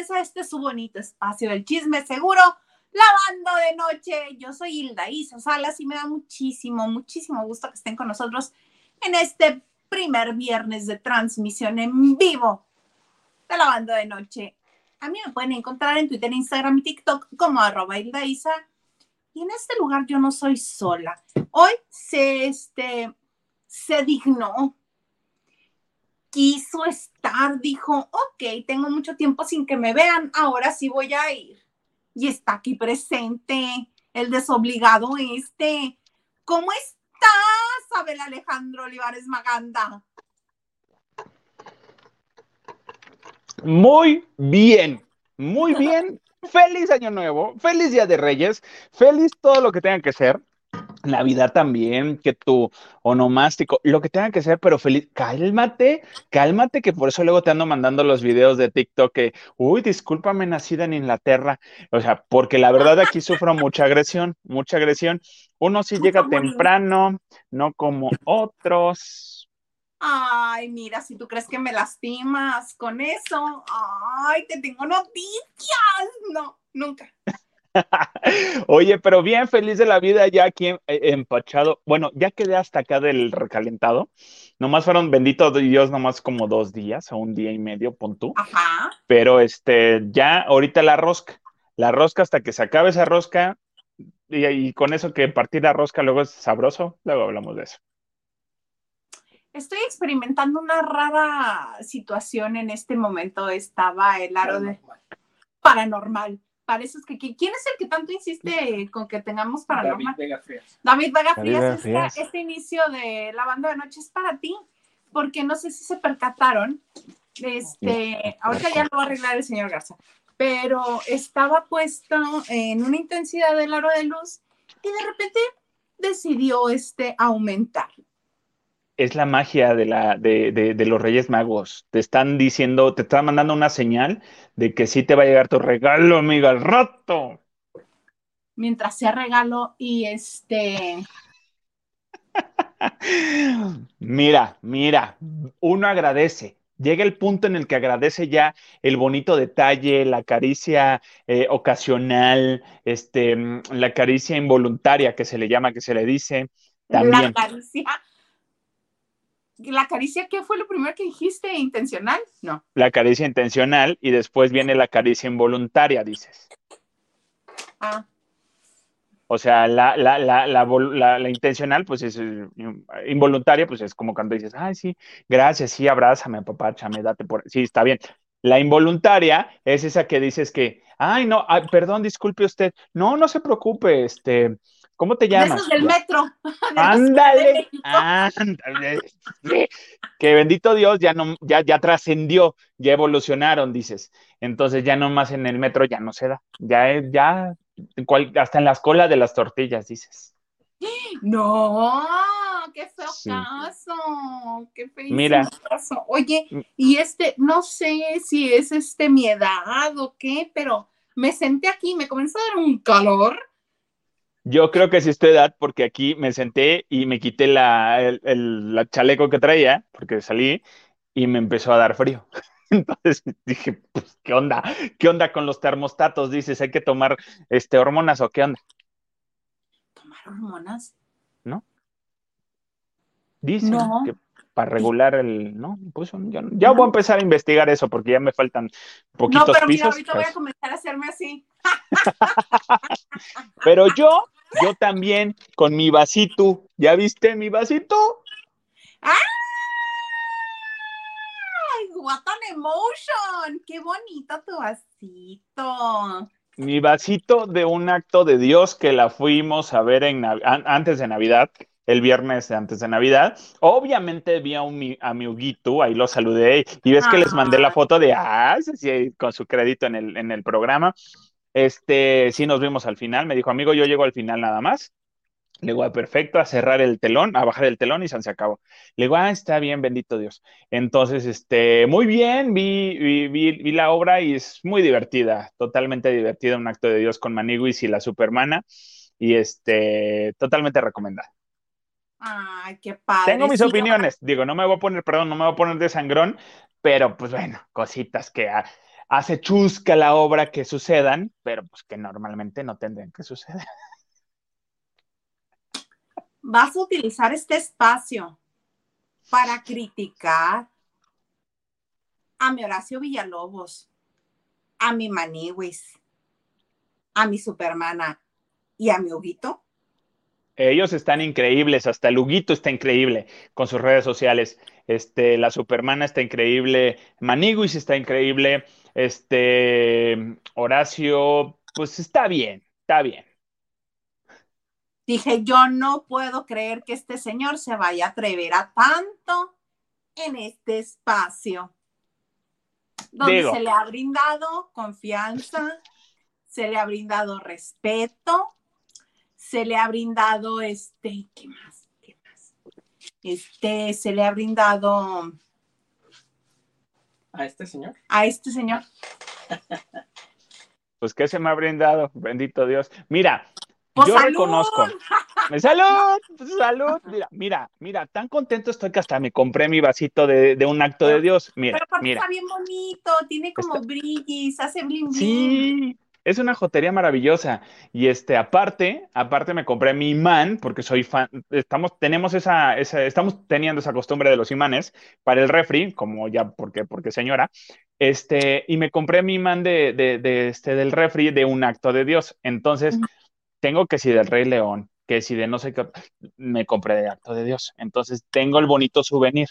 Ustedes 0.00 0.16
a 0.16 0.20
este 0.20 0.44
su 0.44 0.58
bonito 0.58 0.98
espacio 0.98 1.50
del 1.50 1.62
chisme 1.62 2.06
seguro, 2.06 2.40
lavando 2.90 3.50
de 3.56 3.76
noche. 3.76 4.36
Yo 4.38 4.50
soy 4.54 4.80
Hilda 4.80 5.10
Isa 5.10 5.38
Salas 5.38 5.78
y 5.78 5.84
me 5.84 5.94
da 5.94 6.06
muchísimo, 6.06 6.88
muchísimo 6.88 7.44
gusto 7.44 7.68
que 7.68 7.74
estén 7.74 7.96
con 7.96 8.08
nosotros 8.08 8.54
en 9.02 9.14
este 9.14 9.62
primer 9.90 10.32
viernes 10.34 10.86
de 10.86 10.96
transmisión 10.96 11.78
en 11.78 12.16
vivo 12.16 12.64
de 13.46 13.58
lavando 13.58 13.92
de 13.92 14.06
noche. 14.06 14.56
A 15.00 15.10
mí 15.10 15.18
me 15.26 15.34
pueden 15.34 15.52
encontrar 15.52 15.98
en 15.98 16.08
Twitter, 16.08 16.32
Instagram 16.32 16.78
y 16.78 16.82
TikTok 16.82 17.28
como 17.36 17.60
arroba 17.60 17.98
Hilda 17.98 18.24
Isa. 18.24 18.52
Y 19.34 19.42
en 19.42 19.50
este 19.50 19.76
lugar 19.76 20.06
yo 20.06 20.18
no 20.18 20.32
soy 20.32 20.56
sola. 20.56 21.22
Hoy 21.50 21.72
se, 21.90 22.46
este, 22.46 23.14
se 23.66 24.02
dignó 24.04 24.74
quiso 26.30 26.84
estar, 26.84 27.60
dijo, 27.60 28.08
ok, 28.10 28.64
tengo 28.66 28.88
mucho 28.88 29.16
tiempo 29.16 29.44
sin 29.44 29.66
que 29.66 29.76
me 29.76 29.92
vean, 29.92 30.30
ahora 30.34 30.72
sí 30.72 30.88
voy 30.88 31.12
a 31.12 31.32
ir. 31.32 31.62
Y 32.14 32.28
está 32.28 32.54
aquí 32.54 32.74
presente 32.74 33.90
el 34.14 34.30
desobligado 34.30 35.10
este. 35.18 35.98
¿Cómo 36.44 36.72
estás, 36.72 38.00
Abel 38.00 38.20
Alejandro 38.20 38.84
Olivares 38.84 39.26
Maganda? 39.26 40.02
Muy 43.62 44.26
bien, 44.36 45.04
muy 45.36 45.74
bien. 45.74 46.20
Feliz 46.50 46.90
Año 46.90 47.10
Nuevo, 47.10 47.54
feliz 47.58 47.90
Día 47.90 48.06
de 48.06 48.16
Reyes, 48.16 48.62
feliz 48.92 49.30
todo 49.42 49.60
lo 49.60 49.72
que 49.72 49.82
tenga 49.82 50.00
que 50.00 50.14
ser. 50.14 50.40
Navidad 51.04 51.52
también, 51.52 52.18
que 52.18 52.32
tu 52.34 52.70
onomástico, 53.02 53.80
lo 53.84 54.00
que 54.00 54.08
tenga 54.08 54.30
que 54.30 54.42
ser, 54.42 54.58
pero 54.58 54.78
feliz, 54.78 55.08
cálmate, 55.14 56.02
cálmate, 56.30 56.82
que 56.82 56.92
por 56.92 57.08
eso 57.08 57.24
luego 57.24 57.42
te 57.42 57.50
ando 57.50 57.66
mandando 57.66 58.04
los 58.04 58.22
videos 58.22 58.58
de 58.58 58.70
TikTok 58.70 59.12
que, 59.12 59.32
uy, 59.56 59.82
discúlpame, 59.82 60.46
nacida 60.46 60.84
en 60.84 60.94
Inglaterra, 60.94 61.60
o 61.90 62.00
sea, 62.00 62.24
porque 62.28 62.58
la 62.58 62.72
verdad 62.72 63.00
aquí 63.00 63.20
sufro 63.20 63.54
mucha 63.54 63.84
agresión, 63.84 64.34
mucha 64.44 64.76
agresión. 64.76 65.20
Uno 65.58 65.82
sí 65.82 65.98
llega 66.00 66.28
temprano, 66.28 67.18
no 67.50 67.72
como 67.74 68.10
otros. 68.24 69.48
Ay, 69.98 70.70
mira, 70.70 71.02
si 71.02 71.16
tú 71.16 71.28
crees 71.28 71.46
que 71.46 71.58
me 71.58 71.72
lastimas 71.72 72.74
con 72.74 73.02
eso, 73.02 73.64
ay, 73.70 74.46
te 74.46 74.58
tengo 74.60 74.86
noticias. 74.86 76.08
No, 76.32 76.58
nunca. 76.72 77.12
Oye, 78.66 78.98
pero 78.98 79.22
bien 79.22 79.48
feliz 79.48 79.78
de 79.78 79.86
la 79.86 80.00
vida 80.00 80.26
ya 80.28 80.44
aquí 80.44 80.74
empachado. 80.86 81.80
Bueno, 81.86 82.10
ya 82.14 82.30
quedé 82.30 82.56
hasta 82.56 82.80
acá 82.80 83.00
del 83.00 83.32
recalentado. 83.32 84.10
Nomás 84.58 84.84
fueron, 84.84 85.10
bendito 85.10 85.50
Dios, 85.50 85.90
nomás 85.90 86.20
como 86.20 86.48
dos 86.48 86.72
días 86.72 87.10
o 87.12 87.16
un 87.16 87.34
día 87.34 87.52
y 87.52 87.58
medio, 87.58 87.94
pon 87.94 88.18
tú. 88.18 88.32
Ajá. 88.36 88.90
Pero 89.06 89.40
este, 89.40 90.02
ya 90.10 90.40
ahorita 90.40 90.82
la 90.82 90.96
rosca. 90.96 91.40
La 91.76 91.92
rosca 91.92 92.22
hasta 92.22 92.40
que 92.40 92.52
se 92.52 92.62
acabe 92.62 92.90
esa 92.90 93.04
rosca. 93.04 93.56
Y, 94.28 94.46
y 94.46 94.72
con 94.72 94.92
eso 94.92 95.12
que 95.12 95.28
partir 95.28 95.62
la 95.62 95.72
rosca 95.72 96.02
luego 96.02 96.22
es 96.22 96.30
sabroso. 96.30 96.98
Luego 97.04 97.24
hablamos 97.24 97.56
de 97.56 97.64
eso. 97.64 97.78
Estoy 99.52 99.78
experimentando 99.84 100.60
una 100.60 100.80
rara 100.82 101.76
situación 101.82 102.56
en 102.56 102.70
este 102.70 102.96
momento. 102.96 103.48
Estaba 103.48 104.20
el 104.20 104.36
aro 104.36 104.60
de 104.60 104.78
paranormal 105.60 106.40
para 106.70 106.84
es 106.84 107.04
que 107.04 107.18
¿quién 107.18 107.34
es 107.34 107.66
el 107.66 107.78
que 107.78 107.86
tanto 107.86 108.12
insiste 108.12 108.88
con 108.92 109.08
que 109.08 109.20
tengamos 109.20 109.64
para 109.64 109.90
David 109.90 110.06
Vega 110.16 110.38
Frías. 110.38 110.78
David 110.84 111.12
Vega 111.12 111.34
Frías, 111.34 112.16
este, 112.16 112.38
inicio 112.38 112.80
de 112.90 113.32
la 113.34 113.44
banda 113.44 113.70
de 113.70 113.76
noche 113.76 113.98
es 113.98 114.08
para 114.08 114.38
ti, 114.38 114.56
porque 115.10 115.42
no 115.42 115.56
sé 115.56 115.72
si 115.72 115.82
se 115.82 115.96
percataron, 115.96 116.80
este, 117.42 118.38
ahorita 118.40 118.68
ya 118.72 118.84
lo 118.84 118.96
va 118.96 119.02
a 119.02 119.06
arreglar 119.06 119.36
el 119.36 119.42
señor 119.42 119.68
Garza, 119.68 119.96
pero 120.36 121.00
estaba 121.08 121.64
puesto 121.64 122.16
en 122.48 122.84
una 122.84 122.96
intensidad 122.96 123.56
del 123.56 123.74
aro 123.74 123.88
de 123.88 124.04
luz 124.04 124.40
y 124.80 124.88
de 124.88 125.06
repente 125.10 125.40
decidió 125.98 126.68
este 126.68 127.16
aumentar 127.18 127.90
es 129.00 129.14
la 129.14 129.24
magia 129.24 129.74
de, 129.74 129.86
la, 129.86 130.18
de, 130.18 130.52
de, 130.52 130.86
los 130.86 131.00
Reyes 131.00 131.30
Magos. 131.30 131.86
Te 131.90 131.98
están 131.98 132.36
diciendo, 132.36 132.94
te 132.94 133.02
están 133.02 133.24
mandando 133.24 133.54
una 133.54 133.70
señal 133.70 134.22
de 134.56 134.74
que 134.74 134.86
sí 134.86 135.02
te 135.02 135.14
va 135.14 135.22
a 135.22 135.26
llegar 135.26 135.48
tu 135.48 135.58
regalo, 135.58 136.18
amiga, 136.18 136.50
al 136.50 136.60
rato. 136.60 137.40
Mientras 138.56 138.98
sea 138.98 139.12
regalo 139.12 139.74
y 139.78 140.04
este... 140.04 141.02
mira, 143.98 144.58
mira, 144.60 145.16
uno 145.60 145.86
agradece. 145.86 146.58
Llega 146.76 147.02
el 147.02 147.16
punto 147.16 147.46
en 147.46 147.56
el 147.56 147.66
que 147.66 147.76
agradece 147.76 148.28
ya 148.28 148.54
el 148.82 148.98
bonito 148.98 149.36
detalle, 149.36 150.04
la 150.04 150.24
caricia 150.24 151.00
eh, 151.26 151.46
ocasional, 151.48 152.62
este, 152.84 153.34
la 153.70 153.94
caricia 153.94 154.36
involuntaria 154.36 155.14
que 155.14 155.24
se 155.24 155.38
le 155.38 155.48
llama, 155.48 155.72
que 155.72 155.80
se 155.80 155.94
le 155.94 156.04
dice. 156.04 156.50
También. 156.86 157.22
La 157.22 157.32
caricia 157.32 157.84
la 159.64 159.86
caricia, 159.86 160.28
¿qué 160.28 160.42
fue 160.42 160.58
lo 160.58 160.66
primero 160.66 160.94
que 160.94 161.04
dijiste? 161.04 161.52
¿Intencional? 161.54 162.20
No. 162.42 162.64
La 162.74 162.90
caricia 162.90 163.26
intencional 163.26 163.98
y 164.00 164.10
después 164.10 164.52
viene 164.52 164.74
la 164.74 164.88
caricia 164.88 165.28
involuntaria, 165.28 166.04
dices. 166.04 166.48
Ah. 167.80 168.04
O 169.32 169.38
sea, 169.38 169.68
la, 169.68 169.96
la, 169.96 170.18
la, 170.18 170.46
la, 170.46 171.28
intencional, 171.28 171.84
pues 171.84 172.02
es 172.02 172.18
eh, 172.18 172.48
involuntaria, 173.06 173.64
pues 173.64 173.80
es 173.80 173.94
como 173.94 174.12
cuando 174.12 174.34
dices, 174.34 174.52
ay, 174.56 174.74
sí, 174.74 174.96
gracias, 175.28 175.70
sí, 175.70 175.86
abrázame, 175.86 176.42
papá, 176.42 176.74
chame, 176.74 177.00
date 177.00 177.24
por. 177.24 177.44
Sí, 177.46 177.62
está 177.62 177.84
bien. 177.84 178.00
La 178.42 178.58
involuntaria 178.58 179.48
es 179.64 179.84
esa 179.84 180.08
que 180.08 180.18
dices 180.18 180.50
que, 180.50 180.82
ay, 180.98 181.26
no, 181.26 181.46
perdón, 181.70 182.02
disculpe 182.02 182.44
usted. 182.44 182.72
No, 182.92 183.16
no 183.16 183.28
se 183.28 183.40
preocupe, 183.40 184.04
este, 184.04 184.56
¿Cómo 185.00 185.16
te 185.16 185.30
llamas? 185.30 185.52
esos 185.52 185.68
del 185.70 185.84
metro. 185.84 186.26
ándale, 186.76 187.68
ándale. 187.82 189.00
Que 190.18 190.34
bendito 190.34 190.74
Dios 190.74 190.98
ya 190.98 191.14
no, 191.14 191.36
ya, 191.40 191.62
ya 191.62 191.78
trascendió, 191.78 192.54
ya 192.76 192.92
evolucionaron, 192.92 193.72
dices. 193.72 194.12
Entonces 194.42 194.84
ya 194.84 194.96
nomás 194.96 195.30
en 195.30 195.46
el 195.46 195.58
metro 195.58 195.86
ya 195.86 196.00
no 196.00 196.12
se 196.12 196.28
da. 196.28 196.42
Ya, 196.58 197.00
ya, 197.00 197.54
hasta 198.38 198.58
en 198.58 198.64
las 198.66 198.80
colas 198.80 199.08
de 199.08 199.16
las 199.16 199.32
tortillas, 199.32 199.88
dices. 199.88 200.34
No, 201.22 202.06
qué 202.74 202.86
feo 202.94 203.08
caso, 203.24 204.70
qué 204.74 204.86
feo 204.90 205.06
Mira. 205.08 205.48
caso. 205.66 206.04
Oye, 206.08 206.46
mm. 206.50 206.60
y 206.76 206.96
este, 206.98 207.34
no 207.38 207.62
sé 207.62 208.20
si 208.22 208.52
es 208.52 208.70
este 208.70 209.08
mi 209.08 209.30
edad 209.30 209.96
o 209.96 210.14
qué, 210.18 210.52
pero 210.54 210.90
me 211.16 211.32
senté 211.32 211.68
aquí, 211.68 211.94
me 211.94 212.06
comenzó 212.06 212.38
a 212.38 212.54
dar 212.54 212.62
un 212.62 212.76
calor 212.80 213.49
yo 214.44 214.70
creo 214.70 214.90
que 214.90 215.00
sí 215.00 215.10
es 215.10 215.18
tu 215.18 215.26
edad, 215.26 215.54
porque 215.58 215.84
aquí 215.84 216.14
me 216.14 216.32
senté 216.32 216.86
y 216.88 217.06
me 217.06 217.20
quité 217.20 217.46
la, 217.46 218.00
el, 218.00 218.88
chaleco 218.90 219.28
que 219.28 219.38
traía, 219.38 219.84
porque 219.92 220.20
salí, 220.20 220.62
y 221.14 221.26
me 221.26 221.38
empezó 221.38 221.72
a 221.72 221.76
dar 221.76 221.94
frío. 221.94 222.26
Entonces 222.70 223.22
dije, 223.44 223.82
pues, 223.92 224.18
¿qué 224.22 224.32
onda? 224.32 224.62
¿Qué 224.98 225.08
onda 225.08 225.32
con 225.32 225.44
los 225.44 225.60
termostatos? 225.60 226.30
Dices, 226.30 226.60
¿hay 226.60 226.70
que 226.70 226.80
tomar 226.80 227.16
este, 227.48 227.78
hormonas 227.78 228.20
o 228.20 228.30
qué 228.30 228.44
onda? 228.44 228.60
¿Tomar 229.94 230.18
hormonas? 230.26 230.94
¿No? 231.44 231.64
Dicen 233.40 233.78
que 234.04 234.14
para 234.60 234.70
regular 234.70 235.14
el, 235.14 235.58
¿no? 235.58 235.78
Pues 235.94 236.12
ya 236.52 236.72
voy 236.72 236.82
a 236.82 236.84
empezar 236.84 237.18
a 237.18 237.22
investigar 237.22 237.70
eso 237.70 237.88
porque 237.88 238.12
ya 238.12 238.20
me 238.20 238.32
faltan 238.32 238.68
poquitos 239.16 239.48
no, 239.48 239.54
pero 239.54 239.66
Mira, 239.66 239.86
ahorita 239.86 240.12
voy 240.12 240.20
a 240.20 240.24
pues. 240.24 240.34
comenzar 240.34 240.70
a 240.70 240.74
hacerme 240.74 241.06
así. 241.08 241.46
pero 243.64 243.86
yo, 243.94 244.24
yo 244.62 244.74
también 244.74 245.34
con 245.56 245.74
mi 245.74 245.88
vasito, 245.88 246.64
¿ya 246.76 246.94
viste 246.94 247.36
mi 247.36 247.48
vasito? 247.48 248.22
What 251.96 252.20
an 252.26 252.54
emotion. 252.56 253.62
Qué 253.66 253.80
bonito 253.80 254.42
tu 254.46 254.58
vasito. 254.58 256.28
Mi 256.58 256.80
vasito 256.80 257.46
de 257.46 257.64
un 257.64 257.88
acto 257.88 258.26
de 258.26 258.36
Dios 258.36 258.74
que 258.74 258.92
la 258.92 259.08
fuimos 259.08 259.72
a 259.72 259.80
ver 259.80 260.04
en, 260.04 260.26
antes 260.44 260.98
de 260.98 261.08
Navidad 261.08 261.50
el 261.90 262.00
viernes 262.00 262.50
antes 262.50 262.80
de 262.80 262.88
Navidad. 262.88 263.36
Obviamente 263.60 264.40
vi 264.40 264.54
a, 264.54 264.62
un, 264.62 264.96
a 265.00 265.14
mi 265.14 265.26
Huguito, 265.26 265.82
ahí 265.82 265.94
lo 265.94 266.06
saludé 266.06 266.64
y 266.84 266.92
ves 266.92 267.06
que 267.08 267.18
les 267.18 267.32
mandé 267.32 267.58
la 267.58 267.70
foto 267.70 267.98
de, 267.98 268.12
ah, 268.12 268.58
sí, 268.74 269.12
con 269.18 269.32
su 269.32 269.46
crédito 269.46 269.86
en 269.86 269.94
el, 269.96 270.16
en 270.16 270.30
el 270.30 270.42
programa. 270.42 270.94
Este, 271.52 272.30
sí 272.32 272.46
nos 272.46 272.60
vimos 272.60 272.86
al 272.86 272.96
final, 272.96 273.26
me 273.26 273.34
dijo, 273.34 273.50
amigo, 273.50 273.74
yo 273.74 273.84
llego 273.84 274.04
al 274.04 274.12
final 274.12 274.40
nada 274.40 274.60
más. 274.60 274.92
Le 275.60 275.72
digo, 275.72 275.82
ah, 275.84 275.92
perfecto, 275.92 276.38
a 276.38 276.46
cerrar 276.46 276.80
el 276.80 276.98
telón, 276.98 277.36
a 277.36 277.44
bajar 277.44 277.64
el 277.66 277.76
telón 277.76 278.02
y 278.02 278.08
se 278.08 278.30
acabó. 278.30 278.60
Le 278.96 279.04
digo, 279.04 279.16
ah, 279.16 279.30
está 279.30 279.58
bien, 279.58 279.82
bendito 279.82 280.18
Dios. 280.18 280.42
Entonces, 280.70 281.26
este, 281.26 281.86
muy 281.86 282.06
bien, 282.06 282.54
vi, 282.54 282.96
vi, 282.98 283.28
vi, 283.28 283.72
la 283.72 283.90
obra 283.90 284.20
y 284.22 284.34
es 284.34 284.60
muy 284.62 284.80
divertida, 284.80 285.52
totalmente 285.58 286.10
divertida, 286.12 286.56
un 286.56 286.66
acto 286.68 286.88
de 286.88 286.98
Dios 286.98 287.18
con 287.18 287.34
Maniguis 287.34 287.82
y 287.82 287.88
la 287.88 288.00
Supermana, 288.00 288.62
y 289.18 289.34
este, 289.34 290.34
totalmente 290.38 290.80
recomendada. 290.80 291.30
Ay, 292.20 292.78
qué 292.80 292.94
padre. 292.94 293.32
Tengo 293.34 293.48
mis 293.48 293.60
opiniones. 293.62 294.18
Digo, 294.20 294.44
no 294.44 294.54
me 294.54 294.66
voy 294.66 294.76
a 294.76 294.78
poner, 294.78 295.02
perdón, 295.04 295.28
no 295.28 295.36
me 295.36 295.44
voy 295.44 295.52
a 295.52 295.56
poner 295.56 295.78
de 295.78 295.88
sangrón, 295.88 296.38
pero 296.82 297.16
pues 297.16 297.30
bueno, 297.32 297.60
cositas 297.72 298.30
que 298.30 298.48
ha- 298.48 298.64
hace 299.08 299.40
chusca 299.40 299.96
la 299.96 300.14
obra 300.14 300.50
que 300.50 300.64
sucedan, 300.64 301.32
pero 301.42 301.66
pues 301.66 301.82
que 301.84 301.96
normalmente 301.96 302.64
no 302.64 302.78
tendrían 302.78 303.12
que 303.12 303.22
suceder. 303.22 303.62
Vas 306.42 306.76
a 306.76 306.80
utilizar 306.80 307.32
este 307.32 307.56
espacio 307.56 308.38
para 309.30 309.62
criticar 309.62 310.68
a 312.40 312.52
mi 312.52 312.64
Horacio 312.64 312.98
Villalobos, 312.98 313.88
a 314.78 314.92
mi 314.92 315.08
Maniwis, 315.10 315.98
a 317.14 317.26
mi 317.28 317.38
Supermana 317.38 318.20
y 318.76 318.90
a 318.90 318.98
mi 318.98 319.12
Huguito. 319.12 319.62
Ellos 320.56 320.92
están 320.92 321.20
increíbles, 321.20 321.86
hasta 321.86 322.08
el 322.08 322.18
Huguito 322.18 322.52
está 322.52 322.70
increíble 322.70 323.26
con 323.54 323.66
sus 323.66 323.80
redes 323.80 324.04
sociales. 324.04 324.58
Este, 324.86 325.38
la 325.38 325.50
Supermana 325.50 326.04
está 326.04 326.20
increíble, 326.20 326.98
Maniguis 327.20 327.74
está 327.74 327.96
increíble, 327.96 328.64
este, 328.94 330.38
Horacio, 330.54 331.58
pues 331.74 331.98
está 331.98 332.28
bien, 332.28 332.64
está 332.82 333.02
bien. 333.02 333.24
Dije, 335.06 335.42
yo 335.42 335.68
no 335.68 336.04
puedo 336.06 336.46
creer 336.46 336.84
que 336.84 336.92
este 336.92 337.18
señor 337.18 337.58
se 337.58 337.76
vaya 337.76 338.06
a 338.06 338.08
atrever 338.10 338.54
a 338.54 338.72
tanto 338.72 339.56
en 340.14 340.36
este 340.36 340.78
espacio, 340.78 341.74
donde 343.10 343.38
Digo. 343.38 343.52
se 343.52 343.60
le 343.60 343.70
ha 343.70 343.84
brindado 343.84 344.70
confianza, 344.72 345.82
se 346.46 346.68
le 346.68 346.78
ha 346.78 346.84
brindado 346.84 347.40
respeto, 347.40 348.56
se 349.42 349.64
le 349.64 349.74
ha 349.76 349.88
brindado 349.88 350.60
este, 350.60 351.26
¿qué 351.34 351.48
más? 351.48 351.88
¿Qué 352.02 352.14
más? 352.22 352.54
Este, 353.22 353.94
se 353.94 354.12
le 354.12 354.22
ha 354.22 354.30
brindado 354.32 355.32
a 357.32 357.44
este 357.46 357.66
señor. 357.66 357.94
a 358.08 358.26
este 358.26 358.50
señor. 358.50 358.82
Pues 360.98 361.14
que 361.14 361.26
se 361.28 361.38
me 361.38 361.48
ha 361.48 361.54
brindado, 361.54 362.10
bendito 362.12 362.66
Dios. 362.66 362.90
Mira, 363.08 363.50
Pues, 363.94 364.08
yo 364.08 364.12
¡salud! 364.18 364.28
reconozco. 364.28 364.84
¡Salud! 365.58 366.18
¡Salud! 366.58 367.00
Mira, 367.06 367.26
mira, 367.30 367.70
mira, 367.78 368.06
tan 368.06 368.28
contento 368.28 368.70
estoy 368.70 368.92
que 368.92 368.98
hasta 368.98 369.18
me 369.18 369.32
compré 369.32 369.66
mi 369.70 369.80
vasito 369.80 370.26
de, 370.26 370.56
de 370.56 370.66
un 370.66 370.82
acto 370.82 371.06
de 371.06 371.22
Dios. 371.22 371.52
Mira, 371.56 371.78
Pero 371.78 371.84
aparte 371.86 372.04
mira. 372.04 372.20
está 372.20 372.28
bien 372.28 372.44
bonito, 372.46 373.12
tiene 373.30 373.54
como 373.54 373.76
Está- 373.76 373.86
brillis, 373.86 374.60
hace 374.60 374.84
bling 374.84 375.08
bling. 375.08 375.14
Sí, 375.18 375.98
es 376.24 376.38
una 376.38 376.54
jotería 376.54 376.92
maravillosa. 376.92 377.62
Y 377.92 378.08
este, 378.08 378.36
aparte, 378.36 379.08
aparte 379.14 379.54
me 379.54 379.64
compré 379.64 379.94
mi 379.94 380.10
imán, 380.10 380.58
porque 380.60 380.82
soy 380.82 381.02
fan, 381.02 381.28
estamos, 381.50 381.98
tenemos 381.98 382.34
esa, 382.34 382.78
esa, 382.78 383.04
estamos 383.04 383.46
teniendo 383.46 383.80
esa 383.80 383.92
costumbre 383.92 384.30
de 384.30 384.36
los 384.36 384.50
imanes 384.50 384.92
para 385.22 385.42
el 385.42 385.48
refri, 385.48 385.92
como 385.92 386.28
ya, 386.28 386.50
porque, 386.50 386.84
porque 386.84 387.12
señora, 387.12 387.50
este, 387.98 388.64
y 388.68 388.76
me 388.76 388.90
compré 388.90 389.22
mi 389.22 389.34
imán 389.34 389.62
de, 389.62 389.92
de, 389.92 390.18
de 390.18 390.48
este, 390.48 390.74
del 390.74 390.92
refri 390.92 391.30
de 391.30 391.44
un 391.44 391.64
acto 391.64 391.92
de 391.92 392.04
Dios. 392.04 392.36
Entonces, 392.42 392.98
tengo 393.60 393.86
que 393.86 393.98
si 393.98 394.10
del 394.10 394.26
Rey 394.26 394.44
León, 394.44 394.90
que 395.06 395.22
si 395.22 395.34
de 395.34 395.46
no 395.46 395.58
sé 395.58 395.72
qué, 395.74 395.86
me 396.36 396.66
compré 396.66 396.96
de 396.96 397.08
acto 397.08 397.34
de 397.34 397.44
Dios. 397.44 397.72
Entonces, 397.76 398.24
tengo 398.30 398.58
el 398.58 398.66
bonito 398.66 399.02
souvenir. 399.04 399.48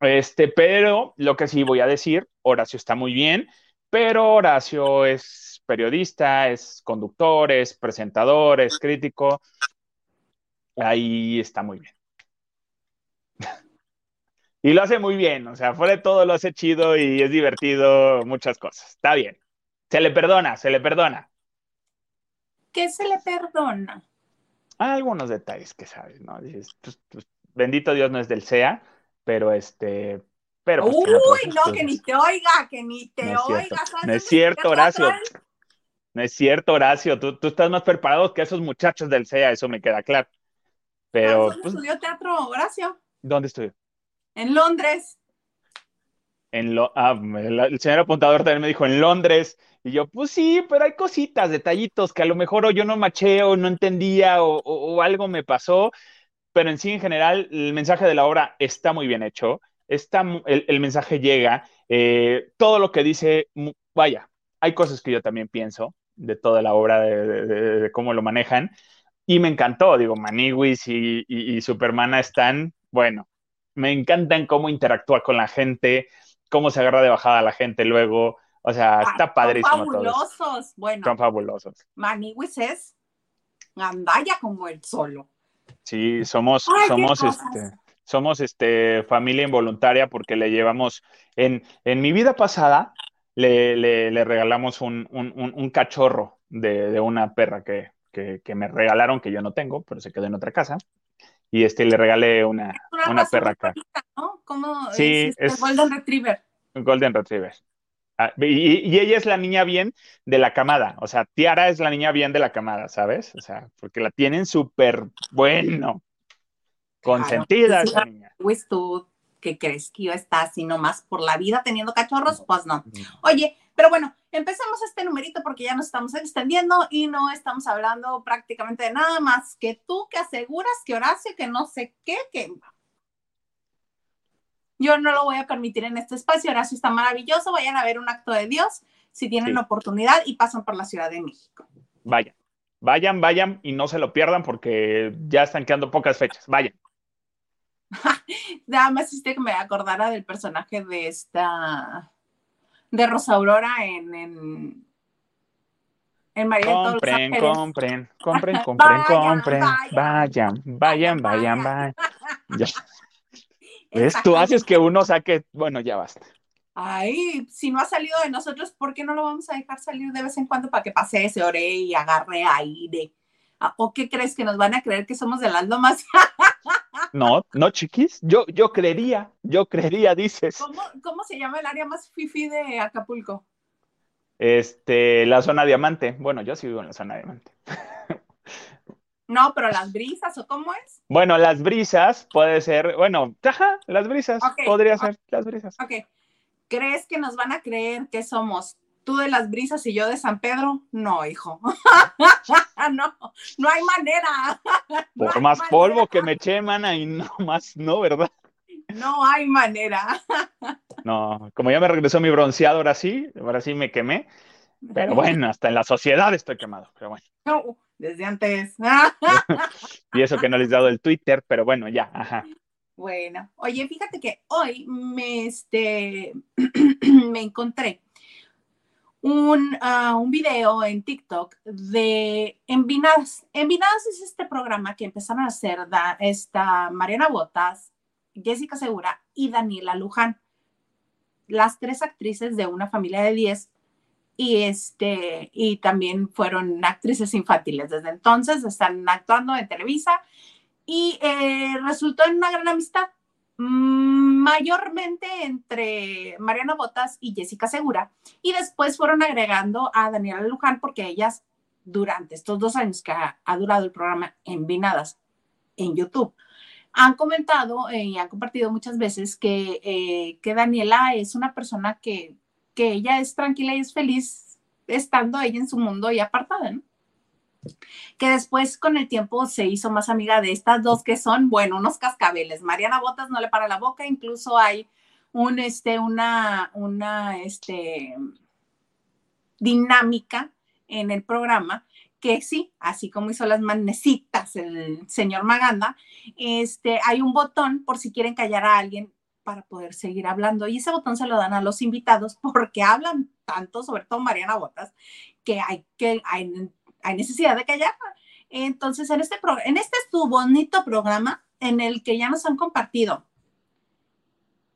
Este, 0.00 0.48
pero 0.48 1.14
lo 1.16 1.36
que 1.36 1.48
sí 1.48 1.62
voy 1.62 1.80
a 1.80 1.86
decir, 1.86 2.26
Horacio 2.42 2.76
está 2.76 2.94
muy 2.96 3.12
bien, 3.12 3.46
pero 3.90 4.34
Horacio 4.34 5.06
es 5.06 5.51
periodista, 5.72 6.50
es 6.50 6.82
conductor, 6.84 7.50
es 7.50 7.72
presentador, 7.72 8.60
es 8.60 8.78
crítico. 8.78 9.40
Ahí 10.76 11.40
está 11.40 11.62
muy 11.62 11.78
bien. 11.78 11.94
Y 14.64 14.74
lo 14.74 14.82
hace 14.82 15.00
muy 15.00 15.16
bien, 15.16 15.44
o 15.48 15.56
sea, 15.56 15.74
fuera 15.74 15.96
de 15.96 16.02
todo 16.02 16.24
lo 16.24 16.34
hace 16.34 16.52
chido 16.52 16.96
y 16.96 17.20
es 17.20 17.30
divertido, 17.32 18.24
muchas 18.24 18.58
cosas. 18.58 18.90
Está 18.90 19.14
bien. 19.14 19.36
Se 19.90 20.00
le 20.00 20.12
perdona, 20.12 20.56
se 20.56 20.70
le 20.70 20.78
perdona. 20.78 21.28
¿Qué 22.70 22.88
se 22.88 23.08
le 23.08 23.18
perdona? 23.18 24.04
Hay 24.78 24.90
algunos 24.90 25.28
detalles 25.30 25.74
que 25.74 25.86
sabes, 25.86 26.20
¿no? 26.20 26.40
Dices, 26.40 26.68
pues, 26.80 27.00
pues, 27.08 27.26
bendito 27.54 27.92
Dios 27.92 28.12
no 28.12 28.20
es 28.20 28.28
del 28.28 28.42
SEA, 28.42 28.84
pero 29.24 29.52
este, 29.52 30.22
pero 30.64 30.84
pues, 30.84 30.96
Uy, 30.96 31.52
no, 31.52 31.72
que 31.72 31.82
ni 31.82 31.98
te 31.98 32.14
oiga, 32.14 32.68
que 32.70 32.84
ni 32.84 33.08
te 33.08 33.24
No 33.24 33.32
es 33.32 33.44
cierto, 33.44 33.74
oiga. 33.74 33.86
¿sabes? 33.86 34.06
no 34.06 34.12
es 34.12 34.24
cierto, 34.24 34.62
¿Qué 34.62 34.68
Horacio. 34.68 35.10
No 36.14 36.22
es 36.22 36.34
cierto, 36.34 36.72
Horacio. 36.74 37.18
Tú, 37.18 37.38
tú 37.38 37.48
estás 37.48 37.70
más 37.70 37.82
preparado 37.82 38.34
que 38.34 38.42
esos 38.42 38.60
muchachos 38.60 39.08
del 39.08 39.26
SEA, 39.26 39.52
eso 39.52 39.68
me 39.68 39.80
queda 39.80 40.02
claro. 40.02 40.28
Pero, 41.10 41.48
¿Dónde 41.48 41.62
pues, 41.62 41.74
estudió 41.74 41.98
teatro 41.98 42.48
Horacio? 42.48 43.00
¿dónde 43.22 43.46
estudió? 43.48 43.74
En 44.34 44.54
Londres. 44.54 45.18
En 46.50 46.74
lo, 46.74 46.92
ah, 46.96 47.18
el, 47.38 47.80
señor 47.80 48.00
apuntador 48.00 48.38
también 48.44 48.60
me 48.60 48.68
dijo 48.68 48.84
en 48.84 49.00
Londres. 49.00 49.58
Y 49.84 49.92
yo, 49.92 50.06
pues 50.06 50.30
sí, 50.30 50.64
pero 50.68 50.84
hay 50.84 50.94
cositas, 50.94 51.50
detallitos 51.50 52.12
que 52.12 52.22
a 52.22 52.26
lo 52.26 52.34
mejor 52.34 52.66
o 52.66 52.70
yo 52.70 52.84
no 52.84 52.96
maché 52.96 53.42
o 53.42 53.56
no 53.56 53.68
entendía 53.68 54.42
o, 54.42 54.58
o- 54.58 54.96
o 54.96 55.02
algo 55.02 55.28
me 55.28 55.44
pasó. 55.44 55.90
Pero 56.52 56.70
en 56.70 56.78
sí, 56.78 56.92
en 56.92 57.00
general, 57.00 57.48
el 57.52 57.72
mensaje 57.74 58.06
de 58.06 58.14
la 58.14 58.26
obra 58.26 58.56
está 58.58 58.92
muy 58.92 59.06
bien 59.06 59.22
hecho. 59.22 59.60
Está, 59.88 60.22
el, 60.46 60.64
el 60.68 60.80
mensaje 60.80 61.20
llega. 61.20 61.64
eh, 61.88 62.52
todo 62.58 62.78
lo 62.78 62.92
que 62.92 63.02
dice, 63.04 63.48
vaya, 63.94 64.30
hay 64.60 64.74
cosas 64.74 65.02
que 65.02 65.12
yo 65.12 65.22
también 65.22 65.48
pienso 65.48 65.94
de 66.16 66.36
toda 66.36 66.62
la 66.62 66.74
obra, 66.74 67.00
de, 67.00 67.26
de- 67.26 67.46
de- 67.46 67.80
de 67.80 67.92
cómo 67.92 68.14
lo 68.14 68.22
manejan. 68.22 68.70
Y 69.26 69.38
me 69.40 69.48
encantó, 69.48 69.98
digo, 69.98 70.16
Maniwis 70.16 70.88
y, 70.88 71.24
y, 71.28 71.56
y 71.56 71.60
Supermana 71.62 72.20
están, 72.20 72.72
bueno, 72.90 73.28
me 73.74 73.92
encantan 73.92 74.46
cómo 74.46 74.68
interactúa 74.68 75.22
con 75.22 75.36
la 75.36 75.48
gente, 75.48 76.08
cómo 76.50 76.70
se 76.70 76.80
agarra 76.80 77.02
de 77.02 77.08
bajada 77.10 77.38
a 77.38 77.42
la 77.42 77.52
gente 77.52 77.84
luego. 77.84 78.38
O 78.62 78.72
sea, 78.72 79.00
Ah, 79.00 79.04
está 79.04 79.26
Son 79.26 79.34
padrísimo 79.34 79.86
todo 79.86 80.02
eso. 80.02 80.14
fabulosos. 80.14 80.72
Bueno, 80.76 81.04
Son 81.06 81.18
fabulosos. 81.18 81.74
Maniwis 81.94 82.58
es 82.58 82.94
gandalla 83.74 84.38
como 84.40 84.68
el 84.68 84.82
solo. 84.84 85.28
Sí, 85.84 86.24
somos, 86.24 86.64
Ay, 86.64 86.88
somos, 86.88 87.22
este, 87.22 87.70
somos 88.04 88.40
este, 88.40 89.04
familia 89.04 89.44
involuntaria 89.44 90.06
porque 90.08 90.36
le 90.36 90.50
llevamos, 90.50 91.02
en, 91.36 91.62
en 91.84 92.00
mi 92.00 92.12
vida 92.12 92.34
pasada, 92.34 92.92
le, 93.34 93.76
le, 93.76 94.10
le 94.10 94.24
regalamos 94.24 94.80
un, 94.80 95.06
un, 95.10 95.32
un, 95.36 95.52
un 95.54 95.70
cachorro 95.70 96.40
de, 96.48 96.90
de 96.90 97.00
una 97.00 97.34
perra 97.34 97.64
que, 97.64 97.90
que, 98.12 98.40
que 98.44 98.54
me 98.54 98.68
regalaron, 98.68 99.20
que 99.20 99.32
yo 99.32 99.42
no 99.42 99.52
tengo, 99.52 99.82
pero 99.82 100.00
se 100.00 100.12
quedó 100.12 100.26
en 100.26 100.34
otra 100.34 100.52
casa. 100.52 100.78
Y 101.50 101.64
este, 101.64 101.84
le 101.84 101.96
regalé 101.96 102.44
una, 102.44 102.74
Una, 102.92 103.10
una 103.10 103.24
perra 103.26 103.50
acá, 103.50 103.74
¿no? 104.16 104.40
¿Cómo 104.44 104.90
Sí, 104.92 105.02
es, 105.28 105.36
este 105.38 105.46
es- 105.46 105.60
Golden 105.60 105.90
Retriever? 105.90 106.42
Golden 106.74 107.14
Retriever. 107.14 107.54
Ah, 108.18 108.32
y, 108.38 108.80
y 108.88 108.98
ella 109.00 109.16
es 109.18 109.26
la 109.26 109.36
niña 109.38 109.64
bien 109.64 109.94
de 110.26 110.38
la 110.38 110.54
camada, 110.54 110.96
o 111.00 111.06
sea, 111.08 111.24
Tiara 111.34 111.68
es 111.70 111.80
la 111.80 111.90
niña 111.90 112.12
bien 112.12 112.32
de 112.32 112.38
la 112.40 112.52
camada, 112.52 112.88
¿sabes? 112.88 113.34
O 113.34 113.40
sea, 113.40 113.68
porque 113.80 114.00
la 114.00 114.10
tienen 114.10 114.46
súper 114.46 115.04
bueno, 115.32 116.02
consentida 117.02 117.66
Claro. 117.82 117.90
esa 117.90 118.04
niña. 118.04 118.32
Pues 118.38 118.68
tú, 118.68 119.08
¿qué 119.42 119.58
crees 119.58 119.90
que 119.90 120.04
yo 120.04 120.12
está 120.12 120.40
así 120.40 120.64
nomás 120.64 121.02
por 121.02 121.20
la 121.20 121.36
vida 121.36 121.62
teniendo 121.62 121.92
cachorros? 121.92 122.42
Pues 122.46 122.64
no. 122.64 122.82
Oye, 123.22 123.58
pero 123.74 123.90
bueno, 123.90 124.14
empezamos 124.30 124.80
este 124.82 125.04
numerito 125.04 125.42
porque 125.42 125.64
ya 125.64 125.74
nos 125.74 125.86
estamos 125.86 126.14
extendiendo 126.14 126.86
y 126.90 127.08
no 127.08 127.30
estamos 127.30 127.66
hablando 127.66 128.22
prácticamente 128.24 128.84
de 128.84 128.92
nada 128.92 129.20
más 129.20 129.56
que 129.56 129.82
tú 129.86 130.06
que 130.10 130.18
aseguras 130.18 130.72
que 130.86 130.94
Horacio, 130.94 131.32
que 131.36 131.46
no 131.48 131.66
sé 131.66 131.94
qué, 132.04 132.16
que 132.32 132.52
yo 134.78 134.98
no 134.98 135.12
lo 135.12 135.24
voy 135.24 135.36
a 135.36 135.46
permitir 135.46 135.84
en 135.84 135.96
este 135.96 136.14
espacio. 136.14 136.50
Horacio 136.50 136.74
está 136.76 136.90
maravilloso. 136.90 137.52
Vayan 137.52 137.76
a 137.76 137.84
ver 137.84 137.98
un 137.98 138.08
acto 138.08 138.32
de 138.32 138.48
Dios 138.48 138.82
si 139.10 139.28
tienen 139.28 139.54
Sí. 139.54 139.60
oportunidad 139.60 140.22
y 140.24 140.36
pasan 140.36 140.64
por 140.64 140.76
la 140.76 140.84
Ciudad 140.84 141.10
de 141.10 141.20
México. 141.20 141.66
Vayan, 142.04 142.34
vayan, 142.80 143.20
vayan 143.20 143.60
y 143.62 143.72
no 143.72 143.86
se 143.86 143.98
lo 143.98 144.12
pierdan 144.12 144.42
porque 144.42 145.14
ya 145.28 145.44
están 145.44 145.64
quedando 145.64 145.90
pocas 145.90 146.16
fechas. 146.18 146.44
Vayan. 146.46 146.74
Nada 148.66 148.90
más 148.90 149.12
hiciste 149.12 149.34
que 149.34 149.40
me 149.40 149.52
acordara 149.52 150.10
del 150.10 150.24
personaje 150.24 150.84
de 150.84 151.08
esta, 151.08 152.10
de 152.90 153.06
Rosa 153.06 153.34
Aurora 153.34 153.84
en, 153.84 154.14
en, 154.14 154.86
en 156.34 156.48
María 156.48 156.66
de 156.66 156.72
todos 156.72 156.92
los 156.94 157.02
Compren, 157.02 157.38
compren, 157.38 158.08
compren, 158.20 158.56
compren, 158.64 159.02
Vayan, 159.08 159.28
compren. 159.28 159.64
vayan. 159.92 160.62
Vayan, 160.64 161.18
vayan, 161.18 161.62
vayan. 161.62 161.94
Ya. 162.58 162.66
Tú 164.24 164.36
haces 164.36 164.64
que 164.64 164.78
uno 164.78 165.04
saque, 165.04 165.44
bueno, 165.52 165.80
ya 165.80 165.96
basta. 165.96 166.20
Ay, 166.74 167.46
si 167.50 167.70
no 167.70 167.78
ha 167.78 167.84
salido 167.84 168.16
de 168.24 168.30
nosotros, 168.30 168.72
¿por 168.72 168.94
qué 168.94 169.04
no 169.04 169.14
lo 169.14 169.24
vamos 169.24 169.50
a 169.50 169.54
dejar 169.56 169.78
salir 169.78 170.10
de 170.12 170.22
vez 170.22 170.36
en 170.38 170.46
cuando 170.46 170.70
para 170.70 170.82
que 170.82 170.92
pase 170.92 171.22
ese 171.24 171.42
ore 171.42 171.68
y 171.68 171.94
agarre 171.94 172.44
aire? 172.44 173.12
Ah, 173.60 173.74
¿O 173.76 173.92
qué 173.92 174.08
crees 174.08 174.34
que 174.34 174.44
nos 174.44 174.56
van 174.56 174.74
a 174.74 174.82
creer 174.82 175.06
que 175.06 175.14
somos 175.14 175.40
de 175.40 175.50
las 175.50 175.68
lomas? 175.68 176.06
No, 177.12 177.42
no, 177.52 177.70
chiquis. 177.70 178.18
Yo, 178.22 178.46
yo 178.46 178.72
creería, 178.72 179.30
yo 179.42 179.66
creería, 179.66 180.14
dices. 180.14 180.58
¿Cómo, 180.58 180.82
cómo 181.02 181.24
se 181.24 181.38
llama 181.38 181.60
el 181.60 181.66
área 181.66 181.84
más 181.84 182.10
fifi 182.10 182.48
de 182.48 182.80
Acapulco? 182.80 183.44
Este, 184.38 185.24
la 185.26 185.42
zona 185.42 185.64
diamante. 185.64 186.16
Bueno, 186.18 186.42
yo 186.42 186.56
sí 186.56 186.66
vivo 186.66 186.80
en 186.80 186.88
la 186.88 186.92
zona 186.92 187.16
diamante. 187.16 187.52
No, 189.28 189.52
pero 189.54 189.70
las 189.70 189.92
brisas, 189.92 190.36
¿o 190.36 190.46
cómo 190.46 190.74
es? 190.74 191.02
Bueno, 191.08 191.38
las 191.38 191.62
brisas 191.62 192.28
puede 192.30 192.60
ser, 192.60 192.96
bueno, 192.96 193.34
ajá, 193.42 193.78
las 193.86 194.06
brisas, 194.06 194.42
podría 194.66 194.98
ser 194.98 195.16
las 195.28 195.46
brisas. 195.46 195.76
Ok. 195.80 196.06
¿Crees 196.68 197.06
que 197.06 197.18
nos 197.18 197.36
van 197.36 197.52
a 197.52 197.62
creer 197.62 198.08
que 198.10 198.22
somos 198.22 198.76
tú 199.04 199.16
de 199.16 199.28
las 199.28 199.50
brisas 199.50 199.84
y 199.86 199.94
yo 199.94 200.08
de 200.08 200.16
San 200.16 200.40
Pedro? 200.40 200.82
No, 200.92 201.24
hijo. 201.26 201.60
no, 202.92 203.16
no 203.58 203.68
hay 203.68 203.82
manera. 203.82 204.62
Por 205.16 205.40
más 205.40 205.60
polvo 205.70 206.06
que 206.06 206.22
me 206.22 206.32
eche, 206.32 206.62
mana, 206.62 206.94
y 206.94 207.06
no 207.06 207.26
más, 207.38 207.76
no, 207.76 208.00
¿verdad? 208.00 208.30
No 208.94 209.24
hay 209.24 209.46
manera. 209.46 210.22
no, 211.04 211.50
como 211.54 211.70
ya 211.70 211.80
me 211.80 211.88
regresó 211.88 212.20
mi 212.20 212.30
bronceado, 212.30 212.78
ahora 212.78 212.94
sí, 212.94 213.28
ahora 213.40 213.60
sí 213.60 213.74
me 213.74 213.90
quemé. 213.90 214.26
Pero 214.94 215.14
bueno, 215.14 215.48
hasta 215.48 215.68
en 215.68 215.74
la 215.74 215.84
sociedad 215.84 216.34
estoy 216.34 216.56
quemado, 216.56 216.90
pero 216.94 217.10
bueno. 217.10 217.24
No, 217.44 217.78
desde 217.98 218.24
antes. 218.24 218.74
y 220.12 220.22
eso 220.22 220.38
que 220.38 220.48
no 220.48 220.58
les 220.58 220.68
he 220.68 220.72
dado 220.72 220.88
el 220.88 221.00
Twitter, 221.00 221.44
pero 221.46 221.64
bueno, 221.64 221.88
ya, 221.88 222.10
ajá. 222.12 222.44
Bueno, 222.96 223.50
oye, 223.56 223.86
fíjate 223.88 224.20
que 224.20 224.42
hoy 224.48 224.84
me, 224.86 225.46
este, 225.46 226.32
me 227.30 227.40
encontré 227.40 228.00
un, 229.22 229.78
uh, 229.80 230.16
un 230.16 230.30
video 230.30 230.82
en 230.84 231.02
TikTok 231.02 231.56
de 231.64 232.60
Envinadas. 232.66 233.46
Envinadas 233.52 234.06
es 234.08 234.20
este 234.20 234.44
programa 234.44 234.96
que 234.96 235.04
empezaron 235.04 235.44
a 235.44 235.46
hacer 235.46 235.88
da, 235.88 236.16
esta 236.20 236.90
Mariana 236.90 237.28
Botas, 237.28 237.92
Jessica 238.34 238.76
Segura 238.76 239.22
y 239.32 239.48
Daniela 239.48 239.94
Luján. 239.94 240.40
Las 241.46 241.78
tres 241.78 242.02
actrices 242.02 242.56
de 242.56 242.66
una 242.66 242.90
familia 242.90 243.22
de 243.22 243.32
10 243.32 243.70
y 244.36 244.62
este 244.62 245.50
y 245.52 245.76
también 245.76 246.28
fueron 246.28 246.84
actrices 246.84 247.34
infantiles 247.34 247.90
desde 247.90 248.08
entonces 248.08 248.64
están 248.64 249.06
actuando 249.06 249.54
en 249.54 249.68
Televisa 249.68 250.22
y 250.86 251.18
eh, 251.20 251.76
resultó 251.84 252.24
en 252.26 252.36
una 252.36 252.50
gran 252.50 252.66
amistad 252.66 253.08
mayormente 253.62 255.26
entre 255.44 256.36
Mariana 256.38 256.74
Botas 256.74 257.18
y 257.20 257.34
Jessica 257.34 257.66
Segura 257.66 258.10
y 258.42 258.52
después 258.52 258.96
fueron 258.96 259.22
agregando 259.22 259.90
a 259.94 260.10
Daniela 260.10 260.42
Luján 260.42 260.80
porque 260.80 261.06
ellas 261.06 261.42
durante 261.84 262.34
estos 262.34 262.58
dos 262.58 262.76
años 262.76 263.02
que 263.02 263.12
ha, 263.12 263.56
durado 263.58 263.84
el 263.84 263.92
programa 263.92 264.34
Envinadas 264.44 265.18
en 265.76 265.96
YouTube 265.96 266.34
han 266.92 267.14
comentado 267.14 267.88
eh, 267.88 268.04
y 268.04 268.18
han 268.18 268.28
compartido 268.28 268.70
muchas 268.70 268.98
veces 268.98 269.36
que, 269.36 269.80
eh, 269.82 270.38
que 270.42 270.54
Daniela 270.54 271.14
es 271.14 271.34
una 271.34 271.54
persona 271.54 271.98
que 272.02 272.36
que 272.74 272.92
ella 272.92 273.20
es 273.20 273.34
tranquila 273.34 273.74
y 273.74 273.80
es 273.80 273.92
feliz 273.92 274.58
estando 274.86 275.40
ella 275.40 275.58
en 275.58 275.68
su 275.68 275.78
mundo 275.78 276.10
y 276.10 276.20
apartada, 276.20 276.70
¿no? 276.70 276.82
Que 278.18 278.30
después 278.30 278.76
con 278.78 278.96
el 278.96 279.08
tiempo 279.08 279.46
se 279.46 279.66
hizo 279.66 279.90
más 279.90 280.08
amiga 280.08 280.40
de 280.40 280.52
estas 280.52 280.82
dos 280.82 281.02
que 281.02 281.16
son, 281.16 281.48
bueno, 281.48 281.76
unos 281.76 281.98
cascabeles. 281.98 282.62
Mariana 282.62 283.00
Botas 283.00 283.30
no 283.30 283.40
le 283.40 283.48
para 283.48 283.68
la 283.68 283.78
boca, 283.78 284.06
incluso 284.06 284.58
hay 284.58 284.88
un, 285.32 285.58
este, 285.58 285.98
una, 285.98 286.70
una, 286.74 287.38
este, 287.42 288.16
dinámica 289.58 290.50
en 290.88 291.10
el 291.10 291.22
programa 291.22 291.86
que 292.18 292.40
sí, 292.40 292.72
así 292.78 293.10
como 293.10 293.30
hizo 293.30 293.46
las 293.46 293.60
manecitas 293.60 294.54
el 294.54 295.08
señor 295.08 295.42
Maganda, 295.42 295.96
este, 296.36 297.00
hay 297.04 297.20
un 297.20 297.32
botón 297.32 297.84
por 297.84 297.98
si 297.98 298.12
quieren 298.12 298.34
callar 298.34 298.64
a 298.64 298.78
alguien 298.78 299.12
para 299.42 299.62
poder 299.62 299.94
seguir 299.94 300.26
hablando. 300.26 300.68
Y 300.68 300.76
ese 300.76 300.92
botón 300.92 301.16
se 301.16 301.26
lo 301.26 301.36
dan 301.36 301.52
a 301.52 301.60
los 301.60 301.82
invitados 301.82 302.38
porque 302.40 302.82
hablan 302.82 303.30
tanto, 303.44 303.82
sobre 303.82 304.04
todo 304.04 304.20
Mariana 304.20 304.56
Botas, 304.56 304.94
que 305.44 305.60
hay, 305.60 305.84
que, 305.96 306.22
hay, 306.24 306.70
hay 307.02 307.16
necesidad 307.16 307.56
de 307.56 307.64
callar. 307.64 307.94
Entonces, 308.50 309.08
en 309.10 309.20
este, 309.20 309.36
en 309.64 309.76
este 309.76 309.96
es 309.96 310.10
tu 310.10 310.28
bonito 310.28 310.84
programa 310.84 311.44
en 311.60 311.80
el 311.80 312.02
que 312.02 312.18
ya 312.18 312.28
nos 312.28 312.44
han 312.44 312.56
compartido 312.56 313.24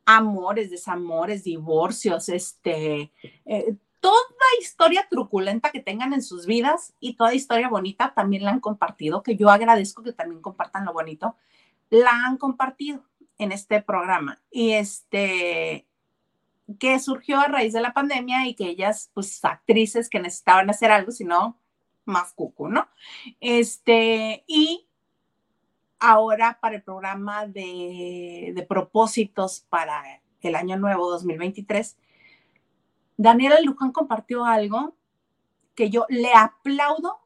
amores, 0.06 0.70
desamores, 0.70 1.44
divorcios, 1.44 2.28
este, 2.28 3.12
eh, 3.44 3.76
toda 4.00 4.16
historia 4.60 5.06
truculenta 5.10 5.72
que 5.72 5.82
tengan 5.82 6.12
en 6.12 6.22
sus 6.22 6.46
vidas 6.46 6.94
y 7.00 7.14
toda 7.14 7.34
historia 7.34 7.68
bonita 7.68 8.14
también 8.14 8.44
la 8.44 8.52
han 8.52 8.60
compartido, 8.60 9.22
que 9.22 9.36
yo 9.36 9.50
agradezco 9.50 10.04
que 10.04 10.12
también 10.12 10.40
compartan 10.40 10.84
lo 10.84 10.92
bonito, 10.92 11.34
la 11.90 12.12
han 12.24 12.36
compartido 12.36 13.02
en 13.36 13.50
este 13.50 13.82
programa. 13.82 14.40
Y 14.50 14.72
este, 14.72 15.86
que 16.78 16.98
surgió 16.98 17.40
a 17.40 17.48
raíz 17.48 17.72
de 17.72 17.80
la 17.80 17.92
pandemia 17.92 18.46
y 18.46 18.54
que 18.54 18.68
ellas, 18.68 19.10
pues 19.12 19.44
actrices 19.44 20.08
que 20.08 20.20
necesitaban 20.20 20.70
hacer 20.70 20.90
algo, 20.90 21.10
sino 21.10 21.58
más 22.06 22.32
cucu, 22.32 22.68
¿no? 22.68 22.88
Este, 23.40 24.44
y 24.46 24.86
ahora 25.98 26.58
para 26.60 26.76
el 26.76 26.82
programa 26.82 27.46
de, 27.46 28.52
de 28.54 28.62
propósitos 28.62 29.66
para 29.68 30.02
el 30.40 30.54
año 30.54 30.76
nuevo 30.76 31.10
2023, 31.10 31.96
Daniela 33.16 33.60
Luján 33.60 33.92
compartió 33.92 34.44
algo 34.44 34.94
que 35.74 35.90
yo 35.90 36.06
le 36.08 36.32
aplaudo 36.32 37.20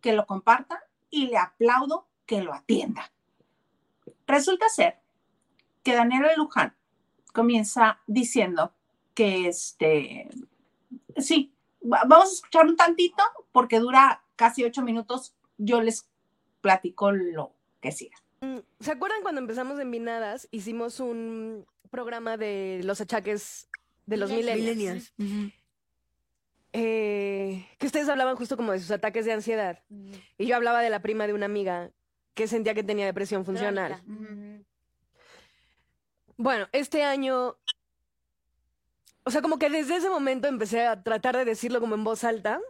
que 0.00 0.12
lo 0.12 0.26
comparta 0.26 0.80
y 1.10 1.26
le 1.26 1.38
aplaudo 1.38 2.06
que 2.26 2.42
lo 2.42 2.54
atienda. 2.54 3.10
Resulta 4.26 4.68
ser 4.68 4.98
que 5.82 5.94
Daniela 5.94 6.34
Luján 6.36 6.74
comienza 7.32 8.00
diciendo 8.06 8.72
que 9.14 9.48
este, 9.48 10.28
sí, 11.16 11.52
vamos 11.80 12.28
a 12.28 12.32
escuchar 12.34 12.66
un 12.66 12.76
tantito 12.76 13.22
porque 13.52 13.78
dura 13.78 14.22
casi 14.36 14.64
ocho 14.64 14.82
minutos. 14.82 15.34
Yo 15.58 15.80
les 15.82 16.08
platico 16.60 17.10
lo 17.10 17.52
que 17.80 17.92
siga. 17.92 18.16
Mm, 18.40 18.58
¿Se 18.80 18.92
acuerdan 18.92 19.22
cuando 19.22 19.40
empezamos 19.40 19.80
en 19.80 19.90
Vinadas? 19.90 20.48
Hicimos 20.50 21.00
un 21.00 21.66
programa 21.90 22.36
de 22.36 22.80
los 22.84 23.00
achaques 23.00 23.68
de 24.06 24.16
los 24.16 24.30
millennials. 24.30 25.12
Eh, 26.72 27.66
que 27.78 27.86
ustedes 27.86 28.08
hablaban 28.08 28.36
justo 28.36 28.56
como 28.56 28.72
de 28.72 28.80
sus 28.80 28.90
ataques 28.90 29.24
de 29.24 29.32
ansiedad. 29.32 29.82
Y 30.36 30.46
yo 30.46 30.56
hablaba 30.56 30.82
de 30.82 30.90
la 30.90 31.00
prima 31.00 31.26
de 31.26 31.32
una 31.32 31.46
amiga 31.46 31.90
que 32.34 32.46
sentía 32.46 32.74
que 32.74 32.82
tenía 32.82 33.06
depresión 33.06 33.44
funcional. 33.44 34.02
Bueno, 36.36 36.68
este 36.72 37.02
año, 37.02 37.56
o 39.24 39.30
sea, 39.30 39.40
como 39.40 39.58
que 39.58 39.70
desde 39.70 39.96
ese 39.96 40.10
momento 40.10 40.48
empecé 40.48 40.84
a 40.86 41.02
tratar 41.02 41.34
de 41.36 41.46
decirlo 41.46 41.80
como 41.80 41.94
en 41.94 42.04
voz 42.04 42.24
alta, 42.24 42.60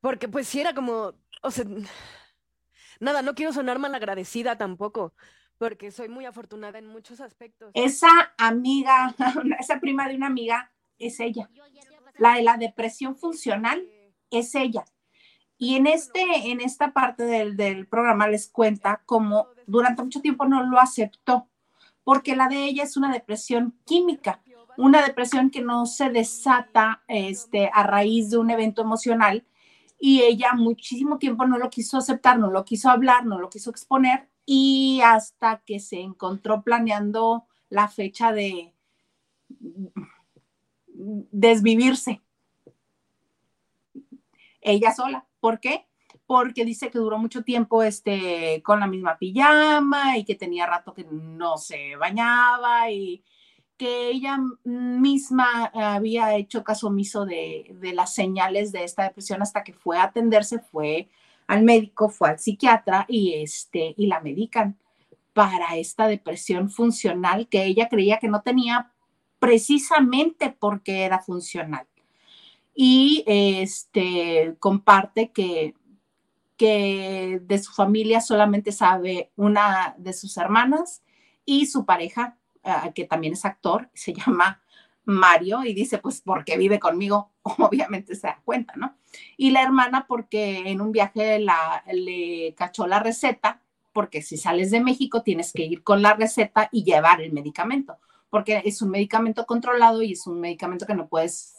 porque 0.00 0.28
pues 0.28 0.48
sí 0.48 0.60
era 0.60 0.74
como, 0.74 1.14
o 1.42 1.50
sea, 1.50 1.64
nada, 3.00 3.22
no 3.22 3.34
quiero 3.34 3.52
sonar 3.52 3.78
mal 3.78 3.94
agradecida 3.94 4.56
tampoco, 4.56 5.14
porque 5.58 5.90
soy 5.90 6.08
muy 6.08 6.24
afortunada 6.24 6.78
en 6.78 6.86
muchos 6.86 7.20
aspectos. 7.20 7.70
Esa 7.74 8.34
amiga, 8.38 9.14
esa 9.58 9.80
prima 9.80 10.08
de 10.08 10.16
una 10.16 10.26
amiga 10.26 10.72
es 10.98 11.20
ella. 11.20 11.50
La 12.18 12.34
de 12.34 12.42
la 12.42 12.56
depresión 12.56 13.16
funcional 13.16 13.86
es 14.30 14.54
ella. 14.54 14.84
Y 15.56 15.74
en, 15.74 15.88
este, 15.88 16.22
en 16.50 16.60
esta 16.60 16.92
parte 16.92 17.24
del, 17.24 17.56
del 17.56 17.88
programa 17.88 18.28
les 18.28 18.48
cuenta 18.48 19.02
cómo 19.06 19.48
durante 19.66 20.02
mucho 20.02 20.20
tiempo 20.20 20.46
no 20.46 20.64
lo 20.64 20.78
aceptó, 20.78 21.48
porque 22.04 22.36
la 22.36 22.48
de 22.48 22.64
ella 22.64 22.84
es 22.84 22.96
una 22.96 23.12
depresión 23.12 23.76
química, 23.84 24.40
una 24.76 25.04
depresión 25.04 25.50
que 25.50 25.60
no 25.60 25.86
se 25.86 26.10
desata 26.10 27.02
este, 27.08 27.68
a 27.72 27.82
raíz 27.82 28.30
de 28.30 28.38
un 28.38 28.50
evento 28.50 28.82
emocional 28.82 29.44
y 29.98 30.22
ella 30.22 30.52
muchísimo 30.54 31.18
tiempo 31.18 31.46
no 31.46 31.58
lo 31.58 31.70
quiso 31.70 31.98
aceptar, 31.98 32.38
no 32.38 32.50
lo 32.50 32.64
quiso 32.64 32.88
hablar, 32.88 33.26
no 33.26 33.38
lo 33.38 33.50
quiso 33.50 33.70
exponer 33.70 34.28
y 34.46 35.00
hasta 35.04 35.62
que 35.66 35.80
se 35.80 36.00
encontró 36.00 36.62
planeando 36.62 37.46
la 37.68 37.88
fecha 37.88 38.32
de 38.32 38.72
desvivirse. 40.88 42.22
Ella 44.60 44.92
sola. 44.94 45.26
¿Por 45.40 45.60
qué? 45.60 45.86
Porque 46.26 46.64
dice 46.64 46.90
que 46.90 46.98
duró 46.98 47.18
mucho 47.18 47.42
tiempo 47.42 47.82
este, 47.82 48.62
con 48.62 48.80
la 48.80 48.86
misma 48.86 49.18
pijama 49.18 50.18
y 50.18 50.24
que 50.24 50.34
tenía 50.34 50.66
rato 50.66 50.94
que 50.94 51.04
no 51.04 51.56
se 51.56 51.96
bañaba 51.96 52.90
y 52.90 53.24
que 53.78 54.08
ella 54.08 54.38
misma 54.64 55.66
había 55.72 56.36
hecho 56.36 56.64
caso 56.64 56.88
omiso 56.88 57.24
de, 57.24 57.74
de 57.80 57.92
las 57.94 58.14
señales 58.14 58.72
de 58.72 58.84
esta 58.84 59.04
depresión 59.04 59.40
hasta 59.40 59.64
que 59.64 59.72
fue 59.72 59.98
a 59.98 60.04
atenderse, 60.04 60.58
fue 60.58 61.08
al 61.46 61.62
médico, 61.62 62.10
fue 62.10 62.30
al 62.30 62.38
psiquiatra 62.38 63.06
y, 63.08 63.34
este, 63.34 63.94
y 63.96 64.06
la 64.06 64.20
medican 64.20 64.76
para 65.32 65.76
esta 65.76 66.06
depresión 66.06 66.70
funcional 66.70 67.48
que 67.48 67.64
ella 67.64 67.88
creía 67.88 68.18
que 68.18 68.28
no 68.28 68.42
tenía 68.42 68.92
precisamente 69.38 70.50
porque 70.50 71.04
era 71.04 71.20
funcional. 71.20 71.86
Y 72.74 73.24
este, 73.26 74.56
comparte 74.58 75.30
que, 75.30 75.74
que 76.56 77.40
de 77.42 77.58
su 77.58 77.72
familia 77.72 78.20
solamente 78.20 78.72
sabe 78.72 79.30
una 79.36 79.94
de 79.98 80.12
sus 80.12 80.36
hermanas 80.36 81.02
y 81.44 81.66
su 81.66 81.86
pareja, 81.86 82.37
que 82.94 83.04
también 83.04 83.34
es 83.34 83.44
actor, 83.44 83.90
se 83.94 84.12
llama 84.14 84.62
Mario, 85.04 85.64
y 85.64 85.72
dice, 85.74 85.98
pues 85.98 86.20
porque 86.20 86.56
vive 86.56 86.78
conmigo, 86.78 87.32
obviamente 87.42 88.14
se 88.14 88.26
da 88.26 88.40
cuenta, 88.44 88.74
¿no? 88.76 88.96
Y 89.36 89.50
la 89.50 89.62
hermana 89.62 90.06
porque 90.06 90.68
en 90.70 90.80
un 90.80 90.92
viaje 90.92 91.38
la, 91.38 91.82
le 91.92 92.54
cachó 92.56 92.86
la 92.86 93.00
receta, 93.00 93.62
porque 93.92 94.22
si 94.22 94.36
sales 94.36 94.70
de 94.70 94.80
México 94.80 95.22
tienes 95.22 95.52
que 95.52 95.64
ir 95.64 95.82
con 95.82 96.02
la 96.02 96.14
receta 96.14 96.68
y 96.70 96.84
llevar 96.84 97.20
el 97.20 97.32
medicamento, 97.32 97.98
porque 98.30 98.62
es 98.64 98.82
un 98.82 98.90
medicamento 98.90 99.46
controlado 99.46 100.02
y 100.02 100.12
es 100.12 100.26
un 100.26 100.40
medicamento 100.40 100.86
que 100.86 100.94
no 100.94 101.08
puedes 101.08 101.54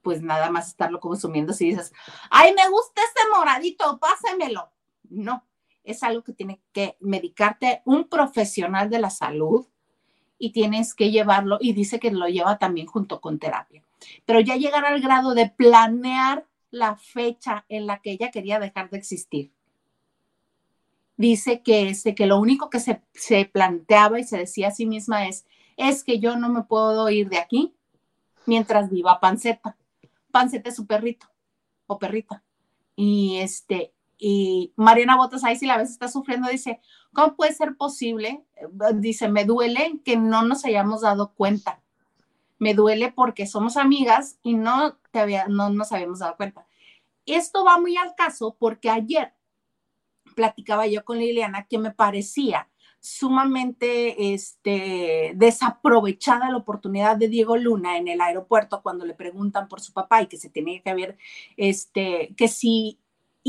pues 0.00 0.22
nada 0.22 0.48
más 0.48 0.68
estarlo 0.68 1.00
consumiendo 1.00 1.52
si 1.52 1.70
dices, 1.70 1.92
ay, 2.30 2.54
me 2.54 2.66
gusta 2.70 3.02
este 3.02 3.20
moradito, 3.36 3.98
pásemelo. 3.98 4.70
No, 5.10 5.46
es 5.84 6.02
algo 6.02 6.22
que 6.22 6.32
tiene 6.32 6.62
que 6.72 6.96
medicarte 7.00 7.82
un 7.84 8.08
profesional 8.08 8.88
de 8.88 9.00
la 9.00 9.10
salud 9.10 9.66
y 10.38 10.52
tienes 10.52 10.94
que 10.94 11.10
llevarlo 11.10 11.58
y 11.60 11.72
dice 11.72 11.98
que 11.98 12.10
lo 12.10 12.28
lleva 12.28 12.58
también 12.58 12.86
junto 12.86 13.20
con 13.20 13.38
terapia. 13.38 13.82
Pero 14.24 14.40
ya 14.40 14.56
llegar 14.56 14.84
al 14.84 15.00
grado 15.00 15.34
de 15.34 15.50
planear 15.50 16.46
la 16.70 16.96
fecha 16.96 17.64
en 17.68 17.86
la 17.86 18.00
que 18.00 18.12
ella 18.12 18.30
quería 18.30 18.58
dejar 18.58 18.90
de 18.90 18.98
existir. 18.98 19.52
Dice 21.16 21.62
que, 21.62 21.88
este, 21.88 22.14
que 22.14 22.26
lo 22.26 22.38
único 22.38 22.70
que 22.70 22.78
se, 22.78 23.02
se 23.12 23.44
planteaba 23.46 24.20
y 24.20 24.24
se 24.24 24.38
decía 24.38 24.68
a 24.68 24.72
sí 24.72 24.86
misma 24.86 25.26
es, 25.26 25.46
es 25.76 26.04
que 26.04 26.20
yo 26.20 26.36
no 26.36 26.48
me 26.48 26.62
puedo 26.62 27.08
ir 27.10 27.28
de 27.28 27.38
aquí 27.38 27.74
mientras 28.46 28.90
viva 28.90 29.20
Panceta. 29.20 29.76
Pancete 30.30 30.70
su 30.70 30.86
perrito 30.86 31.26
o 31.86 31.98
perrita. 31.98 32.44
Y 32.94 33.38
este, 33.38 33.92
y 34.18 34.72
Mariana 34.76 35.16
Botas 35.16 35.44
ahí 35.44 35.56
si 35.56 35.66
la 35.66 35.78
vez 35.78 35.90
está 35.90 36.08
sufriendo, 36.08 36.48
dice, 36.48 36.80
¿cómo 37.12 37.36
puede 37.36 37.54
ser 37.54 37.76
posible? 37.76 38.44
Dice, 38.94 39.28
me 39.28 39.44
duele 39.44 40.00
que 40.04 40.16
no 40.16 40.42
nos 40.42 40.64
hayamos 40.64 41.02
dado 41.02 41.32
cuenta. 41.34 41.80
Me 42.58 42.74
duele 42.74 43.12
porque 43.12 43.46
somos 43.46 43.76
amigas 43.76 44.38
y 44.42 44.54
no, 44.54 44.98
te 45.12 45.20
había, 45.20 45.46
no 45.46 45.70
nos 45.70 45.92
habíamos 45.92 46.18
dado 46.18 46.36
cuenta. 46.36 46.66
Esto 47.24 47.64
va 47.64 47.78
muy 47.78 47.96
al 47.96 48.14
caso 48.16 48.56
porque 48.58 48.90
ayer 48.90 49.32
platicaba 50.34 50.86
yo 50.86 51.04
con 51.04 51.18
Liliana 51.18 51.66
que 51.66 51.78
me 51.78 51.92
parecía 51.92 52.68
sumamente 53.00 54.34
este, 54.34 55.32
desaprovechada 55.36 56.50
la 56.50 56.56
oportunidad 56.56 57.16
de 57.16 57.28
Diego 57.28 57.56
Luna 57.56 57.96
en 57.96 58.08
el 58.08 58.20
aeropuerto 58.20 58.82
cuando 58.82 59.06
le 59.06 59.14
preguntan 59.14 59.68
por 59.68 59.80
su 59.80 59.92
papá 59.92 60.22
y 60.22 60.26
que 60.26 60.36
se 60.36 60.50
tenía 60.50 60.82
que 60.82 60.94
ver, 60.94 61.16
este, 61.56 62.34
que 62.36 62.48
si 62.48 62.98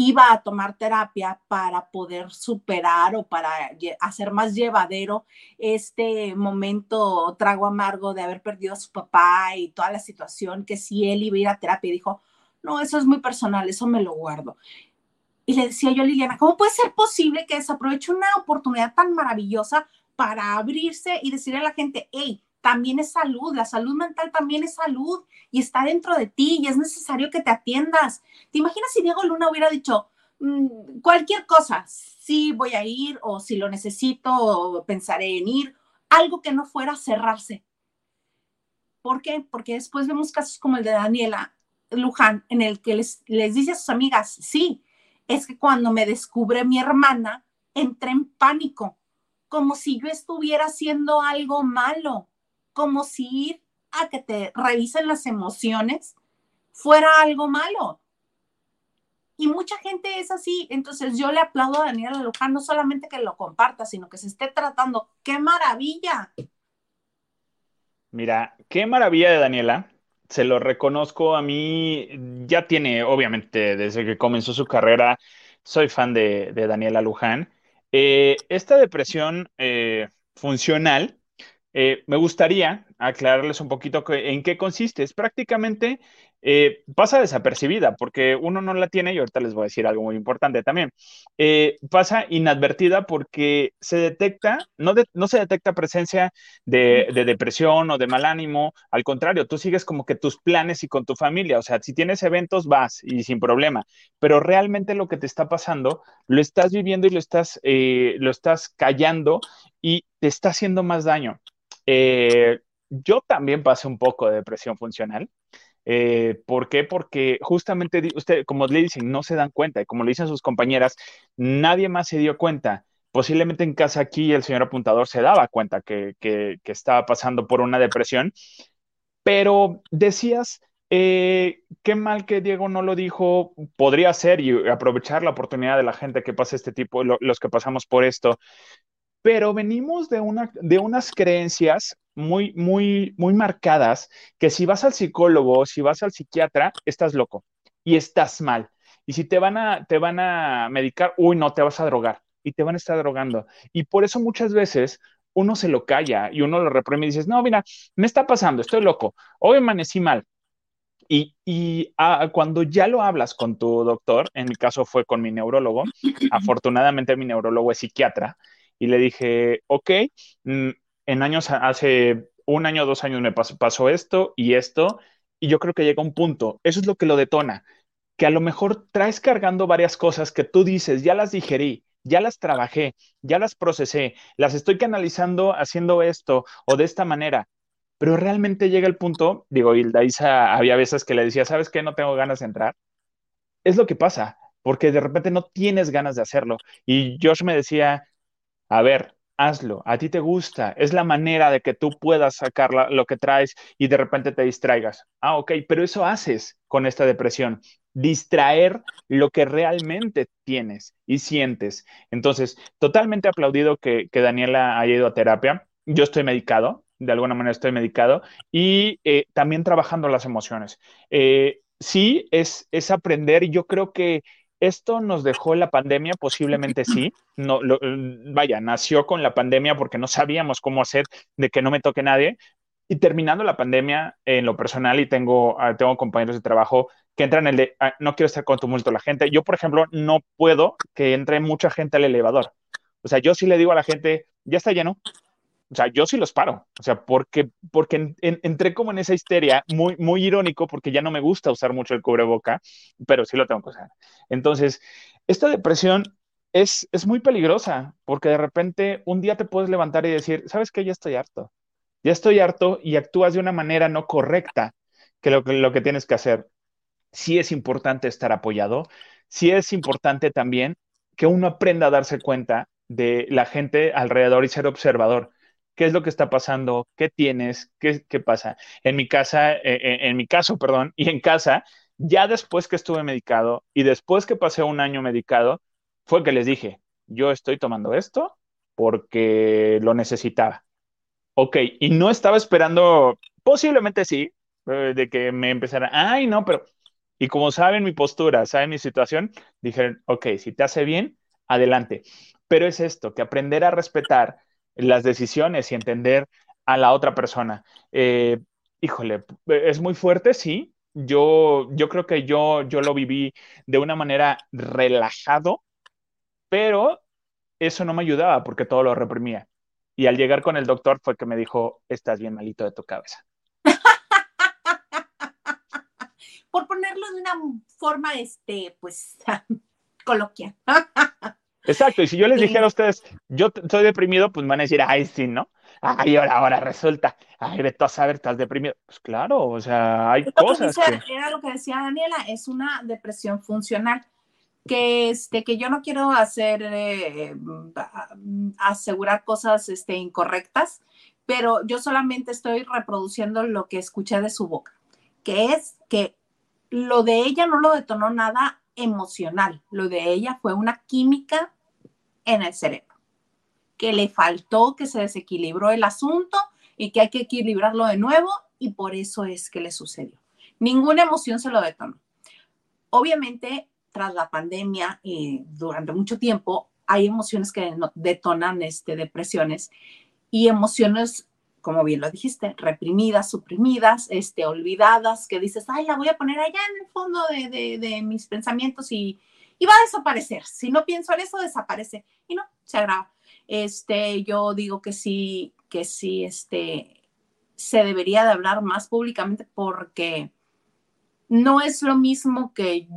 iba 0.01 0.31
a 0.31 0.41
tomar 0.41 0.77
terapia 0.77 1.41
para 1.49 1.91
poder 1.91 2.31
superar 2.31 3.17
o 3.17 3.23
para 3.23 3.49
hacer 3.99 4.31
más 4.31 4.55
llevadero 4.55 5.25
este 5.57 6.33
momento 6.35 7.35
trago 7.37 7.65
amargo 7.65 8.13
de 8.13 8.21
haber 8.21 8.41
perdido 8.41 8.71
a 8.71 8.77
su 8.77 8.93
papá 8.93 9.57
y 9.57 9.71
toda 9.71 9.91
la 9.91 9.99
situación, 9.99 10.63
que 10.63 10.77
si 10.77 11.11
él 11.11 11.23
iba 11.23 11.35
a 11.35 11.39
ir 11.39 11.47
a 11.49 11.59
terapia, 11.59 11.91
dijo, 11.91 12.21
no, 12.63 12.79
eso 12.79 12.97
es 12.97 13.05
muy 13.05 13.19
personal, 13.19 13.67
eso 13.67 13.87
me 13.87 14.01
lo 14.01 14.13
guardo. 14.13 14.55
Y 15.45 15.55
le 15.55 15.67
decía 15.67 15.91
yo 15.91 16.03
a 16.03 16.05
Liliana, 16.05 16.37
¿cómo 16.37 16.55
puede 16.55 16.71
ser 16.71 16.93
posible 16.93 17.45
que 17.45 17.57
desaproveche 17.57 18.13
una 18.13 18.27
oportunidad 18.37 18.93
tan 18.93 19.13
maravillosa 19.13 19.89
para 20.15 20.55
abrirse 20.55 21.19
y 21.21 21.29
decirle 21.29 21.59
a 21.59 21.63
la 21.63 21.73
gente, 21.73 22.07
hey, 22.13 22.41
también 22.61 22.99
es 22.99 23.11
salud, 23.11 23.55
la 23.55 23.65
salud 23.65 23.95
mental 23.95 24.31
también 24.31 24.63
es 24.63 24.75
salud 24.75 25.23
y 25.51 25.59
está 25.59 25.83
dentro 25.83 26.15
de 26.15 26.27
ti 26.27 26.59
y 26.61 26.67
es 26.67 26.77
necesario 26.77 27.29
que 27.29 27.41
te 27.41 27.51
atiendas. 27.51 28.21
¿Te 28.51 28.59
imaginas 28.59 28.91
si 28.93 29.01
Diego 29.01 29.23
Luna 29.23 29.49
hubiera 29.49 29.69
dicho 29.69 30.09
mm, 30.39 30.99
cualquier 31.01 31.45
cosa, 31.45 31.85
sí 31.87 32.51
voy 32.51 32.73
a 32.73 32.85
ir 32.85 33.19
o 33.21 33.39
si 33.39 33.57
lo 33.57 33.69
necesito 33.69 34.33
o 34.33 34.85
pensaré 34.85 35.37
en 35.37 35.47
ir, 35.47 35.75
algo 36.09 36.41
que 36.41 36.51
no 36.51 36.65
fuera 36.65 36.95
cerrarse? 36.95 37.63
¿Por 39.01 39.21
qué? 39.21 39.45
Porque 39.49 39.73
después 39.73 40.07
vemos 40.07 40.31
casos 40.31 40.59
como 40.59 40.77
el 40.77 40.83
de 40.83 40.91
Daniela 40.91 41.55
Luján 41.91 42.45
en 42.49 42.61
el 42.61 42.81
que 42.81 42.95
les, 42.95 43.23
les 43.27 43.55
dice 43.55 43.71
a 43.71 43.75
sus 43.75 43.89
amigas, 43.89 44.33
sí, 44.33 44.83
es 45.27 45.47
que 45.47 45.57
cuando 45.57 45.91
me 45.91 46.05
descubre 46.05 46.65
mi 46.65 46.79
hermana, 46.79 47.45
entré 47.73 48.11
en 48.11 48.25
pánico, 48.25 48.97
como 49.47 49.75
si 49.75 49.99
yo 49.99 50.07
estuviera 50.07 50.65
haciendo 50.65 51.21
algo 51.21 51.63
malo, 51.63 52.28
como 52.79 53.03
si 53.03 53.27
ir 53.29 53.61
a 53.91 54.07
que 54.07 54.19
te 54.19 54.53
revisen 54.55 55.05
las 55.05 55.25
emociones 55.25 56.15
fuera 56.71 57.09
algo 57.21 57.49
malo. 57.49 57.99
Y 59.35 59.47
mucha 59.47 59.77
gente 59.79 60.17
es 60.17 60.31
así. 60.31 60.65
Entonces 60.69 61.17
yo 61.17 61.29
le 61.33 61.41
aplaudo 61.41 61.81
a 61.81 61.87
Daniela 61.87 62.23
Luján, 62.23 62.53
no 62.53 62.61
solamente 62.61 63.09
que 63.09 63.19
lo 63.19 63.35
comparta, 63.35 63.85
sino 63.85 64.07
que 64.07 64.17
se 64.17 64.27
esté 64.27 64.47
tratando. 64.47 65.09
¡Qué 65.23 65.39
maravilla! 65.39 66.33
Mira, 68.11 68.55
qué 68.69 68.85
maravilla 68.85 69.29
de 69.29 69.39
Daniela 69.39 69.91
se 70.29 70.45
lo 70.45 70.59
reconozco 70.59 71.35
a 71.35 71.41
mí, 71.41 72.07
ya 72.47 72.65
tiene, 72.65 73.03
obviamente, 73.03 73.75
desde 73.75 74.05
que 74.05 74.17
comenzó 74.17 74.53
su 74.53 74.65
carrera, 74.65 75.19
soy 75.63 75.89
fan 75.89 76.13
de, 76.13 76.53
Daniela 76.53 77.01
Luján. 77.01 77.51
Eh, 77.91 78.37
esta 78.47 78.77
depresión 78.77 79.49
eh, 79.57 80.07
funcional, 80.33 81.18
eh, 81.73 82.03
me 82.07 82.17
gustaría 82.17 82.85
aclararles 82.97 83.61
un 83.61 83.67
poquito 83.67 84.03
en 84.09 84.43
qué 84.43 84.57
consiste. 84.57 85.03
Es 85.03 85.13
prácticamente 85.13 85.99
eh, 86.41 86.83
pasa 86.95 87.19
desapercibida 87.19 87.95
porque 87.97 88.35
uno 88.35 88.61
no 88.61 88.73
la 88.73 88.87
tiene 88.87 89.13
y 89.13 89.17
ahorita 89.17 89.41
les 89.41 89.53
voy 89.53 89.63
a 89.63 89.65
decir 89.65 89.85
algo 89.87 90.03
muy 90.03 90.15
importante 90.15 90.63
también. 90.63 90.91
Eh, 91.37 91.77
pasa 91.89 92.25
inadvertida 92.29 93.05
porque 93.05 93.71
se 93.81 93.97
detecta, 93.97 94.59
no, 94.77 94.93
se 95.27 95.39
detecta 95.39 95.73
presencia 95.73 96.31
de, 96.65 97.07
depresión 97.25 97.91
o 97.91 97.97
de 97.97 98.07
mal 98.07 98.25
ánimo, 98.25 98.73
al 98.91 99.03
contrario, 99.03 99.47
tú 99.47 99.57
sigues 99.57 99.85
como 99.85 100.05
que 100.05 100.15
tus 100.15 100.39
planes 100.39 100.83
y 100.83 100.87
con 100.87 101.05
tu 101.05 101.15
familia, 101.15 101.59
o 101.59 101.61
sea, 101.61 101.79
si 101.81 101.93
tienes 101.93 102.23
eventos 102.23 102.67
vas 102.67 102.99
y 103.03 103.23
sin 103.23 103.39
problema, 103.39 103.83
pero 104.19 104.39
realmente 104.39 104.95
lo 104.95 105.07
que 105.07 105.17
te 105.17 105.25
está 105.25 105.49
pasando 105.49 106.01
lo 106.27 106.41
estás 106.41 106.71
viviendo 106.71 107.07
y 107.07 107.11
lo 107.11 107.19
estás, 107.19 107.59
eh, 107.63 108.15
lo 108.19 108.31
estás 108.31 108.69
callando 108.69 109.41
y 109.81 110.05
te 110.19 110.27
está 110.27 110.49
haciendo 110.49 110.83
más 110.83 111.03
daño. 111.05 111.39
Yo 112.89 113.21
también 113.27 113.63
pasé 113.63 113.87
un 113.87 113.97
poco 113.97 114.29
de 114.29 114.37
depresión 114.37 114.77
funcional. 114.77 115.29
Eh, 115.85 116.41
¿Por 116.45 116.69
qué? 116.69 116.83
Porque 116.83 117.39
justamente 117.41 118.09
usted, 118.15 118.45
como 118.45 118.67
le 118.67 118.81
dicen, 118.81 119.11
no 119.11 119.23
se 119.23 119.35
dan 119.35 119.49
cuenta, 119.49 119.81
y 119.81 119.85
como 119.85 120.03
le 120.03 120.09
dicen 120.09 120.27
sus 120.27 120.41
compañeras, 120.41 120.95
nadie 121.37 121.89
más 121.89 122.07
se 122.07 122.19
dio 122.19 122.37
cuenta. 122.37 122.85
Posiblemente 123.11 123.63
en 123.63 123.73
casa 123.73 124.01
aquí 124.01 124.33
el 124.33 124.43
señor 124.43 124.63
apuntador 124.63 125.07
se 125.07 125.21
daba 125.21 125.47
cuenta 125.47 125.81
que, 125.81 126.15
estaba 126.63 127.05
pasando 127.05 127.47
por 127.47 127.61
una 127.61 127.79
depresión, 127.79 128.33
pero 129.23 129.81
decías, 129.91 130.61
eh, 130.91 131.61
qué 131.83 131.95
mal 131.95 132.25
que 132.25 132.41
Diego 132.41 132.69
no 132.69 132.81
lo 132.83 132.95
dijo, 132.95 133.53
podría 133.75 134.13
ser 134.13 134.41
y 134.41 134.69
aprovechar 134.69 135.23
la 135.23 135.31
oportunidad 135.31 135.77
de 135.77 135.83
la 135.83 135.93
gente 135.93 136.23
que 136.23 136.33
pasa 136.33 136.55
este 136.55 136.71
tipo, 136.71 137.03
los 137.03 137.39
que 137.39 137.49
pasamos 137.49 137.85
por 137.87 138.03
esto, 138.03 138.39
pero 139.21 139.53
venimos 139.53 140.09
de, 140.09 140.21
una, 140.21 140.51
de 140.53 140.79
unas 140.79 141.11
creencias 141.11 141.97
muy, 142.15 142.53
muy, 142.53 143.13
muy 143.17 143.33
marcadas 143.33 144.09
que 144.37 144.49
si 144.49 144.65
vas 144.65 144.83
al 144.83 144.93
psicólogo, 144.93 145.65
si 145.65 145.81
vas 145.81 146.03
al 146.03 146.11
psiquiatra, 146.11 146.73
estás 146.85 147.13
loco 147.13 147.45
y 147.83 147.95
estás 147.95 148.41
mal. 148.41 148.69
Y 149.05 149.13
si 149.13 149.23
te 149.23 149.39
van 149.39 149.57
a, 149.57 149.85
te 149.85 149.97
van 149.97 150.19
a 150.19 150.69
medicar, 150.69 151.13
uy, 151.17 151.35
no, 151.35 151.53
te 151.53 151.61
vas 151.61 151.79
a 151.79 151.85
drogar 151.85 152.21
y 152.43 152.53
te 152.53 152.63
van 152.63 152.75
a 152.75 152.77
estar 152.77 152.97
drogando. 152.97 153.45
Y 153.73 153.83
por 153.85 154.03
eso 154.03 154.19
muchas 154.19 154.53
veces 154.53 154.99
uno 155.33 155.55
se 155.55 155.67
lo 155.69 155.85
calla 155.85 156.29
y 156.31 156.41
uno 156.41 156.59
lo 156.59 156.69
reprime 156.69 157.05
y 157.05 157.09
dices, 157.09 157.27
no, 157.27 157.41
mira, 157.43 157.63
me 157.95 158.05
está 158.05 158.27
pasando, 158.27 158.61
estoy 158.61 158.81
loco, 158.81 159.15
hoy 159.39 159.57
amanecí 159.57 159.99
mal. 159.99 160.23
Y, 161.07 161.35
y 161.43 161.93
ah, 161.97 162.29
cuando 162.31 162.63
ya 162.63 162.87
lo 162.87 163.01
hablas 163.01 163.33
con 163.33 163.57
tu 163.57 163.83
doctor, 163.83 164.29
en 164.33 164.45
mi 164.47 164.55
caso 164.55 164.85
fue 164.85 165.05
con 165.05 165.21
mi 165.21 165.31
neurólogo, 165.31 165.83
afortunadamente 166.31 167.15
mi 167.15 167.25
neurólogo 167.25 167.71
es 167.71 167.79
psiquiatra, 167.79 168.37
y 168.79 168.87
le 168.87 168.97
dije, 168.97 169.61
ok, 169.67 169.91
mm, 170.43 170.69
en 171.05 171.23
años, 171.23 171.49
hace 171.51 172.29
un 172.45 172.65
año, 172.65 172.85
dos 172.85 173.03
años 173.03 173.21
me 173.21 173.31
pasó, 173.33 173.89
esto 173.89 174.33
y 174.35 174.55
esto, 174.55 174.99
y 175.39 175.47
yo 175.49 175.59
creo 175.59 175.73
que 175.73 175.83
llega 175.85 176.01
un 176.03 176.13
punto, 176.13 176.59
eso 176.63 176.79
es 176.79 176.85
lo 176.87 176.95
que 176.95 177.05
lo 177.05 177.15
detona, 177.17 177.63
que 178.17 178.25
a 178.25 178.29
lo 178.31 178.41
mejor 178.41 178.87
traes 178.91 179.19
cargando 179.21 179.67
varias 179.67 179.97
cosas 179.97 180.31
que 180.31 180.43
tú 180.43 180.63
dices, 180.63 181.03
ya 181.03 181.15
las 181.15 181.31
digerí, 181.31 181.85
ya 182.03 182.21
las 182.21 182.39
trabajé, 182.39 182.95
ya 183.21 183.39
las 183.39 183.55
procesé, 183.55 184.15
las 184.37 184.53
estoy 184.53 184.77
canalizando 184.77 185.53
haciendo 185.53 186.01
esto 186.03 186.45
o 186.65 186.75
de 186.77 186.83
esta 186.85 187.05
manera, 187.05 187.47
pero 187.97 188.17
realmente 188.17 188.69
llega 188.69 188.87
el 188.87 188.97
punto, 188.97 189.45
digo, 189.49 189.75
Hilda 189.75 190.03
Isa 190.03 190.53
había 190.55 190.75
veces 190.77 191.05
que 191.05 191.13
le 191.15 191.25
decía, 191.25 191.45
¿sabes 191.45 191.69
qué? 191.69 191.83
No 191.83 191.95
tengo 191.95 192.15
ganas 192.15 192.39
de 192.39 192.45
entrar. 192.45 192.75
Es 193.63 193.77
lo 193.77 193.85
que 193.87 193.95
pasa, 193.95 194.37
porque 194.61 194.91
de 194.91 194.99
repente 195.01 195.31
no 195.31 195.43
tienes 195.43 195.89
ganas 195.91 196.15
de 196.15 196.21
hacerlo. 196.23 196.57
Y 196.85 197.17
Josh 197.21 197.43
me 197.43 197.55
decía, 197.55 198.08
a 198.69 198.81
ver, 198.81 199.15
hazlo, 199.37 199.81
a 199.85 199.97
ti 199.97 200.09
te 200.09 200.19
gusta, 200.19 200.73
es 200.77 200.93
la 200.93 201.03
manera 201.03 201.49
de 201.51 201.61
que 201.61 201.73
tú 201.73 201.91
puedas 201.99 202.35
sacar 202.35 202.71
lo 202.91 203.05
que 203.05 203.17
traes 203.17 203.55
y 203.77 203.87
de 203.87 203.97
repente 203.97 204.31
te 204.31 204.43
distraigas. 204.43 205.05
Ah, 205.21 205.37
ok, 205.37 205.53
pero 205.67 205.83
eso 205.83 206.05
haces 206.05 206.57
con 206.67 206.85
esta 206.85 207.05
depresión, 207.05 207.61
distraer 207.93 208.83
lo 209.07 209.29
que 209.29 209.45
realmente 209.45 210.27
tienes 210.43 210.93
y 211.05 211.19
sientes. 211.19 211.85
Entonces, 212.11 212.57
totalmente 212.79 213.29
aplaudido 213.29 213.77
que, 213.77 214.09
Daniela 214.13 214.79
haya 214.79 214.95
ido 214.95 215.07
a 215.07 215.13
terapia. 215.13 215.67
Yo 215.85 216.03
estoy 216.03 216.23
medicado, 216.23 216.83
de 216.99 217.11
alguna 217.13 217.33
manera 217.33 217.51
estoy 217.51 217.71
medicado, 217.71 218.21
y 218.51 218.99
eh, 219.05 219.25
también 219.33 219.63
trabajando 219.63 220.09
las 220.09 220.25
emociones. 220.25 220.79
Eh, 221.09 221.61
sí, 221.79 222.27
es, 222.31 222.67
es 222.71 222.91
aprender, 222.91 223.49
yo 223.49 223.65
creo 223.67 223.93
que 223.93 224.23
esto 224.59 224.99
nos 225.01 225.23
dejó 225.23 225.55
la 225.55 225.69
pandemia, 225.69 226.13
posiblemente 226.19 226.85
sí. 226.85 227.13
No, 227.35 227.59
vaya, 228.33 228.59
nació 228.61 229.05
con 229.05 229.23
la 229.23 229.33
pandemia 229.33 229.75
porque 229.75 229.97
no 229.97 230.07
sabíamos 230.07 230.61
cómo 230.61 230.81
hacer 230.81 231.05
de 231.37 231.49
que 231.49 231.61
no 231.61 231.71
me 231.71 231.79
toque 231.79 232.03
nadie. 232.03 232.37
Y 232.87 232.97
terminando 232.97 233.43
la 233.43 233.55
pandemia, 233.55 234.17
en 234.25 234.45
lo 234.45 234.57
personal, 234.57 234.99
y 234.99 235.07
tengo, 235.07 235.59
ah, 235.61 235.77
tengo 235.77 235.95
compañeros 235.95 236.35
de 236.35 236.41
trabajo 236.41 236.89
que 237.15 237.23
entran 237.23 237.45
en 237.45 237.53
el 237.53 237.57
de, 237.57 237.75
ah, 237.79 237.93
no 237.99 238.15
quiero 238.15 238.27
estar 238.27 238.43
con 238.43 238.57
tumulto 238.57 238.91
la 238.91 238.99
gente. 238.99 239.29
Yo, 239.29 239.43
por 239.43 239.55
ejemplo, 239.55 239.85
no 239.91 240.21
puedo 240.37 240.75
que 240.95 241.13
entre 241.13 241.39
mucha 241.39 241.69
gente 241.69 241.97
al 241.97 242.05
elevador. 242.05 242.53
O 243.01 243.07
sea, 243.07 243.19
yo 243.19 243.35
sí 243.35 243.45
le 243.45 243.57
digo 243.57 243.71
a 243.71 243.75
la 243.75 243.83
gente, 243.83 244.25
ya 244.43 244.57
está 244.57 244.71
lleno, 244.71 244.97
o 245.71 245.75
sea, 245.75 245.87
yo 245.87 246.05
sí 246.07 246.17
los 246.17 246.33
paro, 246.33 246.67
o 246.79 246.83
sea, 246.83 247.05
porque, 247.05 247.49
porque 247.71 248.15
entré 248.21 248.73
como 248.73 248.91
en 248.91 248.97
esa 248.99 249.13
histeria, 249.13 249.63
muy, 249.67 249.95
muy 249.97 250.25
irónico, 250.25 250.67
porque 250.67 250.91
ya 250.91 251.01
no 251.01 251.11
me 251.11 251.19
gusta 251.19 251.51
usar 251.51 251.73
mucho 251.73 251.93
el 251.93 252.01
cubreboca, 252.01 252.59
pero 253.07 253.25
sí 253.25 253.37
lo 253.37 253.45
tengo 253.47 253.61
que 253.61 253.69
usar. 253.69 253.89
Entonces, 254.29 254.81
esta 255.27 255.47
depresión 255.49 256.03
es, 256.53 256.87
es 256.91 257.05
muy 257.07 257.19
peligrosa, 257.19 257.95
porque 258.05 258.29
de 258.29 258.37
repente 258.37 259.03
un 259.05 259.21
día 259.21 259.37
te 259.37 259.45
puedes 259.45 259.69
levantar 259.69 260.05
y 260.05 260.11
decir, 260.11 260.43
¿sabes 260.47 260.71
qué? 260.71 260.83
Ya 260.83 260.91
estoy 260.91 261.15
harto. 261.15 261.51
Ya 262.03 262.11
estoy 262.13 262.39
harto 262.39 262.79
y 262.83 262.95
actúas 262.95 263.33
de 263.33 263.39
una 263.39 263.51
manera 263.51 263.89
no 263.89 264.07
correcta 264.07 264.73
que 265.21 265.29
lo, 265.31 265.41
lo 265.41 265.71
que 265.73 265.81
tienes 265.81 266.05
que 266.05 266.15
hacer. 266.15 266.47
Sí 267.11 267.39
es 267.39 267.51
importante 267.51 268.07
estar 268.07 268.31
apoyado, 268.31 268.87
sí 269.27 269.51
es 269.51 269.73
importante 269.73 270.31
también 270.31 270.75
que 271.15 271.25
uno 271.27 271.47
aprenda 271.47 271.87
a 271.87 271.89
darse 271.91 272.19
cuenta 272.19 272.69
de 272.87 273.25
la 273.29 273.45
gente 273.45 273.93
alrededor 273.93 274.45
y 274.45 274.47
ser 274.49 274.67
observador 274.67 275.31
qué 275.79 275.85
es 275.85 275.93
lo 275.93 276.03
que 276.03 276.09
está 276.11 276.29
pasando, 276.29 276.89
qué 276.97 277.09
tienes, 277.09 277.71
qué, 277.79 278.05
qué 278.09 278.19
pasa. 278.19 278.57
En 278.83 278.97
mi 278.97 279.07
casa, 279.07 279.53
eh, 279.55 279.61
eh, 279.63 279.99
en 280.09 280.17
mi 280.17 280.27
caso, 280.27 280.57
perdón, 280.57 280.93
y 280.97 281.09
en 281.09 281.21
casa, 281.21 281.63
ya 281.97 282.27
después 282.27 282.67
que 282.67 282.75
estuve 282.75 283.03
medicado 283.03 283.63
y 283.73 283.83
después 283.83 284.25
que 284.25 284.35
pasé 284.35 284.63
un 284.63 284.81
año 284.81 285.01
medicado, 285.01 285.61
fue 286.05 286.23
que 286.23 286.33
les 286.33 286.45
dije, 286.45 286.81
yo 287.07 287.31
estoy 287.31 287.57
tomando 287.57 287.93
esto 287.93 288.37
porque 288.75 289.79
lo 289.81 289.93
necesitaba. 289.93 290.65
Ok, 291.35 291.57
y 291.79 291.89
no 291.91 292.09
estaba 292.09 292.35
esperando, 292.37 293.17
posiblemente 293.43 294.03
sí, 294.05 294.31
eh, 294.67 294.93
de 294.95 295.09
que 295.09 295.31
me 295.31 295.51
empezara, 295.51 295.89
ay, 295.93 296.27
no, 296.27 296.43
pero, 296.45 296.65
y 297.17 297.27
como 297.29 297.51
saben 297.51 297.83
mi 297.83 297.93
postura, 297.93 298.45
saben 298.45 298.69
mi 298.71 298.77
situación, 298.77 299.31
dijeron, 299.61 300.01
ok, 300.05 300.27
si 300.37 300.51
te 300.51 300.63
hace 300.63 300.83
bien, 300.85 301.17
adelante. 301.47 302.03
Pero 302.47 302.67
es 302.67 302.79
esto, 302.81 303.13
que 303.13 303.21
aprender 303.21 303.63
a 303.63 303.71
respetar 303.71 304.39
las 304.79 305.03
decisiones 305.03 305.71
y 305.71 305.75
entender 305.75 306.27
a 306.65 306.77
la 306.77 306.91
otra 306.93 307.15
persona. 307.15 307.63
Eh, 307.91 308.39
híjole, 308.81 309.23
es 309.47 309.79
muy 309.81 309.93
fuerte, 309.93 310.33
sí. 310.33 310.73
Yo, 310.93 311.69
yo 311.73 311.87
creo 311.89 312.05
que 312.05 312.23
yo, 312.25 312.63
yo 312.63 312.81
lo 312.81 312.93
viví 312.93 313.33
de 313.67 313.77
una 313.77 313.95
manera 313.95 314.37
relajado, 314.51 315.63
pero 316.49 317.01
eso 317.59 317.85
no 317.85 317.93
me 317.93 318.03
ayudaba 318.03 318.43
porque 318.43 318.65
todo 318.65 318.83
lo 318.83 318.95
reprimía. 318.95 319.47
Y 319.95 320.07
al 320.07 320.17
llegar 320.17 320.41
con 320.41 320.57
el 320.57 320.65
doctor 320.65 320.99
fue 321.03 321.15
que 321.17 321.25
me 321.25 321.35
dijo, 321.37 321.81
estás 321.89 322.19
bien 322.19 322.33
malito 322.35 322.63
de 322.65 322.71
tu 322.71 322.83
cabeza. 322.83 323.25
Por 326.51 326.67
ponerlo 326.67 327.05
de 327.13 327.21
una 327.21 327.33
forma, 327.77 328.13
este, 328.13 328.75
pues, 328.79 329.17
coloquial. 330.05 330.55
Exacto, 331.69 332.01
y 332.01 332.07
si 332.07 332.17
yo 332.17 332.27
les 332.27 332.41
dijera 332.41 332.63
a 332.63 332.67
ustedes, 332.67 333.03
yo 333.27 333.51
estoy 333.53 333.83
deprimido, 333.83 334.31
pues 334.31 334.43
me 334.43 334.49
van 334.49 334.61
a 334.61 334.63
decir, 334.63 334.81
ay, 334.81 335.05
sí, 335.05 335.27
¿no? 335.27 335.49
Ay, 335.81 336.17
ahora, 336.17 336.37
ahora 336.37 336.59
resulta, 336.59 337.15
ay, 337.37 337.61
de 337.61 337.75
a 337.77 337.87
saber, 337.87 338.15
estás 338.15 338.37
deprimido. 338.37 338.73
Pues 338.87 338.99
claro, 338.99 339.47
o 339.47 339.61
sea, 339.61 340.11
hay 340.11 340.25
cosas 340.31 340.75
que, 340.75 341.13
Era 341.13 341.29
lo 341.29 341.39
que 341.41 341.51
decía 341.51 341.75
Daniela, 341.75 342.17
es 342.27 342.47
una 342.47 342.81
depresión 342.83 343.43
funcional, 343.43 344.03
que, 344.67 345.11
este, 345.11 345.43
que 345.43 345.57
yo 345.57 345.69
no 345.69 345.83
quiero 345.83 346.09
hacer, 346.09 346.63
eh, 346.63 347.35
asegurar 348.57 349.23
cosas 349.23 349.69
este, 349.69 349.93
incorrectas, 349.93 350.81
pero 351.27 351.65
yo 351.67 351.79
solamente 351.79 352.31
estoy 352.31 352.63
reproduciendo 352.63 353.43
lo 353.43 353.67
que 353.67 353.77
escuché 353.77 354.21
de 354.21 354.31
su 354.31 354.47
boca, 354.47 354.73
que 355.23 355.53
es 355.53 355.77
que 355.87 356.15
lo 356.71 357.03
de 357.03 357.19
ella 357.19 357.45
no 357.45 357.59
lo 357.59 357.75
detonó 357.75 358.09
nada 358.09 358.59
emocional, 358.75 359.61
lo 359.69 359.87
de 359.87 360.11
ella 360.11 360.39
fue 360.41 360.53
una 360.55 360.81
química 360.87 361.53
en 362.33 362.43
el 362.43 362.53
cerebro, 362.53 362.95
que 363.77 363.93
le 363.93 364.09
faltó, 364.09 364.75
que 364.75 364.85
se 364.85 364.99
desequilibró 364.99 365.71
el 365.71 365.83
asunto 365.83 366.37
y 366.77 366.91
que 366.91 367.01
hay 367.01 367.09
que 367.09 367.21
equilibrarlo 367.21 367.85
de 367.85 367.97
nuevo 367.97 368.29
y 368.57 368.71
por 368.71 368.95
eso 368.95 369.25
es 369.25 369.49
que 369.49 369.61
le 369.61 369.71
sucedió. 369.71 370.17
Ninguna 370.59 371.03
emoción 371.03 371.39
se 371.39 371.49
lo 371.49 371.61
detonó. 371.61 371.97
Obviamente, 372.89 373.69
tras 373.91 374.13
la 374.13 374.29
pandemia 374.29 374.99
y 375.03 375.43
durante 375.47 375.93
mucho 375.93 376.19
tiempo, 376.19 376.69
hay 376.85 377.05
emociones 377.05 377.51
que 377.51 377.75
detonan 377.95 378.61
este, 378.61 378.95
depresiones 378.95 379.69
y 380.31 380.47
emociones, 380.47 381.27
como 381.61 381.83
bien 381.83 382.01
lo 382.01 382.09
dijiste, 382.09 382.55
reprimidas, 382.57 383.29
suprimidas, 383.29 384.07
este, 384.09 384.45
olvidadas, 384.45 385.27
que 385.27 385.39
dices, 385.39 385.65
ay, 385.67 385.85
la 385.85 385.97
voy 385.97 386.07
a 386.07 386.17
poner 386.17 386.39
allá 386.39 386.59
en 386.69 386.85
el 386.85 386.91
fondo 386.91 387.19
de, 387.29 387.77
de 387.77 388.01
mis 388.01 388.27
pensamientos 388.27 388.91
y, 388.91 389.19
y 389.59 389.65
va 389.65 389.73
a 389.73 389.85
desaparecer. 389.85 390.43
Si 390.45 390.71
no 390.71 390.85
pienso 390.85 391.13
en 391.13 391.19
eso, 391.19 391.37
desaparece. 391.37 392.05
Y 392.29 392.35
no, 392.35 392.43
se 392.63 392.77
agrava. 392.77 393.11
Este, 393.47 394.23
yo 394.23 394.53
digo 394.53 394.81
que 394.81 394.93
sí, 394.93 395.53
que 395.67 395.83
sí, 395.83 396.23
este, 396.23 397.01
se 397.57 397.83
debería 397.83 398.23
de 398.23 398.31
hablar 398.31 398.61
más 398.61 398.87
públicamente 398.87 399.45
porque 399.53 400.31
no 401.27 401.59
es 401.59 401.81
lo 401.83 401.95
mismo 401.95 402.53
que 402.53 402.87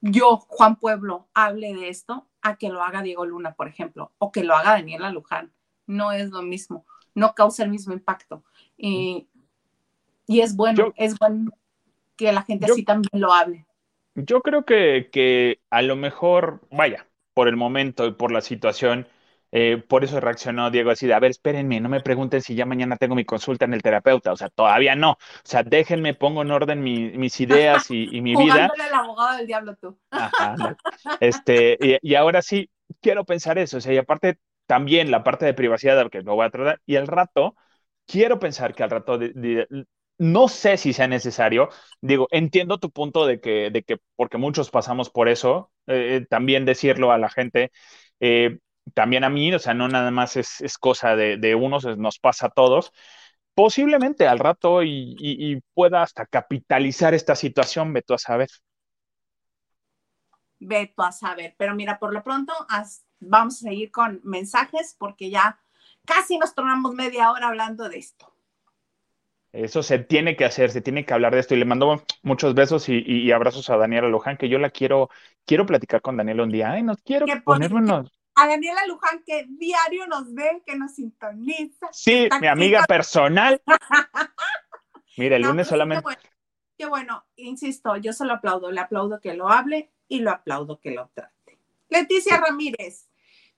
yo, 0.00 0.38
Juan 0.38 0.76
Pueblo, 0.76 1.28
hable 1.34 1.74
de 1.74 1.88
esto 1.88 2.26
a 2.42 2.56
que 2.56 2.68
lo 2.68 2.82
haga 2.82 3.02
Diego 3.02 3.26
Luna, 3.26 3.54
por 3.54 3.68
ejemplo, 3.68 4.12
o 4.18 4.32
que 4.32 4.44
lo 4.44 4.54
haga 4.54 4.72
Daniela 4.72 5.10
Luján. 5.10 5.52
No 5.86 6.12
es 6.12 6.30
lo 6.30 6.42
mismo, 6.42 6.86
no 7.14 7.34
causa 7.34 7.62
el 7.64 7.70
mismo 7.70 7.92
impacto. 7.92 8.44
Y, 8.76 9.28
es 10.26 10.56
bueno, 10.56 10.92
es 10.96 11.18
bueno 11.18 11.52
que 12.16 12.32
la 12.32 12.42
gente 12.42 12.66
así 12.66 12.84
también 12.84 13.20
lo 13.20 13.32
hable. 13.32 13.66
Yo 14.14 14.40
creo 14.40 14.64
que, 14.64 15.60
a 15.70 15.82
lo 15.82 15.96
mejor, 15.96 16.66
vaya, 16.70 17.06
por 17.36 17.48
el 17.48 17.56
momento 17.56 18.06
y 18.06 18.12
por 18.12 18.32
la 18.32 18.40
situación, 18.40 19.06
eh, 19.52 19.76
por 19.76 20.04
eso 20.04 20.20
reaccionó 20.20 20.70
Diego 20.70 20.90
así 20.90 21.06
de, 21.06 21.12
a 21.12 21.20
ver, 21.20 21.32
espérenme, 21.32 21.80
no 21.80 21.90
me 21.90 22.00
pregunten 22.00 22.40
si 22.40 22.54
ya 22.54 22.64
mañana 22.64 22.96
tengo 22.96 23.14
mi 23.14 23.26
consulta 23.26 23.66
en 23.66 23.74
el 23.74 23.82
terapeuta, 23.82 24.32
o 24.32 24.36
sea, 24.38 24.48
todavía 24.48 24.94
no, 24.96 25.10
o 25.10 25.18
sea, 25.44 25.62
déjenme, 25.62 26.14
pongo 26.14 26.40
en 26.40 26.50
orden 26.50 26.82
mis 26.82 27.40
ideas 27.42 27.90
y, 27.90 28.22
mi 28.22 28.34
vida. 28.34 28.70
el 28.74 28.94
abogado 28.94 29.36
del 29.36 29.46
diablo 29.46 29.76
tú. 29.76 29.98
Este, 31.20 32.00
y, 32.00 32.14
ahora 32.14 32.40
sí, 32.40 32.70
quiero 33.02 33.26
pensar 33.26 33.58
eso, 33.58 33.76
o 33.76 33.80
sea, 33.82 33.92
y 33.92 33.98
aparte 33.98 34.38
también 34.64 35.10
la 35.10 35.22
parte 35.22 35.44
de 35.44 35.52
privacidad, 35.52 36.08
que 36.08 36.22
lo 36.22 36.36
voy 36.36 36.46
a 36.46 36.50
tratar, 36.50 36.80
y 36.86 36.96
al 36.96 37.06
rato, 37.06 37.54
quiero 38.06 38.38
pensar 38.38 38.74
que 38.74 38.82
al 38.82 38.88
rato 38.88 39.18
no 40.18 40.48
sé 40.48 40.76
si 40.76 40.92
sea 40.92 41.08
necesario. 41.08 41.68
Digo, 42.00 42.28
entiendo 42.30 42.78
tu 42.78 42.90
punto 42.90 43.26
de 43.26 43.40
que, 43.40 43.70
de 43.70 43.82
que 43.82 43.98
porque 44.16 44.38
muchos 44.38 44.70
pasamos 44.70 45.10
por 45.10 45.28
eso, 45.28 45.70
eh, 45.86 46.26
también 46.28 46.64
decirlo 46.64 47.12
a 47.12 47.18
la 47.18 47.28
gente, 47.28 47.72
eh, 48.20 48.58
también 48.94 49.24
a 49.24 49.30
mí, 49.30 49.52
o 49.52 49.58
sea, 49.58 49.74
no 49.74 49.88
nada 49.88 50.10
más 50.10 50.36
es, 50.36 50.78
cosa 50.78 51.16
de, 51.16 51.54
unos, 51.54 51.84
nos 51.98 52.18
pasa 52.18 52.46
a 52.46 52.50
todos. 52.50 52.92
Posiblemente 53.54 54.28
al 54.28 54.38
rato 54.38 54.82
y, 54.82 55.62
pueda 55.74 56.02
hasta 56.02 56.26
capitalizar 56.26 57.14
esta 57.14 57.34
situación, 57.34 57.92
Beto 57.92 58.14
a 58.14 58.18
saber. 58.18 58.48
Beto 60.58 61.02
a 61.02 61.12
saber, 61.12 61.54
pero 61.58 61.74
mira, 61.74 61.98
por 61.98 62.12
lo 62.12 62.22
pronto 62.22 62.54
vamos 63.20 63.56
a 63.56 63.68
seguir 63.68 63.90
con 63.90 64.20
mensajes 64.24 64.94
porque 64.98 65.30
ya 65.30 65.58
casi 66.04 66.38
nos 66.38 66.54
tornamos 66.54 66.94
media 66.94 67.30
hora 67.30 67.48
hablando 67.48 67.88
de 67.88 67.98
esto. 67.98 68.35
Eso 69.56 69.82
se 69.82 69.98
tiene 69.98 70.36
que 70.36 70.44
hacer, 70.44 70.70
se 70.70 70.82
tiene 70.82 71.06
que 71.06 71.14
hablar 71.14 71.32
de 71.32 71.40
esto. 71.40 71.54
Y 71.54 71.58
le 71.58 71.64
mando 71.64 72.04
muchos 72.22 72.54
besos 72.54 72.88
y, 72.88 73.32
abrazos 73.32 73.70
a 73.70 73.78
Daniela 73.78 74.08
Luján, 74.08 74.36
que 74.36 74.50
yo 74.50 74.58
la 74.58 74.68
quiero, 74.68 75.08
quiero 75.46 75.64
platicar 75.64 76.02
con 76.02 76.18
Daniela 76.18 76.42
un 76.42 76.50
día. 76.50 76.72
Ay, 76.72 76.82
no 76.82 76.94
quiero 76.96 77.26
ponerme 77.42 77.80
A 78.34 78.46
Daniela 78.46 78.86
Luján, 78.86 79.22
que 79.24 79.46
diario 79.48 80.06
nos 80.08 80.34
ve, 80.34 80.62
que 80.66 80.76
nos 80.76 80.94
sintoniza. 80.94 81.88
Sí, 81.90 82.28
mi 82.38 82.48
amiga 82.48 82.84
personal. 82.86 83.62
Mira, 85.16 85.36
el 85.36 85.42
lunes 85.42 85.66
pues, 85.66 85.68
solamente. 85.68 86.04
Qué 86.76 86.84
bueno, 86.84 87.24
insisto, 87.36 87.96
yo 87.96 88.12
se 88.12 88.26
lo 88.26 88.34
aplaudo, 88.34 88.70
le 88.70 88.80
aplaudo 88.80 89.20
que 89.22 89.32
lo 89.32 89.48
hable 89.48 89.90
y 90.08 90.20
lo 90.20 90.32
aplaudo 90.32 90.78
que 90.78 90.90
lo 90.90 91.08
trate. 91.14 91.58
Leticia 91.88 92.36
Ramírez 92.36 93.08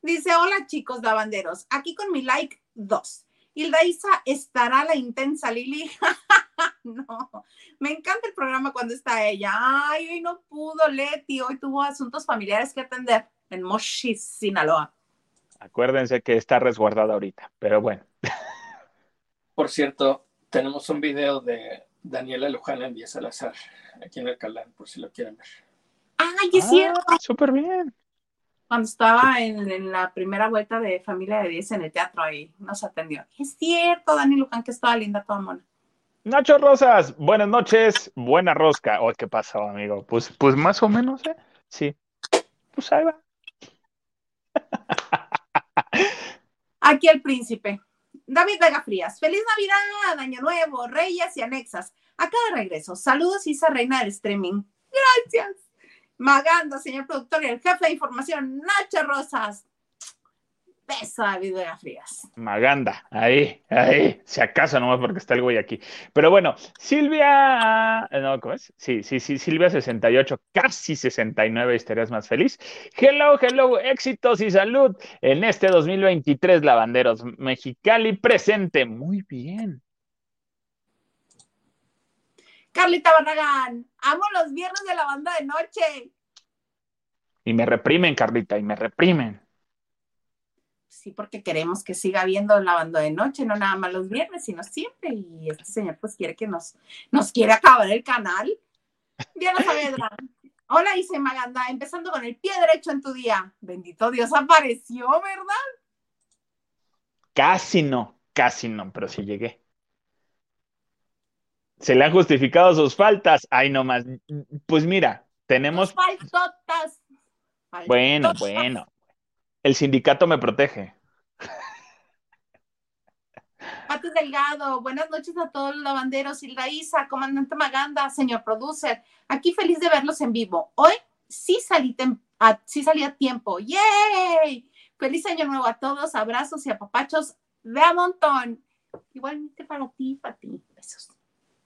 dice: 0.01 0.37
Hola 0.37 0.69
chicos 0.69 1.03
lavanderos, 1.03 1.67
aquí 1.71 1.97
con 1.97 2.13
mi 2.13 2.23
like 2.23 2.63
2. 2.75 3.28
Hilda 3.59 3.83
Isa, 3.83 4.09
¿estará 4.25 4.85
la 4.85 4.95
intensa 4.95 5.51
Lili? 5.51 5.91
no, 6.85 7.45
me 7.81 7.91
encanta 7.91 8.29
el 8.29 8.33
programa 8.33 8.73
cuando 8.73 8.95
está 8.95 9.27
ella. 9.27 9.51
Ay, 9.53 10.09
hoy 10.11 10.21
no 10.21 10.43
pudo 10.43 10.87
Leti, 10.87 11.41
hoy 11.41 11.59
tuvo 11.59 11.83
asuntos 11.83 12.25
familiares 12.25 12.73
que 12.73 12.83
atender 12.83 13.27
en 13.51 13.65
Moshi, 13.65 14.15
Sinaloa. 14.15 14.95
Acuérdense 15.59 16.23
que 16.23 16.37
está 16.37 16.61
resguardada 16.61 17.15
ahorita, 17.15 17.51
pero 17.59 17.81
bueno. 17.81 18.05
Por 19.57 19.69
cierto, 19.69 20.29
tenemos 20.51 20.89
un 20.91 21.01
video 21.01 21.41
de 21.41 21.83
Daniela 22.01 22.49
Luján 22.49 22.81
en 22.83 22.95
Díaz 22.95 23.11
Salazar, 23.11 23.55
aquí 24.01 24.21
en 24.21 24.29
el 24.29 24.39
canal, 24.39 24.71
por 24.77 24.89
si 24.89 25.01
lo 25.01 25.11
quieren 25.11 25.37
ver. 25.37 25.49
¡Ay, 26.19 26.51
es 26.53 26.69
cierto! 26.69 27.01
Ah, 27.09 27.17
Súper 27.19 27.51
bien. 27.51 27.93
Cuando 28.69 28.85
estaba 28.87 29.41
en, 29.41 29.71
en 29.71 29.91
la 29.91 30.13
primera 30.13 30.49
vuelta 30.49 30.79
de 30.79 31.01
Familia 31.01 31.41
de 31.41 31.49
10 31.49 31.73
en 31.73 31.83
el 31.85 31.93
teatro 31.93 32.23
ahí, 32.23 32.53
nos 32.59 32.85
atendió. 32.85 33.25
Es 33.39 33.57
cierto, 33.57 34.15
Dani 34.15 34.37
Luján, 34.37 34.63
que 34.63 34.71
estaba 34.71 34.95
linda, 34.97 35.25
toda 35.25 35.41
mona. 35.41 35.65
Nacho 36.25 36.59
Rosas, 36.59 37.17
buenas 37.17 37.49
noches, 37.49 38.13
buena 38.15 38.53
rosca. 38.53 39.01
Oh, 39.01 39.11
¿qué 39.17 39.27
pasó, 39.27 39.63
amigo? 39.63 40.05
Pues, 40.05 40.31
pues 40.37 40.55
más 40.55 40.83
o 40.83 40.89
menos, 40.91 41.25
¿eh? 41.27 41.35
Sí. 41.69 41.97
Pues 42.75 42.93
ahí 42.93 43.05
va. 43.05 43.19
Aquí 46.81 47.09
el 47.09 47.23
príncipe. 47.23 47.81
David 48.27 48.59
Vega 48.61 48.83
Frías. 48.83 49.19
Feliz 49.19 49.41
Navidad, 49.49 50.19
Año 50.19 50.43
Nuevo, 50.43 50.87
Reyes 50.89 51.35
y 51.37 51.41
Anexas. 51.41 51.95
Acá 52.19 52.37
de 52.51 52.57
regreso. 52.57 52.95
Saludos, 52.95 53.47
Isa 53.47 53.69
Reina 53.69 54.01
del 54.01 54.09
Streaming. 54.09 54.63
Gracias. 54.91 55.68
Maganda, 56.19 56.79
señor 56.79 57.07
productor 57.07 57.45
y 57.45 57.47
el 57.47 57.61
jefe 57.61 57.87
de 57.87 57.93
información, 57.93 58.59
Nacho 58.59 59.07
Rosas. 59.07 59.65
Beso 60.89 61.23
a 61.23 61.39
Vega 61.39 61.77
Frías. 61.77 62.27
Maganda, 62.37 63.07
ahí, 63.11 63.63
ahí, 63.69 64.23
si 64.25 64.41
acaso 64.41 64.81
nomás 64.81 64.99
porque 64.99 65.19
está 65.19 65.35
el 65.35 65.43
güey 65.43 65.59
aquí. 65.59 65.79
Pero 66.15 66.31
bueno, 66.31 66.55
Silvia, 66.79 68.09
no, 68.11 68.41
¿cómo 68.41 68.55
es? 68.55 68.73
Sí, 68.79 69.03
sí, 69.03 69.21
sí, 69.21 69.37
Silvia 69.37 69.69
68, 69.69 70.41
casi 70.53 70.97
69, 70.97 71.77
estarías 71.77 72.11
más 72.11 72.27
feliz. 72.27 72.59
Hello, 72.97 73.39
hello, 73.39 73.79
éxitos 73.79 74.41
y 74.41 74.51
salud 74.51 74.97
en 75.21 75.45
este 75.45 75.69
2023 75.69 76.65
Lavanderos 76.65 77.23
Mexicali 77.37 78.17
presente. 78.17 78.87
Muy 78.87 79.23
bien. 79.29 79.83
Carlita 82.73 83.11
Barragán, 83.13 83.87
amo 83.99 84.23
los 84.35 84.53
viernes 84.53 84.83
de 84.87 84.95
la 84.95 85.05
banda 85.05 85.33
de 85.39 85.47
noche. 85.47 86.13
Y 87.45 87.53
me 87.55 87.67
reprimen, 87.67 88.15
Carlita, 88.15 88.59
y 88.59 88.63
me 88.63 88.77
reprimen. 88.77 89.41
Sí, 90.89 91.13
porque 91.13 91.43
queremos 91.43 91.85
que 91.85 91.95
siga 91.95 92.23
habiendo 92.23 92.59
la 92.61 92.75
banda 92.75 93.01
de 93.01 93.11
noche, 93.11 93.45
no 93.45 93.57
nada 93.57 93.77
más 93.77 93.93
los 93.93 94.09
viernes, 94.09 94.45
sino 94.45 94.63
siempre. 94.63 95.15
Y 95.15 95.49
este 95.49 95.65
señor 95.65 95.99
pues 95.99 96.17
quiere 96.17 96.35
que 96.35 96.47
nos, 96.47 96.75
nos 97.11 97.33
quiere 97.33 97.53
acabar 97.53 97.91
el 97.91 98.03
canal. 98.03 98.53
Diana 99.35 99.59
Saavedra. 99.65 100.11
Hola, 100.69 100.93
dice 100.95 101.19
Maganda, 101.19 101.63
empezando 101.71 102.11
con 102.11 102.25
el 102.25 102.37
pie 102.37 102.53
derecho 102.61 102.91
en 102.91 103.01
tu 103.01 103.13
día. 103.13 103.55
Bendito 103.61 104.11
Dios, 104.11 104.31
apareció, 104.35 105.09
¿verdad? 105.09 105.69
Casi 107.33 107.83
no, 107.83 108.21
casi 108.33 108.69
no, 108.69 108.93
pero 108.93 109.09
sí 109.09 109.23
llegué. 109.23 109.63
Se 111.81 111.95
le 111.95 112.05
han 112.05 112.13
justificado 112.13 112.75
sus 112.75 112.97
faltas. 112.97 113.47
Ay, 113.51 113.71
no 113.71 113.85
más. 113.85 114.05
Pues 114.67 114.85
mira, 114.85 115.27
tenemos. 115.47 115.93
Faltotas. 115.93 117.01
Bueno, 117.87 118.33
bueno. 118.39 118.87
El 119.63 119.75
sindicato 119.75 120.27
me 120.27 120.39
protege. 120.39 120.95
Pati 123.87 124.09
Delgado, 124.11 124.81
buenas 124.81 125.11
noches 125.11 125.37
a 125.37 125.51
todos 125.51 125.75
los 125.75 125.85
lavanderos. 125.85 126.43
Hilda 126.43 126.69
Isa, 126.69 127.09
comandante 127.09 127.55
Maganda, 127.57 128.09
señor 128.11 128.45
producer. 128.45 129.03
Aquí 129.29 129.53
feliz 129.53 129.81
de 129.81 129.89
verlos 129.89 130.21
en 130.21 130.33
vivo. 130.33 130.73
Hoy 130.75 130.93
sí 131.29 131.59
salí, 131.61 131.97
a, 132.39 132.61
sí 132.65 132.83
salí 132.83 133.03
a 133.03 133.17
tiempo. 133.17 133.59
¡Yay! 133.59 134.71
Feliz 134.97 135.27
año 135.27 135.47
nuevo 135.47 135.67
a 135.67 135.75
todos. 135.75 136.15
Abrazos 136.15 136.67
y 136.67 136.71
apapachos 136.71 137.35
de 137.63 137.81
a 137.81 137.93
montón. 137.93 138.63
Igualmente 139.13 139.65
para 139.65 139.89
ti, 139.89 140.19
Pati. 140.21 140.63
Besos. 140.75 141.18